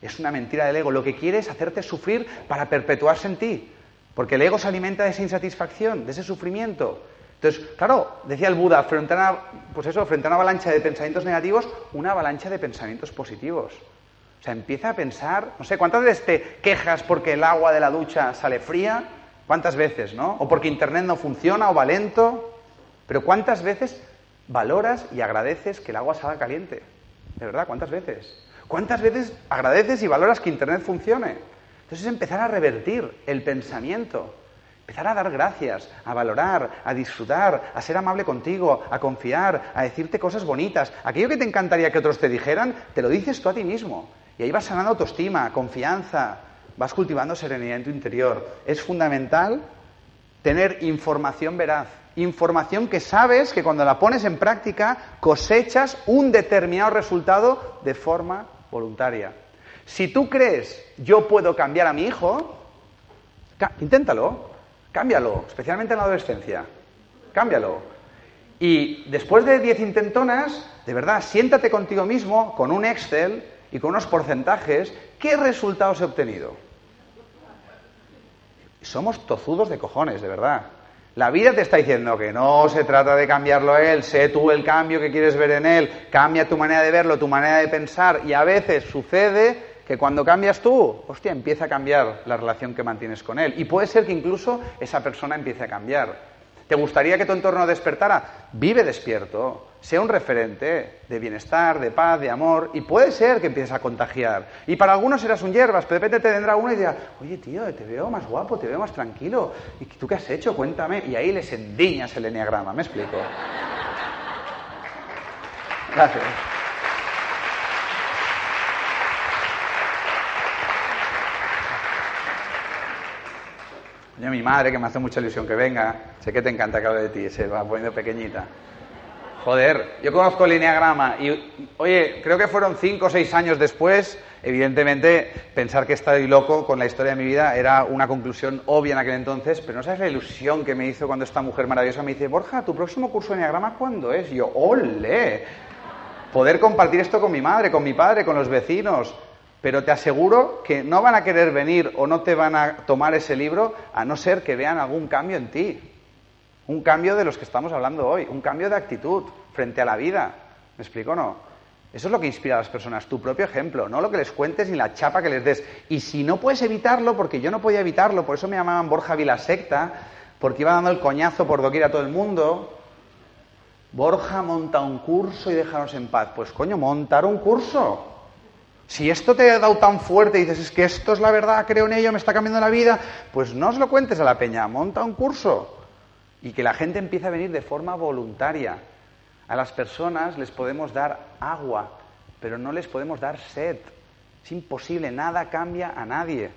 [0.00, 0.90] Es una mentira del ego.
[0.90, 3.72] Lo que quiere es hacerte sufrir para perpetuarse en ti.
[4.14, 7.02] Porque el ego se alimenta de esa insatisfacción, de ese sufrimiento.
[7.40, 9.38] Entonces, claro, decía el Buda, frente a una,
[9.72, 13.72] pues eso, frente a una avalancha de pensamientos negativos, una avalancha de pensamientos positivos.
[14.40, 17.78] O sea, empieza a pensar, no sé, ¿cuántas veces te quejas porque el agua de
[17.78, 19.04] la ducha sale fría?
[19.46, 20.36] ¿Cuántas veces, no?
[20.40, 22.58] O porque Internet no funciona o va lento.
[23.06, 24.00] Pero ¿cuántas veces
[24.48, 26.82] valoras y agradeces que el agua salga caliente?
[27.36, 27.68] ¿De verdad?
[27.68, 28.34] ¿Cuántas veces?
[28.66, 31.36] ¿Cuántas veces agradeces y valoras que Internet funcione?
[31.84, 34.34] Entonces es empezar a revertir el pensamiento,
[34.88, 39.82] empezar a dar gracias, a valorar, a disfrutar, a ser amable contigo, a confiar, a
[39.82, 40.90] decirte cosas bonitas.
[41.04, 44.08] Aquello que te encantaría que otros te dijeran, te lo dices tú a ti mismo.
[44.38, 46.38] Y ahí vas sanando autoestima, confianza,
[46.78, 48.48] vas cultivando serenidad en tu interior.
[48.64, 49.60] Es fundamental
[50.40, 56.88] tener información veraz, información que sabes que cuando la pones en práctica cosechas un determinado
[56.92, 59.34] resultado de forma voluntaria.
[59.84, 62.56] Si tú crees yo puedo cambiar a mi hijo,
[63.80, 64.47] inténtalo,
[64.98, 66.64] cámbialo, especialmente en la adolescencia,
[67.32, 67.78] cámbialo.
[68.58, 73.90] Y después de 10 intentonas, de verdad, siéntate contigo mismo con un Excel y con
[73.90, 76.56] unos porcentajes, ¿qué resultados he obtenido?
[78.82, 80.62] Somos tozudos de cojones, de verdad.
[81.14, 84.50] La vida te está diciendo que no se trata de cambiarlo a él, sé tú
[84.50, 87.68] el cambio que quieres ver en él, cambia tu manera de verlo, tu manera de
[87.68, 92.74] pensar, y a veces sucede que cuando cambias tú, hostia, empieza a cambiar la relación
[92.74, 93.54] que mantienes con él.
[93.56, 96.14] Y puede ser que incluso esa persona empiece a cambiar.
[96.68, 98.48] ¿Te gustaría que tu entorno despertara?
[98.52, 103.46] Vive despierto, sea un referente de bienestar, de paz, de amor, y puede ser que
[103.46, 104.46] empieces a contagiar.
[104.66, 107.38] Y para algunos serás un hierbas, pero de repente te vendrá uno y dirá, oye
[107.38, 110.54] tío, te veo más guapo, te veo más tranquilo, ¿y tú qué has hecho?
[110.54, 111.02] Cuéntame.
[111.08, 113.16] Y ahí les endiñas el enneagrama, ¿me explico?
[115.94, 116.57] Gracias.
[124.20, 127.02] Mi madre, que me hace mucha ilusión que venga, sé que te encanta que hable
[127.02, 128.44] de ti, se va poniendo pequeñita.
[129.44, 134.18] Joder, yo conozco el lineagrama y, oye, creo que fueron cinco o seis años después,
[134.42, 138.92] evidentemente, pensar que estoy loco con la historia de mi vida era una conclusión obvia
[138.94, 142.02] en aquel entonces, pero no sabes la ilusión que me hizo cuando esta mujer maravillosa
[142.02, 144.32] me dice, Borja, ¿tu próximo curso de lineagrama cuándo es?
[144.32, 145.44] Y yo, ¡ole!
[146.32, 149.14] Poder compartir esto con mi madre, con mi padre, con los vecinos,
[149.60, 153.14] pero te aseguro que no van a querer venir o no te van a tomar
[153.14, 155.80] ese libro a no ser que vean algún cambio en ti.
[156.68, 159.96] Un cambio de los que estamos hablando hoy, un cambio de actitud frente a la
[159.96, 160.34] vida.
[160.76, 161.48] ¿Me explico o no?
[161.92, 164.30] Eso es lo que inspira a las personas, tu propio ejemplo, no lo que les
[164.30, 165.64] cuentes ni la chapa que les des.
[165.88, 169.16] Y si no puedes evitarlo, porque yo no podía evitarlo, por eso me llamaban Borja
[169.16, 169.94] Vilasecta,
[170.38, 172.78] porque iba dando el coñazo por doquier a todo el mundo.
[173.90, 176.28] Borja monta un curso y déjanos en paz.
[176.36, 178.07] Pues coño, montar un curso.
[178.88, 181.66] Si esto te ha dado tan fuerte y dices, es que esto es la verdad,
[181.66, 182.98] creo en ello, me está cambiando la vida,
[183.32, 185.76] pues no os lo cuentes a la peña, monta un curso
[186.40, 188.78] y que la gente empiece a venir de forma voluntaria.
[189.46, 191.98] A las personas les podemos dar agua,
[192.40, 193.76] pero no les podemos dar sed.
[194.42, 196.50] Es imposible, nada cambia a nadie.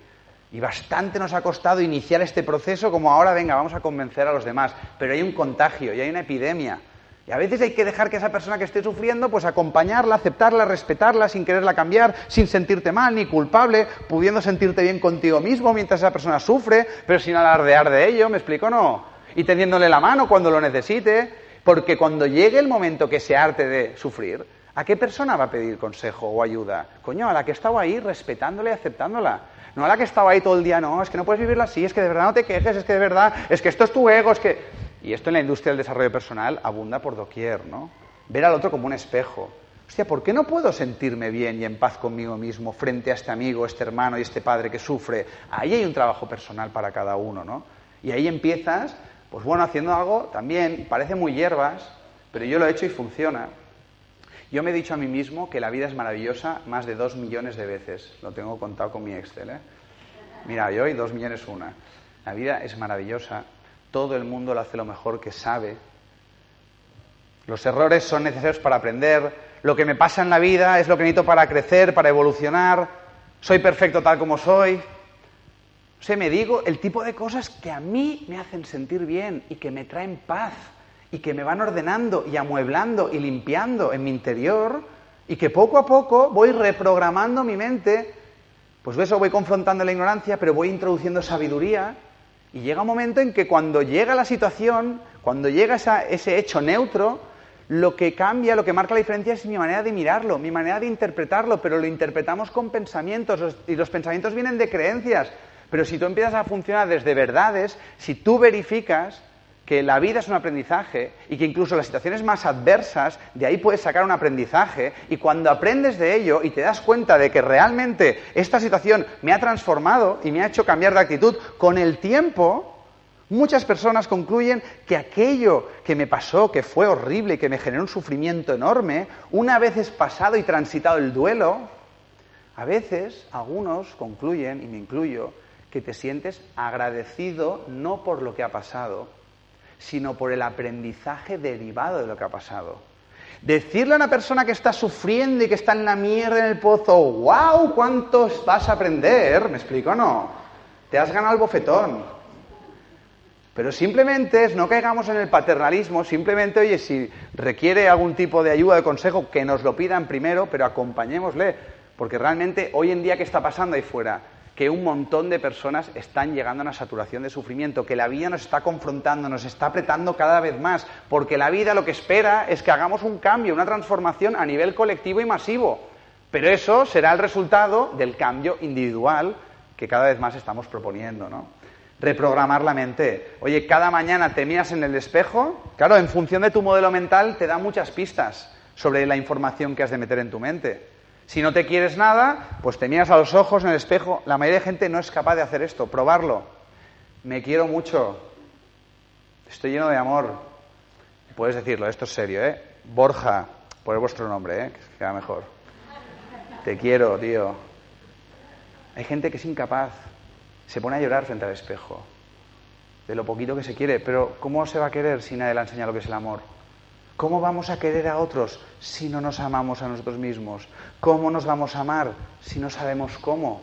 [0.52, 4.32] Y bastante nos ha costado iniciar este proceso como ahora, venga, vamos a convencer a
[4.32, 4.74] los demás.
[4.98, 6.80] Pero hay un contagio y hay una epidemia.
[7.26, 10.64] Y a veces hay que dejar que esa persona que esté sufriendo, pues acompañarla, aceptarla,
[10.64, 16.00] respetarla, sin quererla cambiar, sin sentirte mal ni culpable, pudiendo sentirte bien contigo mismo mientras
[16.00, 19.04] esa persona sufre, pero sin alardear de ello, ¿me explico no?
[19.36, 23.68] Y teniéndole la mano cuando lo necesite, porque cuando llegue el momento que se arte
[23.68, 24.44] de sufrir,
[24.74, 26.86] ¿a qué persona va a pedir consejo o ayuda?
[27.02, 29.42] Coño, a la que estaba ahí respetándola y aceptándola.
[29.76, 31.64] No a la que estaba ahí todo el día, no, es que no puedes vivirla
[31.64, 33.84] así, es que de verdad no te quejes, es que de verdad, es que esto
[33.84, 34.91] es tu ego, es que...
[35.02, 37.90] Y esto en la industria del desarrollo personal abunda por doquier, ¿no?
[38.28, 39.50] Ver al otro como un espejo.
[39.88, 43.30] Hostia, ¿por qué no puedo sentirme bien y en paz conmigo mismo frente a este
[43.30, 45.26] amigo, este hermano y este padre que sufre?
[45.50, 47.64] Ahí hay un trabajo personal para cada uno, ¿no?
[48.02, 48.96] Y ahí empiezas,
[49.30, 51.86] pues bueno, haciendo algo también, parece muy hierbas,
[52.32, 53.48] pero yo lo he hecho y funciona.
[54.52, 57.16] Yo me he dicho a mí mismo que la vida es maravillosa más de dos
[57.16, 58.14] millones de veces.
[58.22, 59.50] Lo tengo contado con mi Excel.
[59.50, 59.58] ¿eh?
[60.44, 61.72] Mira, yo hoy dos millones una.
[62.24, 63.44] La vida es maravillosa.
[63.92, 65.76] Todo el mundo lo hace lo mejor que sabe.
[67.46, 69.52] Los errores son necesarios para aprender.
[69.62, 72.88] Lo que me pasa en la vida es lo que necesito para crecer, para evolucionar.
[73.42, 74.80] Soy perfecto tal como soy.
[76.10, 79.56] O me digo el tipo de cosas que a mí me hacen sentir bien y
[79.56, 80.54] que me traen paz
[81.10, 84.82] y que me van ordenando y amueblando y limpiando en mi interior
[85.28, 88.14] y que poco a poco voy reprogramando mi mente,
[88.82, 91.94] pues eso voy confrontando la ignorancia, pero voy introduciendo sabiduría
[92.52, 97.20] y llega un momento en que cuando llega la situación, cuando llega ese hecho neutro,
[97.68, 100.78] lo que cambia, lo que marca la diferencia es mi manera de mirarlo, mi manera
[100.78, 105.32] de interpretarlo, pero lo interpretamos con pensamientos y los pensamientos vienen de creencias.
[105.70, 109.22] Pero si tú empiezas a funcionar desde verdades, si tú verificas,
[109.64, 113.58] que la vida es un aprendizaje y que incluso las situaciones más adversas, de ahí
[113.58, 117.40] puedes sacar un aprendizaje y cuando aprendes de ello y te das cuenta de que
[117.40, 121.98] realmente esta situación me ha transformado y me ha hecho cambiar de actitud, con el
[121.98, 122.72] tiempo
[123.30, 127.88] muchas personas concluyen que aquello que me pasó, que fue horrible que me generó un
[127.88, 131.68] sufrimiento enorme, una vez es pasado y transitado el duelo,
[132.56, 135.32] a veces algunos concluyen, y me incluyo,
[135.70, 139.08] que te sientes agradecido no por lo que ha pasado,
[139.82, 142.80] sino por el aprendizaje derivado de lo que ha pasado.
[143.42, 146.58] Decirle a una persona que está sufriendo y que está en la mierda en el
[146.58, 149.48] pozo, wow, ¿cuánto vas a aprender?
[149.48, 150.30] ¿Me explico no?
[150.90, 152.04] Te has ganado el bofetón.
[153.54, 158.76] Pero simplemente no caigamos en el paternalismo, simplemente, oye, si requiere algún tipo de ayuda,
[158.76, 161.54] de consejo, que nos lo pidan primero, pero acompañémosle.
[161.96, 164.22] Porque realmente hoy en día, ¿qué está pasando ahí fuera?
[164.62, 168.30] Que un montón de personas están llegando a una saturación de sufrimiento, que la vida
[168.30, 172.46] nos está confrontando, nos está apretando cada vez más, porque la vida lo que espera
[172.48, 175.80] es que hagamos un cambio, una transformación a nivel colectivo y masivo.
[176.30, 179.34] Pero eso será el resultado del cambio individual
[179.76, 181.48] que cada vez más estamos proponiendo, ¿no?
[181.98, 183.32] Reprogramar la mente.
[183.40, 187.36] Oye, cada mañana te miras en el espejo, claro, en función de tu modelo mental
[187.36, 190.92] te da muchas pistas sobre la información que has de meter en tu mente.
[191.26, 194.22] Si no te quieres nada, pues te miras a los ojos en el espejo.
[194.26, 195.86] La mayoría de gente no es capaz de hacer esto.
[195.86, 196.42] Probarlo.
[197.24, 198.18] Me quiero mucho.
[199.48, 200.34] Estoy lleno de amor.
[201.36, 202.60] Puedes decirlo, esto es serio, ¿eh?
[202.84, 203.46] Borja,
[203.84, 204.72] por vuestro nombre, ¿eh?
[204.72, 205.44] Que queda mejor.
[206.64, 207.54] Te quiero, tío.
[208.94, 209.92] Hay gente que es incapaz.
[210.66, 212.02] Se pone a llorar frente al espejo.
[213.08, 214.00] De lo poquito que se quiere.
[214.00, 216.12] Pero ¿cómo se va a querer si nadie le ha enseñado lo que es el
[216.12, 216.40] amor?
[217.22, 220.66] ¿Cómo vamos a querer a otros si no nos amamos a nosotros mismos?
[220.98, 223.62] ¿Cómo nos vamos a amar si no sabemos cómo?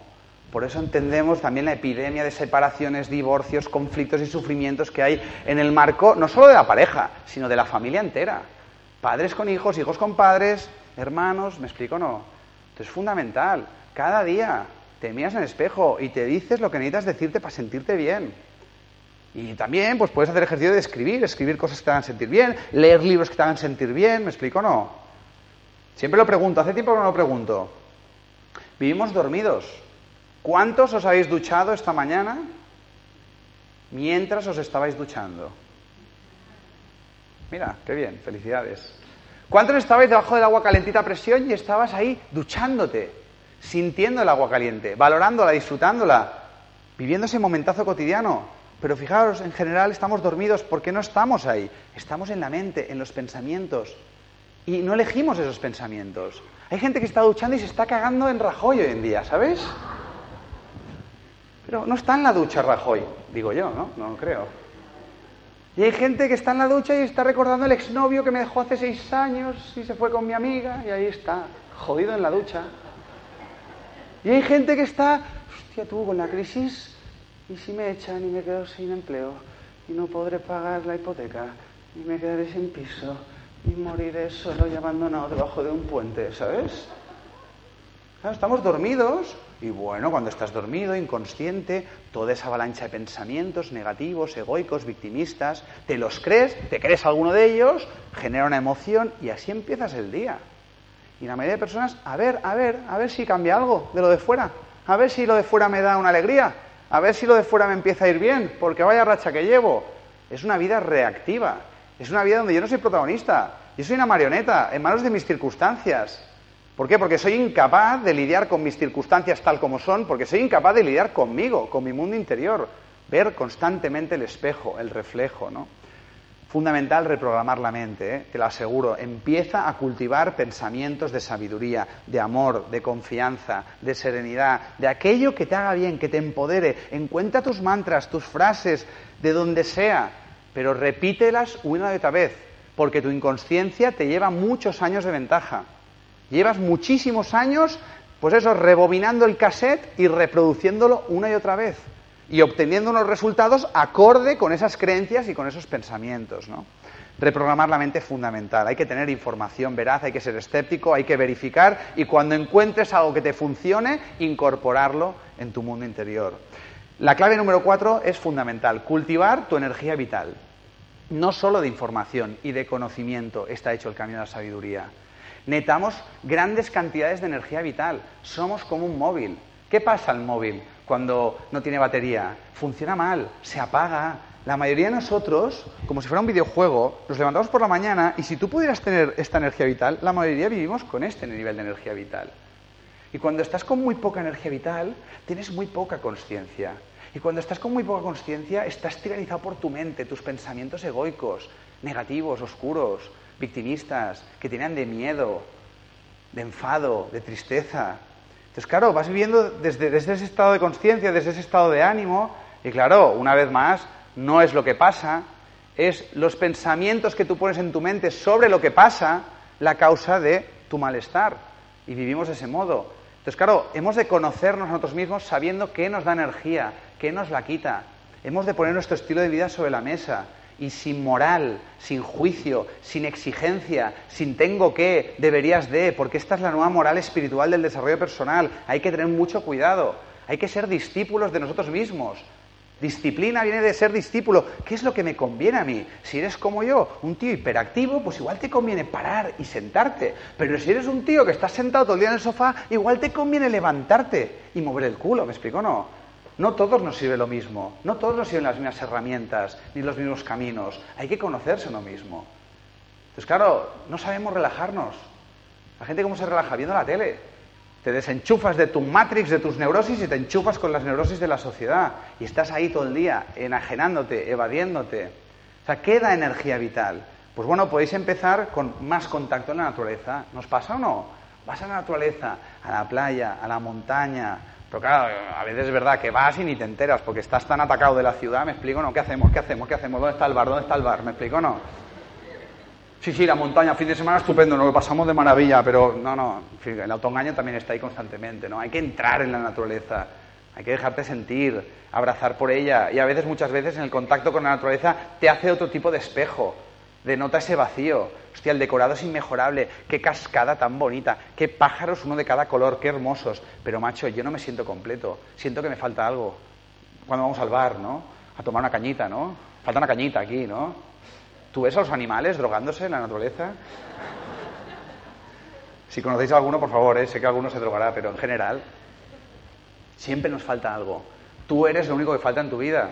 [0.49, 5.59] Por eso entendemos también la epidemia de separaciones, divorcios, conflictos y sufrimientos que hay en
[5.59, 8.43] el marco no solo de la pareja, sino de la familia entera.
[9.01, 12.21] Padres con hijos, hijos con padres, hermanos, ¿me explico o no?
[12.69, 13.67] Esto es fundamental.
[13.93, 14.67] Cada día
[15.01, 18.31] te miras en el espejo y te dices lo que necesitas decirte para sentirte bien.
[19.33, 22.55] Y también pues puedes hacer ejercicio de escribir, escribir cosas que te hagan sentir bien,
[22.71, 24.91] leer libros que te hagan sentir bien, ¿me explico no?
[25.95, 27.71] Siempre lo pregunto, hace tiempo que no lo pregunto.
[28.79, 29.65] Vivimos dormidos.
[30.41, 32.39] ¿Cuántos os habéis duchado esta mañana
[33.91, 35.51] mientras os estabais duchando?
[37.51, 38.93] Mira, qué bien, felicidades.
[39.49, 43.11] ¿Cuántos estabais debajo del agua calentita a presión y estabas ahí duchándote,
[43.59, 46.33] sintiendo el agua caliente, valorándola, disfrutándola,
[46.97, 48.58] viviendo ese momentazo cotidiano?
[48.81, 51.69] Pero fijaros, en general estamos dormidos porque no estamos ahí.
[51.95, 53.95] Estamos en la mente, en los pensamientos.
[54.65, 56.41] Y no elegimos esos pensamientos.
[56.69, 59.59] Hay gente que está duchando y se está cagando en Rajoy hoy en día, ¿sabes?
[61.65, 63.01] Pero no está en la ducha Rajoy,
[63.33, 63.89] digo yo, ¿no?
[63.97, 64.47] No lo creo.
[65.75, 68.39] Y hay gente que está en la ducha y está recordando el exnovio que me
[68.39, 71.45] dejó hace seis años y se fue con mi amiga y ahí está,
[71.77, 72.63] jodido en la ducha.
[74.23, 75.21] Y hay gente que está,
[75.69, 76.95] hostia, tú con la crisis
[77.49, 79.33] ¿Y si me echan y me quedo sin empleo?
[79.87, 81.47] Y no podré pagar la hipoteca.
[81.95, 83.17] Y me quedaré sin piso.
[83.65, 86.87] Y moriré solo y abandonado debajo de un puente, ¿sabes?
[88.29, 94.85] estamos dormidos y bueno, cuando estás dormido, inconsciente, toda esa avalancha de pensamientos negativos, egoicos,
[94.85, 99.93] victimistas, te los crees, te crees alguno de ellos, genera una emoción y así empiezas
[99.93, 100.37] el día.
[101.21, 104.01] Y la mayoría de personas, a ver, a ver, a ver si cambia algo de
[104.01, 104.51] lo de fuera,
[104.85, 106.53] a ver si lo de fuera me da una alegría,
[106.89, 109.45] a ver si lo de fuera me empieza a ir bien, porque vaya racha que
[109.45, 109.85] llevo.
[110.29, 111.57] Es una vida reactiva,
[111.99, 115.09] es una vida donde yo no soy protagonista, yo soy una marioneta en manos de
[115.09, 116.23] mis circunstancias.
[116.75, 116.97] ¿Por qué?
[116.97, 120.83] Porque soy incapaz de lidiar con mis circunstancias tal como son, porque soy incapaz de
[120.83, 122.67] lidiar conmigo, con mi mundo interior,
[123.09, 125.67] ver constantemente el espejo, el reflejo, ¿no?
[126.49, 128.25] Fundamental reprogramar la mente, ¿eh?
[128.31, 128.97] te lo aseguro.
[128.97, 135.45] Empieza a cultivar pensamientos de sabiduría, de amor, de confianza, de serenidad, de aquello que
[135.45, 136.75] te haga bien, que te empodere.
[136.89, 138.87] Encuentra tus mantras, tus frases,
[139.21, 140.09] de donde sea,
[140.51, 142.35] pero repítelas una y otra vez,
[142.75, 145.65] porque tu inconsciencia te lleva muchos años de ventaja.
[146.31, 147.77] Llevas muchísimos años,
[148.19, 151.77] pues eso, rebobinando el cassette y reproduciéndolo una y otra vez
[152.29, 156.47] y obteniendo unos resultados acorde con esas creencias y con esos pensamientos.
[156.47, 156.65] ¿no?
[157.19, 158.67] Reprogramar la mente es fundamental.
[158.67, 162.93] Hay que tener información veraz, hay que ser escéptico, hay que verificar y cuando encuentres
[162.93, 166.39] algo que te funcione, incorporarlo en tu mundo interior.
[166.99, 170.35] La clave número cuatro es fundamental, cultivar tu energía vital.
[171.09, 174.89] No solo de información y de conocimiento está hecho el camino de la sabiduría.
[175.45, 178.01] Necesitamos grandes cantidades de energía vital.
[178.21, 179.39] Somos como un móvil.
[179.69, 180.61] ¿Qué pasa al móvil?
[180.89, 182.35] Cuando no tiene batería.
[182.55, 184.17] Funciona mal, se apaga.
[184.47, 188.23] La mayoría de nosotros, como si fuera un videojuego, nos levantamos por la mañana y
[188.23, 191.93] si tú pudieras tener esta energía vital, la mayoría vivimos con este nivel de energía
[191.93, 192.31] vital.
[193.13, 194.95] Y cuando estás con muy poca energía vital,
[195.27, 196.73] tienes muy poca conciencia.
[197.13, 201.51] Y cuando estás con muy poca conciencia, estás tiralizado por tu mente, tus pensamientos egoicos,
[201.83, 205.43] negativos, oscuros, victimistas, que tienen de miedo,
[206.31, 207.99] de enfado, de tristeza,
[208.49, 212.71] entonces, claro, vas viviendo desde, ese estado de conciencia, desde ese estado de ánimo, y
[212.71, 215.21] claro, una vez más, no es lo que pasa,
[215.77, 219.21] es los pensamientos que tú pones en tu mente sobre lo que pasa
[219.59, 221.37] la causa de tu malestar.
[221.85, 222.91] Y vivimos de ese modo.
[223.19, 227.43] Entonces, claro, hemos de conocernos nosotros mismos sabiendo qué nos da energía, qué nos la
[227.43, 227.83] quita.
[228.23, 230.25] Hemos de poner nuestro estilo de vida sobre la mesa
[230.59, 236.41] y sin moral, sin juicio, sin exigencia, sin tengo que, deberías de, porque esta es
[236.41, 238.51] la nueva moral espiritual del desarrollo personal.
[238.67, 239.95] Hay que tener mucho cuidado.
[240.27, 242.19] Hay que ser discípulos de nosotros mismos.
[242.81, 244.45] Disciplina viene de ser discípulo.
[244.63, 245.85] ¿Qué es lo que me conviene a mí?
[246.03, 250.13] Si eres como yo, un tío hiperactivo, pues igual te conviene parar y sentarte.
[250.37, 252.99] Pero si eres un tío que estás sentado todo el día en el sofá, igual
[252.99, 255.25] te conviene levantarte y mover el culo.
[255.25, 255.98] ¿Me explico no?
[256.39, 259.97] No todos nos sirve lo mismo, no todos nos sirven las mismas herramientas ni los
[259.97, 260.79] mismos caminos.
[260.97, 262.25] Hay que conocerse uno mismo.
[263.09, 264.95] Entonces, claro, no sabemos relajarnos.
[265.81, 267.19] La gente cómo se relaja viendo la tele.
[267.83, 271.27] Te desenchufas de tu matrix, de tus neurosis y te enchufas con las neurosis de
[271.27, 271.91] la sociedad.
[272.21, 275.07] Y estás ahí todo el día, enajenándote, evadiéndote.
[275.63, 277.03] O sea, ¿qué da energía vital?
[277.35, 280.23] Pues bueno, podéis empezar con más contacto en la naturaleza.
[280.31, 281.05] ¿Nos pasa o no?
[281.45, 284.37] Vas a la naturaleza, a la playa, a la montaña,
[284.69, 287.59] pero claro, a veces es verdad que vas y ni te enteras porque estás tan
[287.59, 288.81] atacado de la ciudad, ¿me explico?
[288.81, 288.93] ¿No?
[288.93, 289.31] ¿Qué hacemos?
[289.31, 289.67] ¿Qué hacemos?
[289.67, 289.99] ¿Qué hacemos?
[289.99, 290.47] ¿Dónde está el bar?
[290.47, 291.01] ¿Dónde está el bar?
[291.01, 291.41] ¿Me explico?
[291.41, 291.59] ¿No?
[293.01, 296.15] Sí, sí, la montaña, fin de semana estupendo, nos lo pasamos de maravilla, pero no,
[296.15, 298.59] no, el autoengaño también está ahí constantemente, ¿no?
[298.59, 300.05] Hay que entrar en la naturaleza,
[300.53, 304.33] hay que dejarte sentir, abrazar por ella, y a veces, muchas veces, en el contacto
[304.33, 306.55] con la naturaleza te hace otro tipo de espejo,
[307.03, 308.09] denota ese vacío.
[308.33, 312.79] Hostia, el decorado es inmejorable, qué cascada tan bonita, qué pájaros uno de cada color,
[312.79, 313.41] qué hermosos.
[313.63, 316.37] Pero macho, yo no me siento completo, siento que me falta algo.
[317.07, 318.03] Cuando vamos al bar, ¿no?
[318.37, 319.35] A tomar una cañita, ¿no?
[319.63, 320.75] Falta una cañita aquí, ¿no?
[321.51, 323.51] ¿Tú ves a los animales drogándose en la naturaleza?
[325.89, 327.07] Si conocéis a alguno, por favor, ¿eh?
[327.07, 328.61] sé que alguno se drogará, pero en general,
[329.97, 331.03] siempre nos falta algo.
[331.47, 332.91] Tú eres lo único que falta en tu vida.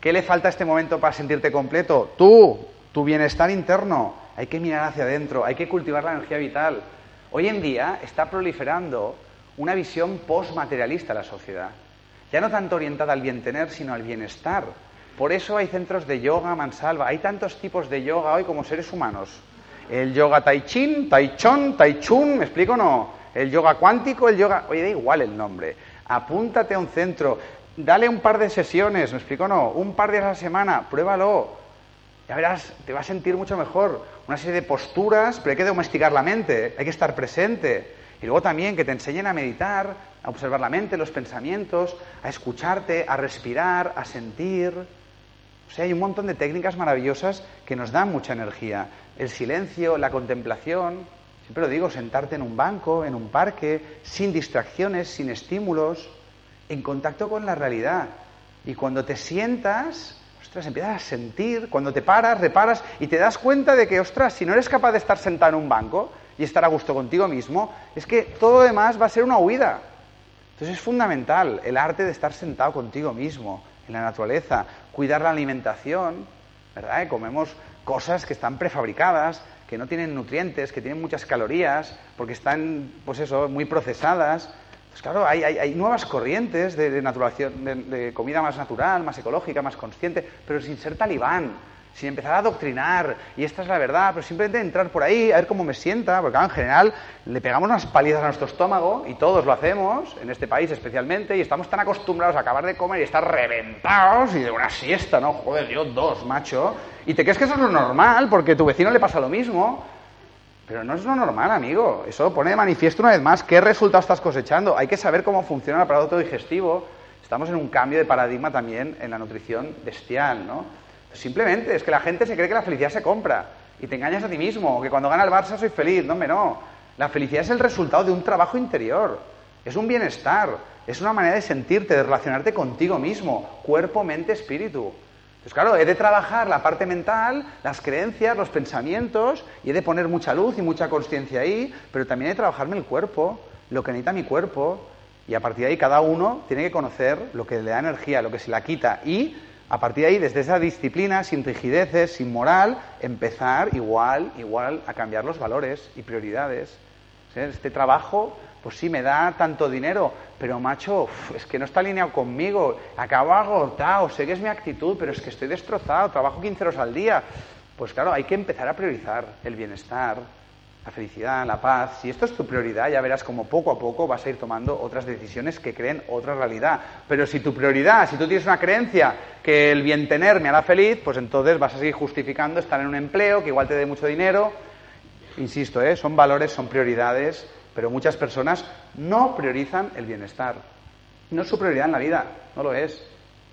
[0.00, 2.12] ¿Qué le falta a este momento para sentirte completo?
[2.16, 2.64] Tú,
[2.94, 4.14] tu bienestar interno.
[4.36, 6.80] Hay que mirar hacia adentro, hay que cultivar la energía vital.
[7.32, 9.16] Hoy en día está proliferando
[9.56, 11.70] una visión postmaterialista de la sociedad.
[12.32, 14.64] Ya no tanto orientada al bien tener, sino al bienestar.
[15.18, 17.08] Por eso hay centros de yoga mansalva.
[17.08, 19.28] Hay tantos tipos de yoga hoy como seres humanos.
[19.90, 23.10] El yoga tai chin, tai chon, tai chun, ¿me explico o no?
[23.34, 24.66] El yoga cuántico, el yoga...
[24.68, 25.76] Oye, da igual el nombre.
[26.06, 27.38] Apúntate a un centro,
[27.76, 29.70] dale un par de sesiones, ¿me explico o no?
[29.70, 31.63] Un par de a la semana, pruébalo
[32.28, 34.04] ya verás, te vas a sentir mucho mejor.
[34.26, 37.94] Una serie de posturas, pero hay que domesticar la mente, hay que estar presente.
[38.22, 42.30] Y luego también que te enseñen a meditar, a observar la mente, los pensamientos, a
[42.30, 44.72] escucharte, a respirar, a sentir.
[45.68, 48.88] O sea, hay un montón de técnicas maravillosas que nos dan mucha energía.
[49.18, 51.06] El silencio, la contemplación,
[51.42, 56.08] siempre lo digo, sentarte en un banco, en un parque, sin distracciones, sin estímulos,
[56.70, 58.08] en contacto con la realidad.
[58.64, 60.18] Y cuando te sientas,
[60.54, 64.34] ostras, empiezas a sentir, cuando te paras, reparas y te das cuenta de que, ostras,
[64.34, 67.26] si no eres capaz de estar sentado en un banco y estar a gusto contigo
[67.26, 69.80] mismo, es que todo lo demás va a ser una huida.
[70.52, 75.30] Entonces es fundamental el arte de estar sentado contigo mismo, en la naturaleza, cuidar la
[75.30, 76.24] alimentación,
[76.72, 77.08] ¿verdad?
[77.08, 77.52] Comemos
[77.82, 83.18] cosas que están prefabricadas, que no tienen nutrientes, que tienen muchas calorías, porque están, pues
[83.18, 84.54] eso, muy procesadas.
[84.94, 90.24] Pues claro, hay, nuevas corrientes de, de, de, comida más natural, más ecológica, más consciente,
[90.46, 91.56] pero sin ser talibán.
[91.94, 95.36] sin empezar a adoctrinar, y esta es la verdad, pero simplemente entrar por ahí, a
[95.36, 99.14] ver cómo me sienta, porque en general le pegamos unas palizas a nuestro estómago, y
[99.14, 103.00] todos lo hacemos, en este país especialmente, y estamos tan acostumbrados a acabar de comer
[103.00, 105.32] y estar reventados, y de una siesta, ¿no?
[105.32, 106.74] Joder, yo dos, macho,
[107.06, 109.28] y te crees que eso es lo normal, porque a tu vecino le pasa lo
[109.28, 109.84] mismo,
[110.66, 112.04] pero no es lo normal, amigo.
[112.08, 114.76] Eso pone de manifiesto una vez más qué resultados estás cosechando.
[114.76, 116.86] Hay que saber cómo funciona el aparato digestivo.
[117.22, 120.64] Estamos en un cambio de paradigma también en la nutrición bestial, ¿no?
[121.12, 123.46] Simplemente es que la gente se cree que la felicidad se compra
[123.80, 126.04] y te engañas a ti mismo, que cuando gana el Barça soy feliz.
[126.04, 126.58] No, hombre, no.
[126.96, 129.20] La felicidad es el resultado de un trabajo interior.
[129.64, 130.50] Es un bienestar.
[130.86, 133.60] Es una manera de sentirte, de relacionarte contigo mismo.
[133.62, 134.92] Cuerpo, mente, espíritu.
[135.44, 139.82] Pues claro, he de trabajar la parte mental, las creencias, los pensamientos, y he de
[139.82, 143.38] poner mucha luz y mucha conciencia ahí, pero también he de trabajarme el cuerpo,
[143.68, 144.80] lo que necesita mi cuerpo,
[145.28, 148.22] y a partir de ahí cada uno tiene que conocer lo que le da energía,
[148.22, 149.36] lo que se la quita, y
[149.68, 154.94] a partir de ahí, desde esa disciplina, sin rigideces, sin moral, empezar igual, igual a
[154.94, 156.74] cambiar los valores y prioridades.
[157.34, 161.06] Este trabajo pues sí, me da tanto dinero, pero macho,
[161.36, 165.20] es que no está alineado conmigo, acabo agotado, sé que es mi actitud, pero es
[165.20, 167.22] que estoy destrozado, trabajo 15 horas al día.
[167.76, 170.16] Pues claro, hay que empezar a priorizar el bienestar,
[170.82, 171.98] la felicidad, la paz.
[172.00, 174.80] Si esto es tu prioridad, ya verás como poco a poco vas a ir tomando
[174.80, 176.80] otras decisiones que creen otra realidad.
[177.06, 180.62] Pero si tu prioridad, si tú tienes una creencia que el bien tener me hará
[180.62, 183.84] feliz, pues entonces vas a seguir justificando estar en un empleo que igual te dé
[183.84, 184.54] mucho dinero.
[185.36, 185.96] Insisto, ¿eh?
[185.96, 188.64] son valores, son prioridades pero muchas personas
[188.94, 190.56] no priorizan el bienestar.
[191.30, 193.02] No es su prioridad en la vida, no lo es.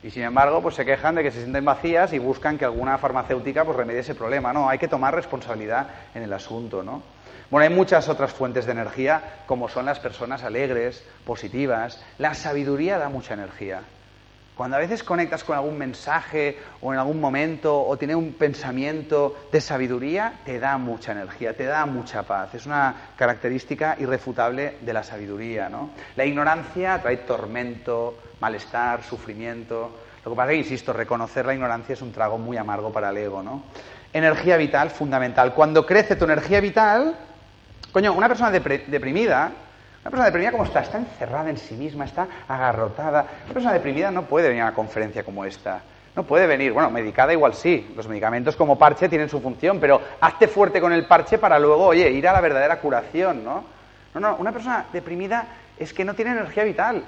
[0.03, 2.97] Y sin embargo, pues se quejan de que se sienten vacías y buscan que alguna
[2.97, 4.51] farmacéutica pues remedie ese problema.
[4.51, 7.03] No, hay que tomar responsabilidad en el asunto, ¿no?
[7.51, 12.01] Bueno, hay muchas otras fuentes de energía, como son las personas alegres, positivas.
[12.17, 13.81] La sabiduría da mucha energía.
[14.61, 19.47] Cuando a veces conectas con algún mensaje o en algún momento o tienes un pensamiento
[19.51, 22.53] de sabiduría, te da mucha energía, te da mucha paz.
[22.53, 25.67] Es una característica irrefutable de la sabiduría.
[25.67, 25.89] ¿no?
[26.15, 29.97] La ignorancia trae tormento, malestar, sufrimiento.
[30.23, 33.09] Lo que pasa es que, insisto, reconocer la ignorancia es un trago muy amargo para
[33.09, 33.41] el ego.
[33.41, 33.63] ¿no?
[34.13, 35.55] Energía vital fundamental.
[35.55, 37.15] Cuando crece tu energía vital,
[37.91, 39.53] coño, una persona deprimida
[40.01, 40.79] una persona deprimida, ¿cómo está?
[40.81, 43.25] Está encerrada en sí misma, está agarrotada.
[43.45, 45.81] Una persona deprimida no puede venir a una conferencia como esta.
[46.15, 50.01] No puede venir, bueno, medicada igual sí, los medicamentos como parche tienen su función, pero
[50.19, 53.63] hazte fuerte con el parche para luego, oye, ir a la verdadera curación, ¿no?
[54.15, 55.47] No, no, una persona deprimida
[55.77, 57.03] es que no tiene energía vital.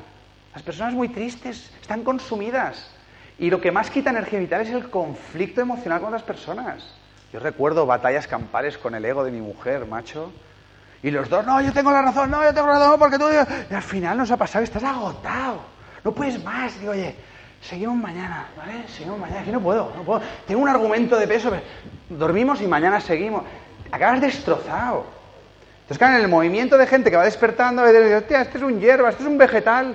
[0.53, 2.91] Las personas muy tristes están consumidas.
[3.39, 6.95] Y lo que más quita energía vital es el conflicto emocional con las personas.
[7.33, 10.31] Yo recuerdo batallas campales con el ego de mi mujer, macho.
[11.03, 13.25] Y los dos, no, yo tengo la razón, no, yo tengo la razón, porque tú...
[13.69, 15.59] Y al final nos ha pasado, estás agotado,
[16.01, 16.79] no puedes más.
[16.79, 17.13] Digo, oye,
[17.61, 18.87] seguimos mañana, ¿vale?
[18.87, 20.21] Seguimos mañana, aquí no puedo, no puedo.
[20.47, 21.51] Tengo un argumento de peso,
[22.07, 23.43] dormimos y mañana seguimos.
[23.91, 25.05] Acabas destrozado.
[25.81, 29.09] Entonces, claro, en el movimiento de gente que va despertando, hostia, este es un hierba,
[29.09, 29.93] este es un vegetal.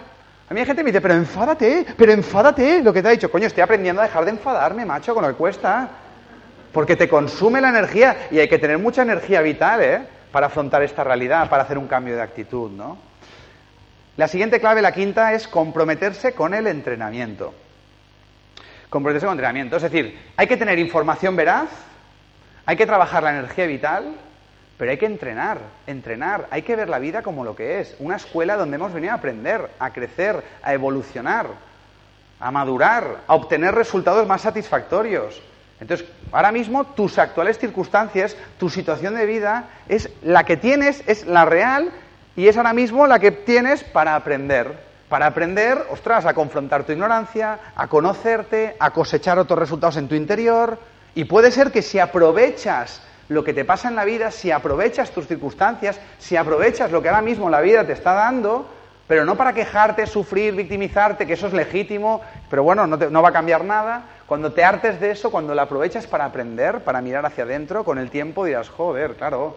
[0.50, 3.12] A mí hay gente que me dice, pero enfádate, pero enfádate, lo que te ha
[3.12, 3.30] dicho.
[3.30, 5.88] Coño, estoy aprendiendo a dejar de enfadarme, macho, con lo que cuesta.
[6.70, 10.17] Porque te consume la energía y hay que tener mucha energía vital, ¿eh?
[10.32, 12.98] Para afrontar esta realidad, para hacer un cambio de actitud, ¿no?
[14.16, 17.54] La siguiente clave, la quinta, es comprometerse con el entrenamiento.
[18.90, 19.76] Comprometerse con el entrenamiento.
[19.76, 21.68] Es decir, hay que tener información veraz,
[22.66, 24.16] hay que trabajar la energía vital,
[24.76, 28.16] pero hay que entrenar, entrenar, hay que ver la vida como lo que es, una
[28.16, 31.48] escuela donde hemos venido a aprender, a crecer, a evolucionar,
[32.40, 35.42] a madurar, a obtener resultados más satisfactorios.
[35.80, 41.26] Entonces, ahora mismo tus actuales circunstancias, tu situación de vida es la que tienes, es
[41.26, 41.90] la real
[42.36, 44.86] y es ahora mismo la que tienes para aprender.
[45.08, 50.14] Para aprender, ostras, a confrontar tu ignorancia, a conocerte, a cosechar otros resultados en tu
[50.14, 50.78] interior.
[51.14, 55.10] Y puede ser que si aprovechas lo que te pasa en la vida, si aprovechas
[55.10, 58.68] tus circunstancias, si aprovechas lo que ahora mismo la vida te está dando,
[59.06, 62.20] pero no para quejarte, sufrir, victimizarte, que eso es legítimo,
[62.50, 65.62] pero bueno, no, no va a cambiar nada, cuando te hartes de eso, cuando lo
[65.62, 69.56] aprovechas para aprender, para mirar hacia adentro, con el tiempo dirás, joder, claro,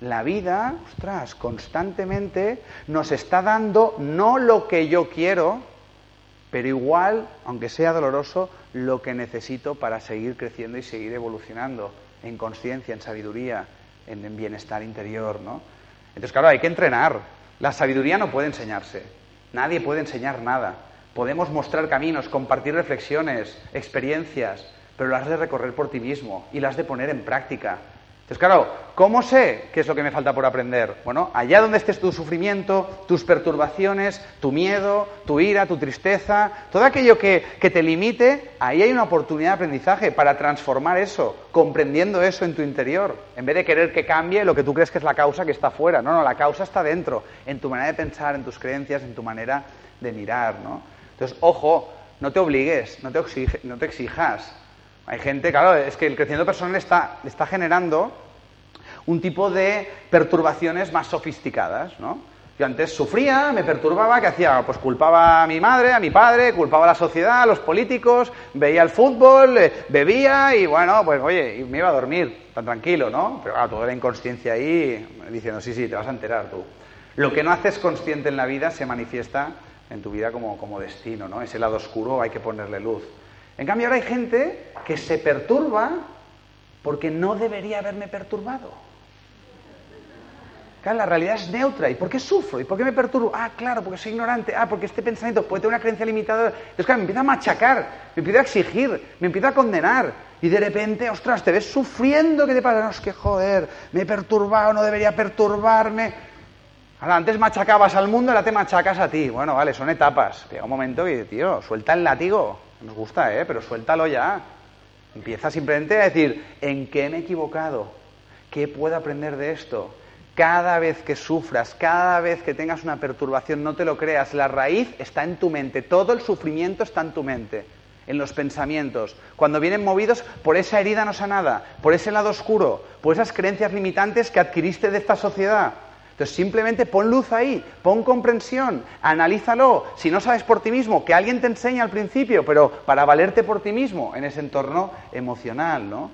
[0.00, 5.58] la vida, ostras, constantemente nos está dando no lo que yo quiero,
[6.52, 11.92] pero igual, aunque sea doloroso, lo que necesito para seguir creciendo y seguir evolucionando
[12.22, 13.66] en conciencia, en sabiduría,
[14.06, 15.60] en, bienestar interior, ¿no?
[16.10, 17.18] Entonces, claro, hay que entrenar.
[17.58, 19.02] La sabiduría no puede enseñarse.
[19.52, 20.76] Nadie puede enseñar nada.
[21.14, 24.66] Podemos mostrar caminos, compartir reflexiones, experiencias,
[24.96, 27.78] pero las de recorrer por ti mismo y las de poner en práctica.
[28.24, 30.94] Entonces, claro, ¿cómo sé qué es lo que me falta por aprender?
[31.04, 36.84] Bueno, allá donde estés tu sufrimiento, tus perturbaciones, tu miedo, tu ira, tu tristeza, todo
[36.84, 42.22] aquello que, que, te limite, ahí hay una oportunidad de aprendizaje para transformar eso, comprendiendo
[42.22, 44.96] eso en tu interior, en vez de querer que cambie lo que tú crees que
[44.96, 46.00] es la causa que está fuera.
[46.00, 49.14] No, no, la causa está dentro, en tu manera de pensar, en tus creencias, en
[49.14, 49.64] tu manera
[50.00, 50.93] de mirar, ¿no?
[51.14, 53.20] Entonces, ojo, no te obligues, no te,
[53.64, 54.54] no te exijas.
[55.06, 58.12] Hay gente, claro, es que el crecimiento personal está, está generando
[59.06, 62.18] un tipo de perturbaciones más sofisticadas, ¿no?
[62.56, 64.62] Yo antes sufría, me perturbaba, ¿qué hacía?
[64.64, 68.32] Pues culpaba a mi madre, a mi padre, culpaba a la sociedad, a los políticos,
[68.54, 73.10] veía el fútbol, eh, bebía y bueno, pues oye, me iba a dormir, tan tranquilo,
[73.10, 73.40] ¿no?
[73.42, 76.64] Pero claro, toda la inconsciencia ahí diciendo, sí, sí, te vas a enterar tú.
[77.16, 79.48] Lo que no haces consciente en la vida se manifiesta
[79.90, 81.42] en tu vida como, como destino, ¿no?
[81.42, 83.02] Ese lado oscuro hay que ponerle luz.
[83.56, 85.90] En cambio, ahora hay gente que se perturba
[86.82, 88.84] porque no debería haberme perturbado.
[90.84, 91.88] Claro, la realidad es neutra.
[91.88, 92.60] ¿Y por qué sufro?
[92.60, 93.32] ¿Y por qué me perturbo?
[93.34, 94.54] Ah, claro, porque soy ignorante.
[94.54, 96.48] Ah, porque este pensamiento puede tener una creencia limitada.
[96.48, 100.12] Entonces, claro, me empieza a machacar, me empieza a exigir, me empieza a condenar.
[100.42, 102.46] Y de repente, ostras, te ves sufriendo.
[102.46, 102.84] ¿Qué te pasa?
[102.84, 106.12] No, es que joder, me he perturbado, no debería perturbarme.
[107.00, 109.28] Ahora, antes machacabas al mundo, ahora te machacas a ti.
[109.28, 110.46] Bueno, vale, son etapas.
[110.50, 112.58] Llega un momento que, tío, suelta el látigo.
[112.80, 113.44] Nos gusta, ¿eh?
[113.44, 114.40] Pero suéltalo ya.
[115.14, 117.88] Empieza simplemente a decir, ¿en qué me he equivocado?
[118.50, 119.94] ¿Qué puedo aprender de esto?
[120.34, 124.48] Cada vez que sufras, cada vez que tengas una perturbación, no te lo creas, la
[124.48, 127.64] raíz está en tu mente, todo el sufrimiento está en tu mente,
[128.08, 129.14] en los pensamientos.
[129.36, 133.72] Cuando vienen movidos por esa herida no sanada, por ese lado oscuro, por esas creencias
[133.72, 135.74] limitantes que adquiriste de esta sociedad,
[136.14, 139.84] entonces simplemente pon luz ahí, pon comprensión, analízalo.
[139.96, 143.42] Si no sabes por ti mismo, que alguien te enseñe al principio, pero para valerte
[143.42, 146.12] por ti mismo en ese entorno emocional, ¿no?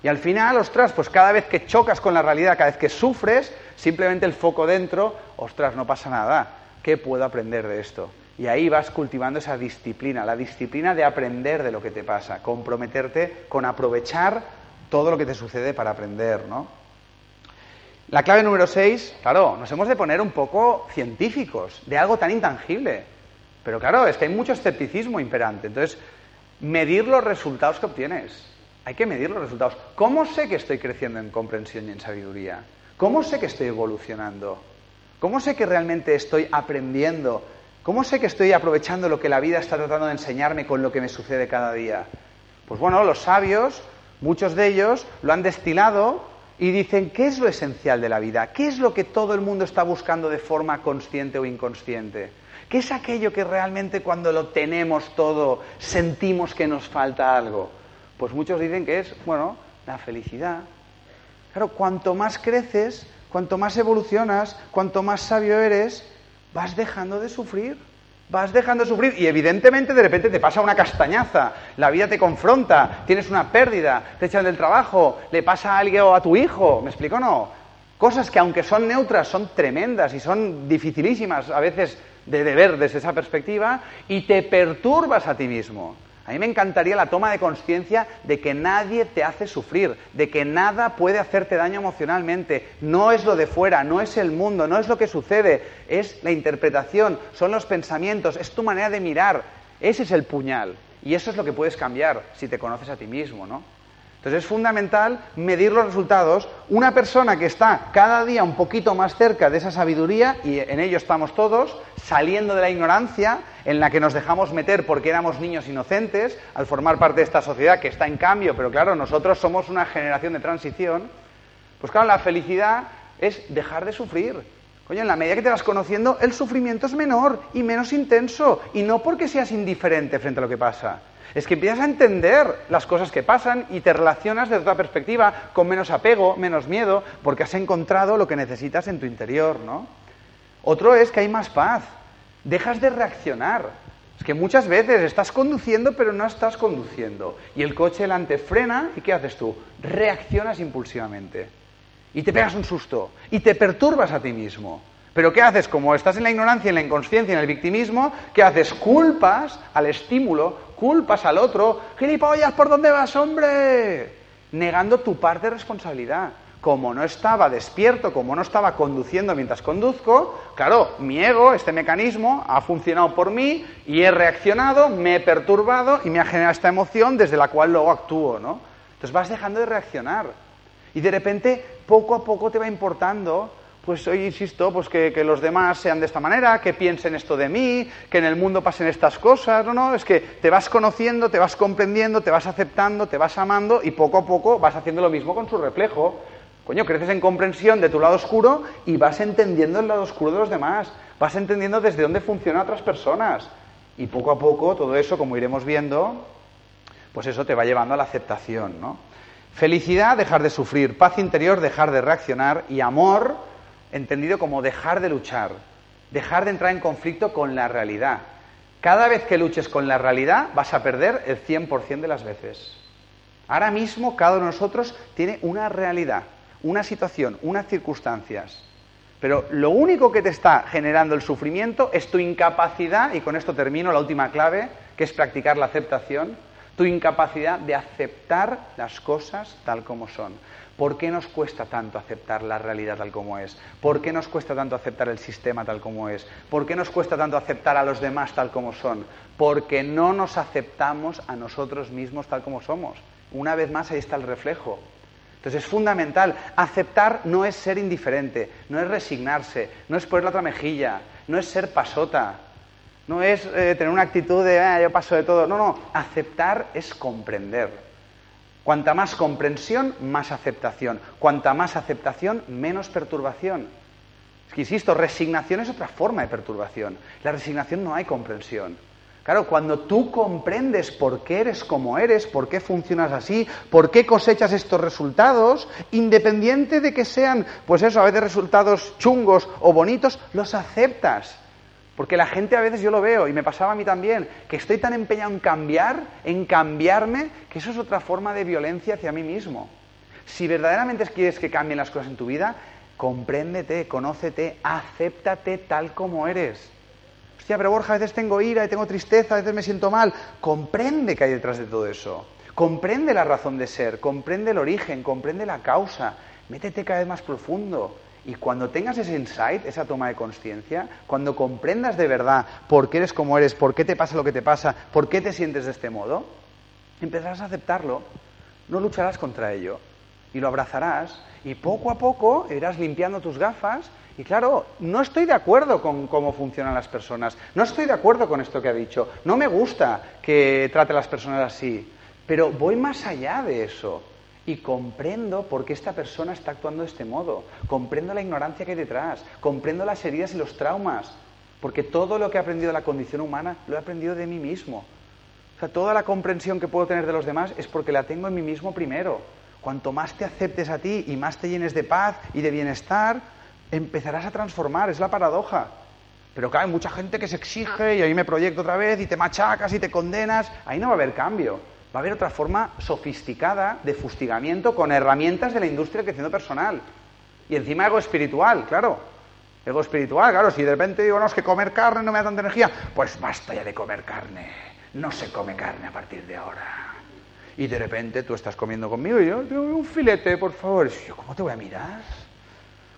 [0.00, 2.88] Y al final, ostras, pues cada vez que chocas con la realidad, cada vez que
[2.88, 6.46] sufres, simplemente el foco dentro, ostras, no pasa nada.
[6.80, 8.10] ¿Qué puedo aprender de esto?
[8.38, 12.44] Y ahí vas cultivando esa disciplina, la disciplina de aprender de lo que te pasa,
[12.44, 14.44] comprometerte con aprovechar
[14.88, 16.81] todo lo que te sucede para aprender, ¿no?
[18.12, 22.30] La clave número 6, claro, nos hemos de poner un poco científicos de algo tan
[22.30, 23.04] intangible.
[23.64, 25.68] Pero claro, es que hay mucho escepticismo imperante.
[25.68, 25.96] Entonces,
[26.60, 28.46] medir los resultados que obtienes.
[28.84, 29.78] Hay que medir los resultados.
[29.94, 32.64] ¿Cómo sé que estoy creciendo en comprensión y en sabiduría?
[32.98, 34.62] ¿Cómo sé que estoy evolucionando?
[35.18, 37.42] ¿Cómo sé que realmente estoy aprendiendo?
[37.82, 40.92] ¿Cómo sé que estoy aprovechando lo que la vida está tratando de enseñarme con lo
[40.92, 42.04] que me sucede cada día?
[42.68, 43.82] Pues bueno, los sabios,
[44.20, 46.30] muchos de ellos, lo han destilado
[46.62, 48.52] y dicen, ¿qué es lo esencial de la vida?
[48.52, 52.30] ¿Qué es lo que todo el mundo está buscando de forma consciente o inconsciente?
[52.68, 57.68] ¿Qué es aquello que realmente cuando lo tenemos todo sentimos que nos falta algo?
[58.16, 59.56] Pues muchos dicen que es, bueno,
[59.88, 60.60] la felicidad.
[61.52, 66.08] Claro, cuanto más creces, cuanto más evolucionas, cuanto más sabio eres,
[66.54, 67.76] vas dejando de sufrir
[68.28, 72.18] vas dejando de sufrir y evidentemente de repente te pasa una castañaza, la vida te
[72.18, 76.36] confronta, tienes una pérdida, te echan del trabajo, le pasa a alguien o a tu
[76.36, 77.48] hijo, ¿me explico no?
[77.98, 82.98] Cosas que aunque son neutras son tremendas y son dificilísimas a veces de ver desde
[82.98, 85.96] esa perspectiva y te perturbas a ti mismo.
[86.24, 90.30] A mí me encantaría la toma de conciencia de que nadie te hace sufrir, de
[90.30, 92.68] que nada puede hacerte daño emocionalmente.
[92.80, 96.22] No es lo de fuera, no es el mundo, no es lo que sucede, es
[96.22, 99.42] la interpretación, son los pensamientos, es tu manera de mirar.
[99.80, 100.76] Ese es el puñal.
[101.02, 103.64] Y eso es lo que puedes cambiar si te conoces a ti mismo, ¿no?
[104.18, 106.48] Entonces es fundamental medir los resultados.
[106.68, 110.78] Una persona que está cada día un poquito más cerca de esa sabiduría, y en
[110.78, 115.40] ello estamos todos, saliendo de la ignorancia en la que nos dejamos meter porque éramos
[115.40, 119.38] niños inocentes, al formar parte de esta sociedad que está en cambio, pero claro, nosotros
[119.38, 121.10] somos una generación de transición,
[121.80, 122.84] pues claro, la felicidad
[123.18, 124.42] es dejar de sufrir.
[124.86, 128.60] Coño, en la medida que te vas conociendo, el sufrimiento es menor y menos intenso,
[128.74, 131.00] y no porque seas indiferente frente a lo que pasa
[131.34, 135.32] es que empiezas a entender las cosas que pasan y te relacionas desde otra perspectiva,
[135.52, 139.86] con menos apego, menos miedo, porque has encontrado lo que necesitas en tu interior, ¿no?
[140.62, 141.82] Otro es que hay más paz.
[142.44, 143.70] Dejas de reaccionar.
[144.18, 147.38] Es que muchas veces estás conduciendo, pero no estás conduciendo.
[147.56, 149.56] Y el coche delante frena, ¿y qué haces tú?
[149.82, 151.48] Reaccionas impulsivamente.
[152.14, 153.10] Y te pegas un susto.
[153.30, 154.82] Y te perturbas a ti mismo.
[155.14, 155.68] Pero ¿qué haces?
[155.68, 158.72] Como estás en la ignorancia, en la inconsciencia, en el victimismo, ¿qué haces?
[158.72, 161.80] Culpas al estímulo, culpas al otro.
[161.98, 164.12] Gilipollas, ¿por dónde vas, hombre?
[164.52, 166.30] Negando tu parte de responsabilidad.
[166.62, 172.44] Como no estaba despierto, como no estaba conduciendo mientras conduzco, claro, mi ego, este mecanismo,
[172.46, 176.68] ha funcionado por mí y he reaccionado, me he perturbado y me ha generado esta
[176.68, 178.60] emoción desde la cual luego actúo, ¿no?
[178.92, 180.26] Entonces vas dejando de reaccionar.
[180.94, 183.50] Y de repente, poco a poco te va importando
[183.84, 187.36] pues hoy insisto, pues que, que, los demás sean de esta manera, que piensen esto
[187.36, 190.68] de mí, que en el mundo pasen estas cosas, no, no, es que te vas
[190.68, 194.76] conociendo, te vas comprendiendo, te vas aceptando, te vas amando y poco a poco vas
[194.76, 196.20] haciendo lo mismo con su reflejo.
[196.66, 200.38] Coño, creces en comprensión de tu lado oscuro y vas entendiendo el lado oscuro de
[200.38, 203.48] los demás, vas entendiendo desde dónde funcionan otras personas.
[203.98, 206.24] Y poco a poco todo eso, como iremos viendo,
[207.12, 208.96] pues eso te va llevando a la aceptación, ¿no?
[209.54, 213.36] Felicidad, dejar de sufrir, paz interior, dejar de reaccionar y amor,
[213.90, 215.50] entendido como dejar de luchar,
[216.10, 218.20] dejar de entrar en conflicto con la realidad.
[218.80, 222.76] Cada vez que luches con la realidad vas a perder el 100% de las veces.
[223.46, 226.22] Ahora mismo cada uno de nosotros tiene una realidad,
[226.62, 228.62] una situación, unas circunstancias.
[229.20, 233.54] Pero lo único que te está generando el sufrimiento es tu incapacidad, y con esto
[233.54, 236.36] termino la última clave, que es practicar la aceptación,
[236.76, 240.32] tu incapacidad de aceptar las cosas tal como son.
[240.76, 243.56] ¿Por qué nos cuesta tanto aceptar la realidad tal como es?
[243.80, 246.26] ¿Por qué nos cuesta tanto aceptar el sistema tal como es?
[246.50, 249.04] ¿Por qué nos cuesta tanto aceptar a los demás tal como son?
[249.36, 252.98] Porque no nos aceptamos a nosotros mismos tal como somos.
[253.32, 254.80] Una vez más ahí está el reflejo.
[255.42, 256.36] Entonces es fundamental.
[256.54, 261.36] Aceptar no es ser indiferente, no es resignarse, no es poner la otra mejilla, no
[261.36, 262.36] es ser pasota,
[263.08, 265.48] no es eh, tener una actitud de ah, yo paso de todo.
[265.48, 265.80] No, no.
[265.92, 267.70] Aceptar es comprender.
[268.62, 271.00] Cuanta más comprensión, más aceptación.
[271.18, 273.66] Cuanta más aceptación, menos perturbación.
[274.46, 276.96] Es que, insisto, resignación es otra forma de perturbación.
[277.24, 278.78] La resignación no hay comprensión.
[279.22, 284.04] Claro, cuando tú comprendes por qué eres como eres, por qué funcionas así, por qué
[284.04, 290.18] cosechas estos resultados, independiente de que sean, pues eso, a veces resultados chungos o bonitos,
[290.32, 291.38] los aceptas.
[291.96, 294.56] Porque la gente a veces yo lo veo, y me pasaba a mí también, que
[294.56, 299.12] estoy tan empeñado en cambiar, en cambiarme, que eso es otra forma de violencia hacia
[299.12, 299.68] mí mismo.
[300.26, 302.56] Si verdaderamente quieres que cambien las cosas en tu vida,
[302.96, 306.71] compréndete, conócete, acéptate tal como eres.
[307.42, 310.14] Hostia, pero Borja, a veces tengo ira y tengo tristeza, a veces me siento mal.
[310.40, 312.24] Comprende que hay detrás de todo eso.
[312.54, 316.14] Comprende la razón de ser, comprende el origen, comprende la causa.
[316.48, 317.96] Métete cada vez más profundo.
[318.24, 322.98] Y cuando tengas ese insight, esa toma de conciencia, cuando comprendas de verdad por qué
[322.98, 325.64] eres como eres, por qué te pasa lo que te pasa, por qué te sientes
[325.64, 326.24] de este modo,
[327.00, 328.02] empezarás a aceptarlo,
[328.68, 329.80] no lucharás contra ello
[330.32, 335.24] y lo abrazarás y poco a poco irás limpiando tus gafas y claro, no estoy
[335.24, 338.74] de acuerdo con cómo funcionan las personas, no estoy de acuerdo con esto que ha
[338.74, 341.90] dicho, no me gusta que trate a las personas así,
[342.26, 344.02] pero voy más allá de eso
[344.44, 348.72] y comprendo por qué esta persona está actuando de este modo, comprendo la ignorancia que
[348.72, 351.12] hay detrás, comprendo las heridas y los traumas,
[351.60, 354.38] porque todo lo que he aprendido de la condición humana lo he aprendido de mí
[354.38, 354.84] mismo.
[355.56, 358.26] O sea, toda la comprensión que puedo tener de los demás es porque la tengo
[358.26, 359.20] en mí mismo primero.
[359.60, 363.20] Cuanto más te aceptes a ti y más te llenes de paz y de bienestar,
[363.72, 365.66] empezarás a transformar, es la paradoja.
[366.32, 369.08] Pero claro, hay mucha gente que se exige y ahí me proyecto otra vez y
[369.08, 372.30] te machacas y te condenas, ahí no va a haber cambio va a haber otra
[372.30, 376.80] forma sofisticada de fustigamiento con herramientas de la industria del crecimiento personal.
[377.48, 378.98] Y encima ego espiritual, claro.
[379.64, 380.50] Ego espiritual, claro.
[380.50, 383.20] Si de repente digo, no, es que comer carne no me da tanta energía, pues
[383.20, 384.50] basta ya de comer carne.
[384.94, 386.94] No se come carne a partir de ahora.
[387.58, 390.86] Y de repente tú estás comiendo conmigo y yo, un filete, por favor.
[390.86, 392.00] Y yo, ¿cómo te voy a mirar?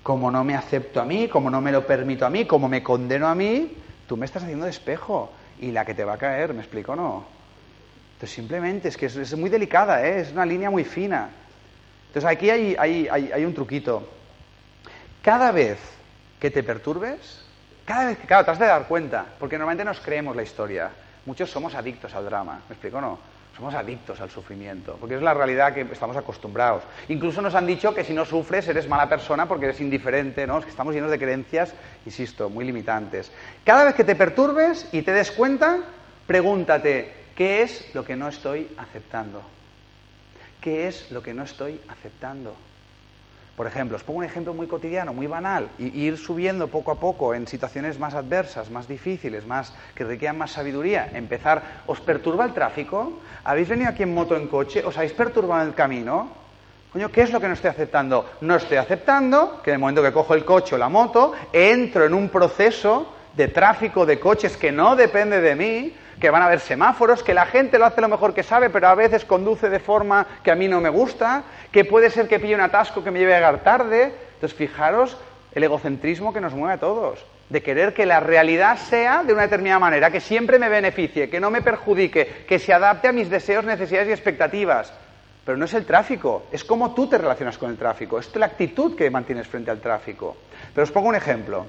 [0.04, 2.82] Como no me acepto a mí, como no me lo permito a mí, como me
[2.82, 3.76] condeno a mí,
[4.06, 5.32] tú me estás haciendo de espejo.
[5.60, 7.24] Y la que te va a caer, ¿me explico o no?
[8.12, 10.20] Entonces simplemente es que es, muy delicada, ¿eh?
[10.20, 11.30] es una línea muy fina.
[12.08, 14.06] Entonces aquí hay, hay, un truquito.
[15.22, 15.78] Cada vez
[16.38, 17.42] que te perturbes,
[17.84, 20.90] cada vez que, claro, te has de dar cuenta, porque normalmente nos creemos la historia.
[21.26, 23.18] Muchos somos adictos al drama, ¿me explico no?
[23.56, 26.82] Somos adictos al sufrimiento, porque es la realidad que estamos acostumbrados.
[27.08, 30.58] Incluso nos han dicho que si no sufres eres mala persona porque eres indiferente, ¿no?
[30.58, 31.74] Es que estamos llenos de creencias,
[32.04, 33.30] insisto, muy limitantes.
[33.64, 35.78] Cada vez que te perturbes y te des cuenta,
[36.26, 39.42] pregúntate, ¿Qué es lo que no estoy aceptando?
[40.60, 42.54] ¿Qué es lo que no estoy aceptando?
[43.56, 46.96] Por ejemplo, os pongo un ejemplo muy cotidiano, muy banal, y ir subiendo poco a
[46.96, 51.10] poco en situaciones más adversas, más difíciles, más que requieran más sabiduría.
[51.14, 53.20] Empezar, ¿os perturba el tráfico?
[53.44, 54.82] ¿Habéis venido aquí en moto, en coche?
[54.84, 56.30] ¿Os habéis perturbado el camino?
[56.92, 58.28] Coño, ¿qué es lo que no estoy aceptando?
[58.40, 62.04] No estoy aceptando que en el momento que cojo el coche o la moto, entro
[62.04, 66.46] en un proceso de tráfico de coches que no depende de mí, que van a
[66.46, 69.68] haber semáforos, que la gente lo hace lo mejor que sabe, pero a veces conduce
[69.70, 73.02] de forma que a mí no me gusta, que puede ser que pille un atasco
[73.02, 74.14] que me lleve a llegar tarde.
[74.34, 75.16] Entonces, fijaros
[75.54, 79.42] el egocentrismo que nos mueve a todos, de querer que la realidad sea de una
[79.42, 83.30] determinada manera, que siempre me beneficie, que no me perjudique, que se adapte a mis
[83.30, 84.92] deseos, necesidades y expectativas.
[85.44, 88.46] Pero no es el tráfico, es cómo tú te relacionas con el tráfico, es la
[88.46, 90.36] actitud que mantienes frente al tráfico.
[90.74, 91.66] Pero os pongo un ejemplo.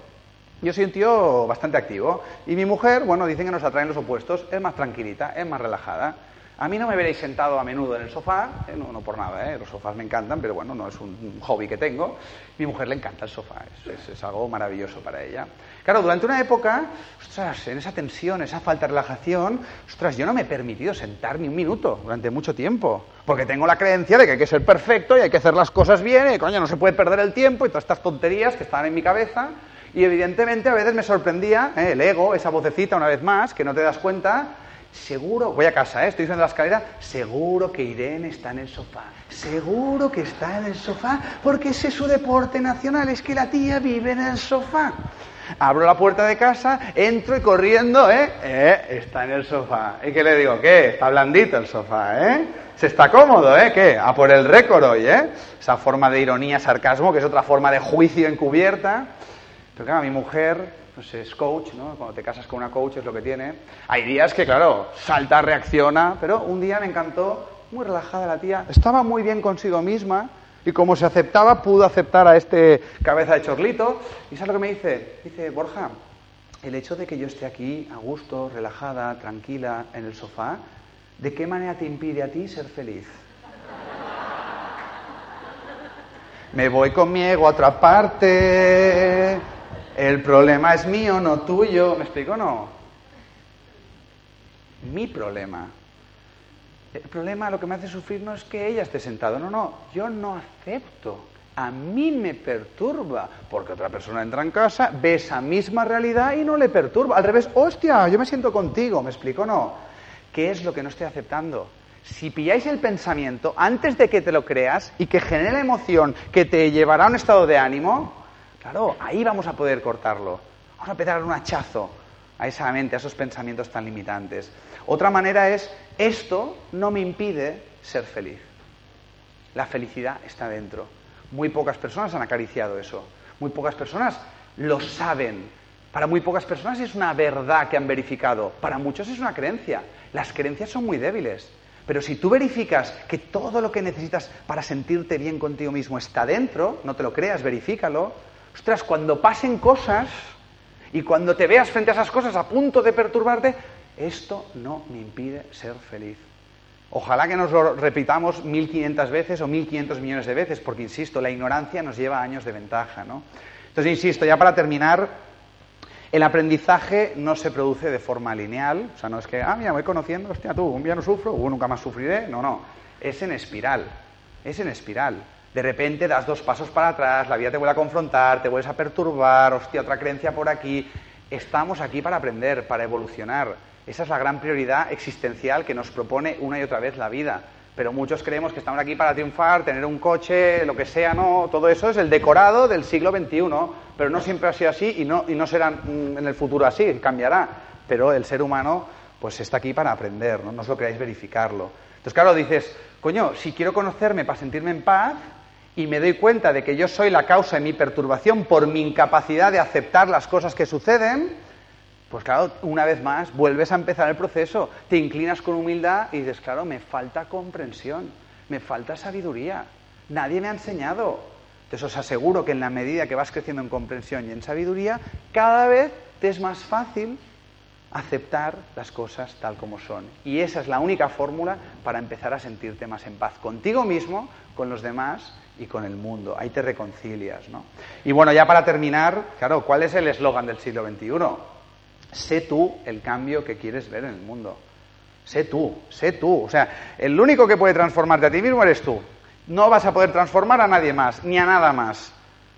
[0.61, 4.45] Yo soy un bastante activo y mi mujer, bueno, dicen que nos atraen los opuestos,
[4.52, 6.15] es más tranquilita, es más relajada.
[6.57, 9.53] A mí no me veréis sentado a menudo en el sofá, eh, no, por nada,
[9.53, 12.18] eh, los sofás me encantan, pero bueno, no es un hobby que tengo.
[12.57, 13.56] Mi mujer le encanta el sofá,
[13.86, 15.45] es, es, algo maravilloso para ella.
[15.84, 16.86] Claro, durante una época,
[17.19, 21.38] ostras, en esa tensión, esa falta de relajación, ostras, yo no me he permitido sentar
[21.38, 24.64] ni un minuto durante mucho tiempo, porque tengo la creencia de que hay que ser
[24.64, 27.34] perfecto y hay que hacer las cosas bien, y coño, no se puede perder el
[27.34, 29.49] tiempo y todas estas tonterías que estaban en mi cabeza.
[29.96, 33.64] Y evidentemente a veces me sorprendía eh, el ego, esa vocecita una vez más, que
[33.64, 34.58] no te das cuenta,
[34.96, 36.10] Seguro, voy a casa, ¿eh?
[36.10, 39.04] estoy subiendo la escalera, seguro que Irene está en el sofá.
[39.30, 43.50] Seguro que está en el sofá porque ese es su deporte nacional, es que la
[43.50, 44.94] tía vive en el sofá.
[45.60, 48.32] Abro la puerta de casa, entro y corriendo, ¿eh?
[48.42, 48.86] ¿eh?
[48.90, 49.98] Está en el sofá.
[50.04, 50.60] ¿Y qué le digo?
[50.60, 50.90] ¿Qué?
[50.92, 52.48] Está blandito el sofá, ¿eh?
[52.76, 53.72] Se está cómodo, ¿eh?
[53.74, 54.00] ¿Qué?
[54.00, 55.30] A por el récord hoy, ¿eh?
[55.60, 59.06] Esa forma de ironía, sarcasmo, que es otra forma de juicio encubierta.
[59.76, 61.95] Pero claro, mi mujer pues es coach, ¿no?
[61.95, 63.53] Cuando te casas con una coach es lo que tiene.
[63.89, 68.65] Hay días que, claro, salta, reacciona, pero un día me encantó, muy relajada la tía,
[68.69, 70.30] estaba muy bien consigo misma
[70.65, 73.99] y como se aceptaba, pudo aceptar a este cabeza de chorlito.
[74.31, 75.19] ¿Y sabes lo que me dice?
[75.26, 75.89] Dice, Borja,
[76.64, 80.57] el hecho de que yo esté aquí a gusto, relajada, tranquila, en el sofá,
[81.18, 83.06] ¿de qué manera te impide a ti ser feliz?
[86.53, 89.41] Me voy con mi ego a otra parte
[89.96, 91.96] el problema es mío, no tuyo.
[91.96, 92.68] ¿Me explico no?
[94.94, 95.68] Mi problema.
[96.94, 99.74] El problema, lo que me hace sufrir no es que ella esté sentada, no, no,
[99.94, 101.26] yo no acepto.
[101.58, 106.44] A mí me perturba, porque otra persona entra en casa, ve esa misma realidad y
[106.44, 107.18] no le perturba.
[107.18, 109.74] Al revés, hostia, yo me siento contigo, ¿me explico no?
[110.32, 111.70] ¿Qué es lo que no estoy aceptando?
[112.04, 116.46] Si pilláis el pensamiento antes de que te lo creas y que genere emoción que
[116.46, 118.24] te llevará a un estado de ánimo,
[118.66, 120.40] Claro, ahí vamos a poder cortarlo.
[120.72, 121.88] Vamos a empezar a dar un hachazo
[122.40, 124.50] a esa mente, a esos pensamientos tan limitantes.
[124.88, 125.70] Otra manera es,
[126.00, 128.40] esto no me impide ser feliz.
[129.54, 130.88] La felicidad está dentro.
[131.30, 133.08] Muy pocas personas han acariciado eso.
[133.40, 134.20] Muy pocas personas
[134.58, 135.48] lo saben.
[135.92, 138.50] Para muy pocas personas es una verdad que han verificado.
[138.62, 139.84] Para muchos es una creencia.
[140.12, 141.52] Las creencias son muy débiles.
[141.86, 146.26] Pero si tú verificas que todo lo que necesitas para sentirte bien contigo mismo está
[146.26, 148.12] dentro, no te lo creas, verifícalo,
[148.56, 150.07] Ostras, cuando pasen cosas
[150.94, 153.53] y cuando te veas frente a esas cosas a punto de perturbarte,
[153.98, 156.18] esto no me impide ser feliz.
[156.91, 161.30] Ojalá que nos lo repitamos 1500 veces o 1500 millones de veces, porque insisto, la
[161.30, 163.23] ignorancia nos lleva años de ventaja, ¿no?
[163.68, 165.10] Entonces, insisto, ya para terminar,
[166.10, 169.73] el aprendizaje no se produce de forma lineal, o sea, no es que, ah, mira,
[169.73, 172.61] voy conociendo, hostia, tú, un día no sufro, uh, nunca más sufriré, no, no,
[173.02, 173.86] es en espiral,
[174.45, 177.76] es en espiral de repente das dos pasos para atrás, la vida te vuelve a
[177.76, 180.91] confrontar, te vuelves a perturbar, hostia, otra creencia por aquí.
[181.32, 183.56] Estamos aquí para aprender, para evolucionar.
[183.88, 187.41] Esa es la gran prioridad existencial que nos propone una y otra vez la vida.
[187.73, 191.48] Pero muchos creemos que estamos aquí para triunfar, tener un coche, lo que sea, no.
[191.49, 193.48] Todo eso es el decorado del siglo XXI,
[193.98, 197.48] pero no siempre ha sido así y no, será mm, en el futuro así, cambiará.
[197.88, 198.90] Pero el ser humano,
[199.22, 200.52] pues está aquí para aprender, ¿no?
[200.52, 201.72] No os lo queráis verificarlo.
[201.91, 205.14] Entonces, claro, dices, coño, si quiero conocerme para sentirme en paz,
[205.76, 208.81] y me doy cuenta de que yo soy la causa de mi perturbación por mi
[208.81, 211.35] incapacidad de aceptar las cosas que suceden,
[212.10, 216.19] pues claro, una vez más vuelves a empezar el proceso, te inclinas con humildad y
[216.19, 218.10] dices, claro, me falta comprensión,
[218.47, 219.65] me falta sabiduría,
[220.10, 221.19] nadie me ha enseñado.
[221.65, 225.02] Entonces os aseguro que en la medida que vas creciendo en comprensión y en sabiduría,
[225.34, 225.91] cada vez
[226.22, 227.18] te es más fácil
[227.91, 230.06] aceptar las cosas tal como son.
[230.23, 234.30] Y esa es la única fórmula para empezar a sentirte más en paz contigo mismo,
[234.56, 236.36] con los demás y con el mundo.
[236.38, 237.64] Ahí te reconcilias, ¿no?
[238.03, 241.10] Y bueno, ya para terminar, claro, ¿cuál es el eslogan del siglo XXI?
[242.11, 244.57] Sé tú el cambio que quieres ver en el mundo.
[245.26, 246.44] Sé tú, sé tú.
[246.44, 249.02] O sea, el único que puede transformarte a ti mismo eres tú.
[249.48, 252.11] No vas a poder transformar a nadie más, ni a nada más.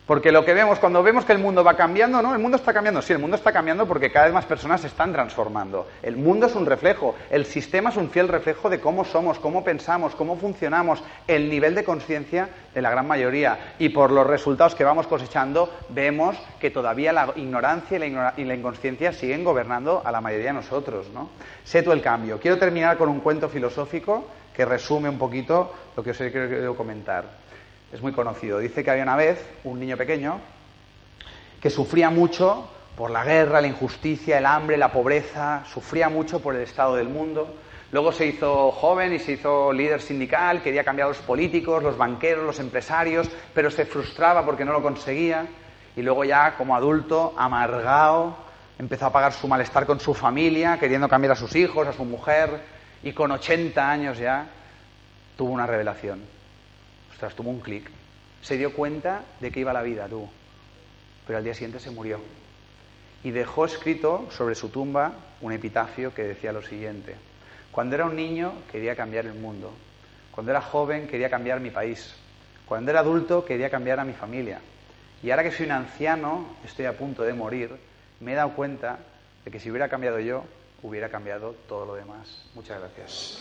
[0.08, 2.34] Porque lo que vemos, cuando vemos que el mundo va cambiando, ¿no?
[2.34, 4.88] El mundo está cambiando, sí, el mundo está cambiando porque cada vez más personas se
[4.88, 5.86] están transformando.
[6.02, 9.66] El mundo es un reflejo, el sistema es un fiel reflejo de cómo somos, cómo
[9.66, 13.74] pensamos, cómo funcionamos, el nivel de conciencia de la gran mayoría.
[13.80, 19.12] Y por los resultados que vamos cosechando, vemos que todavía la ignorancia y la, inconsciencia
[19.12, 21.32] siguen gobernando a la mayoría de nosotros, ¿no?
[21.66, 22.40] Sé tú el cambio.
[22.40, 26.78] Quiero terminar con un cuento filosófico que resume un poquito lo que os he querido
[26.78, 27.47] comentar
[27.92, 28.60] es muy conocido.
[28.60, 30.40] Dice que había una vez un niño pequeño
[31.62, 36.56] que sufría mucho por la guerra, la injusticia, el hambre, la pobreza, sufría mucho por
[36.56, 37.54] el estado del mundo,
[37.92, 41.98] Luego se hizo joven y se hizo líder sindical, quería cambiar a los políticos, los
[41.98, 45.48] banqueros, los empresarios, pero se frustraba porque no lo conseguía.
[45.96, 48.36] Y luego ya como adulto, amargado,
[48.78, 52.04] empezó a pagar su malestar con su familia, queriendo cambiar a sus hijos, a su
[52.04, 52.60] mujer,
[53.04, 54.48] y con 80 años ya
[55.38, 56.37] tuvo una revelación.
[57.18, 57.90] Ostras, tuvo un clic.
[58.44, 60.30] Se dio cuenta de que iba la vida, tú.
[61.26, 62.22] Pero al día siguiente se murió.
[63.24, 67.16] Y dejó escrito sobre su tumba un epitafio que decía lo siguiente.
[67.72, 69.74] Cuando era un niño quería cambiar el mundo.
[70.30, 72.14] Cuando era joven quería cambiar mi país.
[72.68, 74.62] Cuando era adulto quería cambiar a mi familia.
[75.24, 77.76] Y ahora que soy un anciano, estoy a punto de morir,
[78.20, 79.00] me he dado cuenta
[79.44, 80.44] de que si hubiera cambiado yo,
[80.84, 82.46] hubiera cambiado todo lo demás.
[82.54, 83.40] Muchas gracias.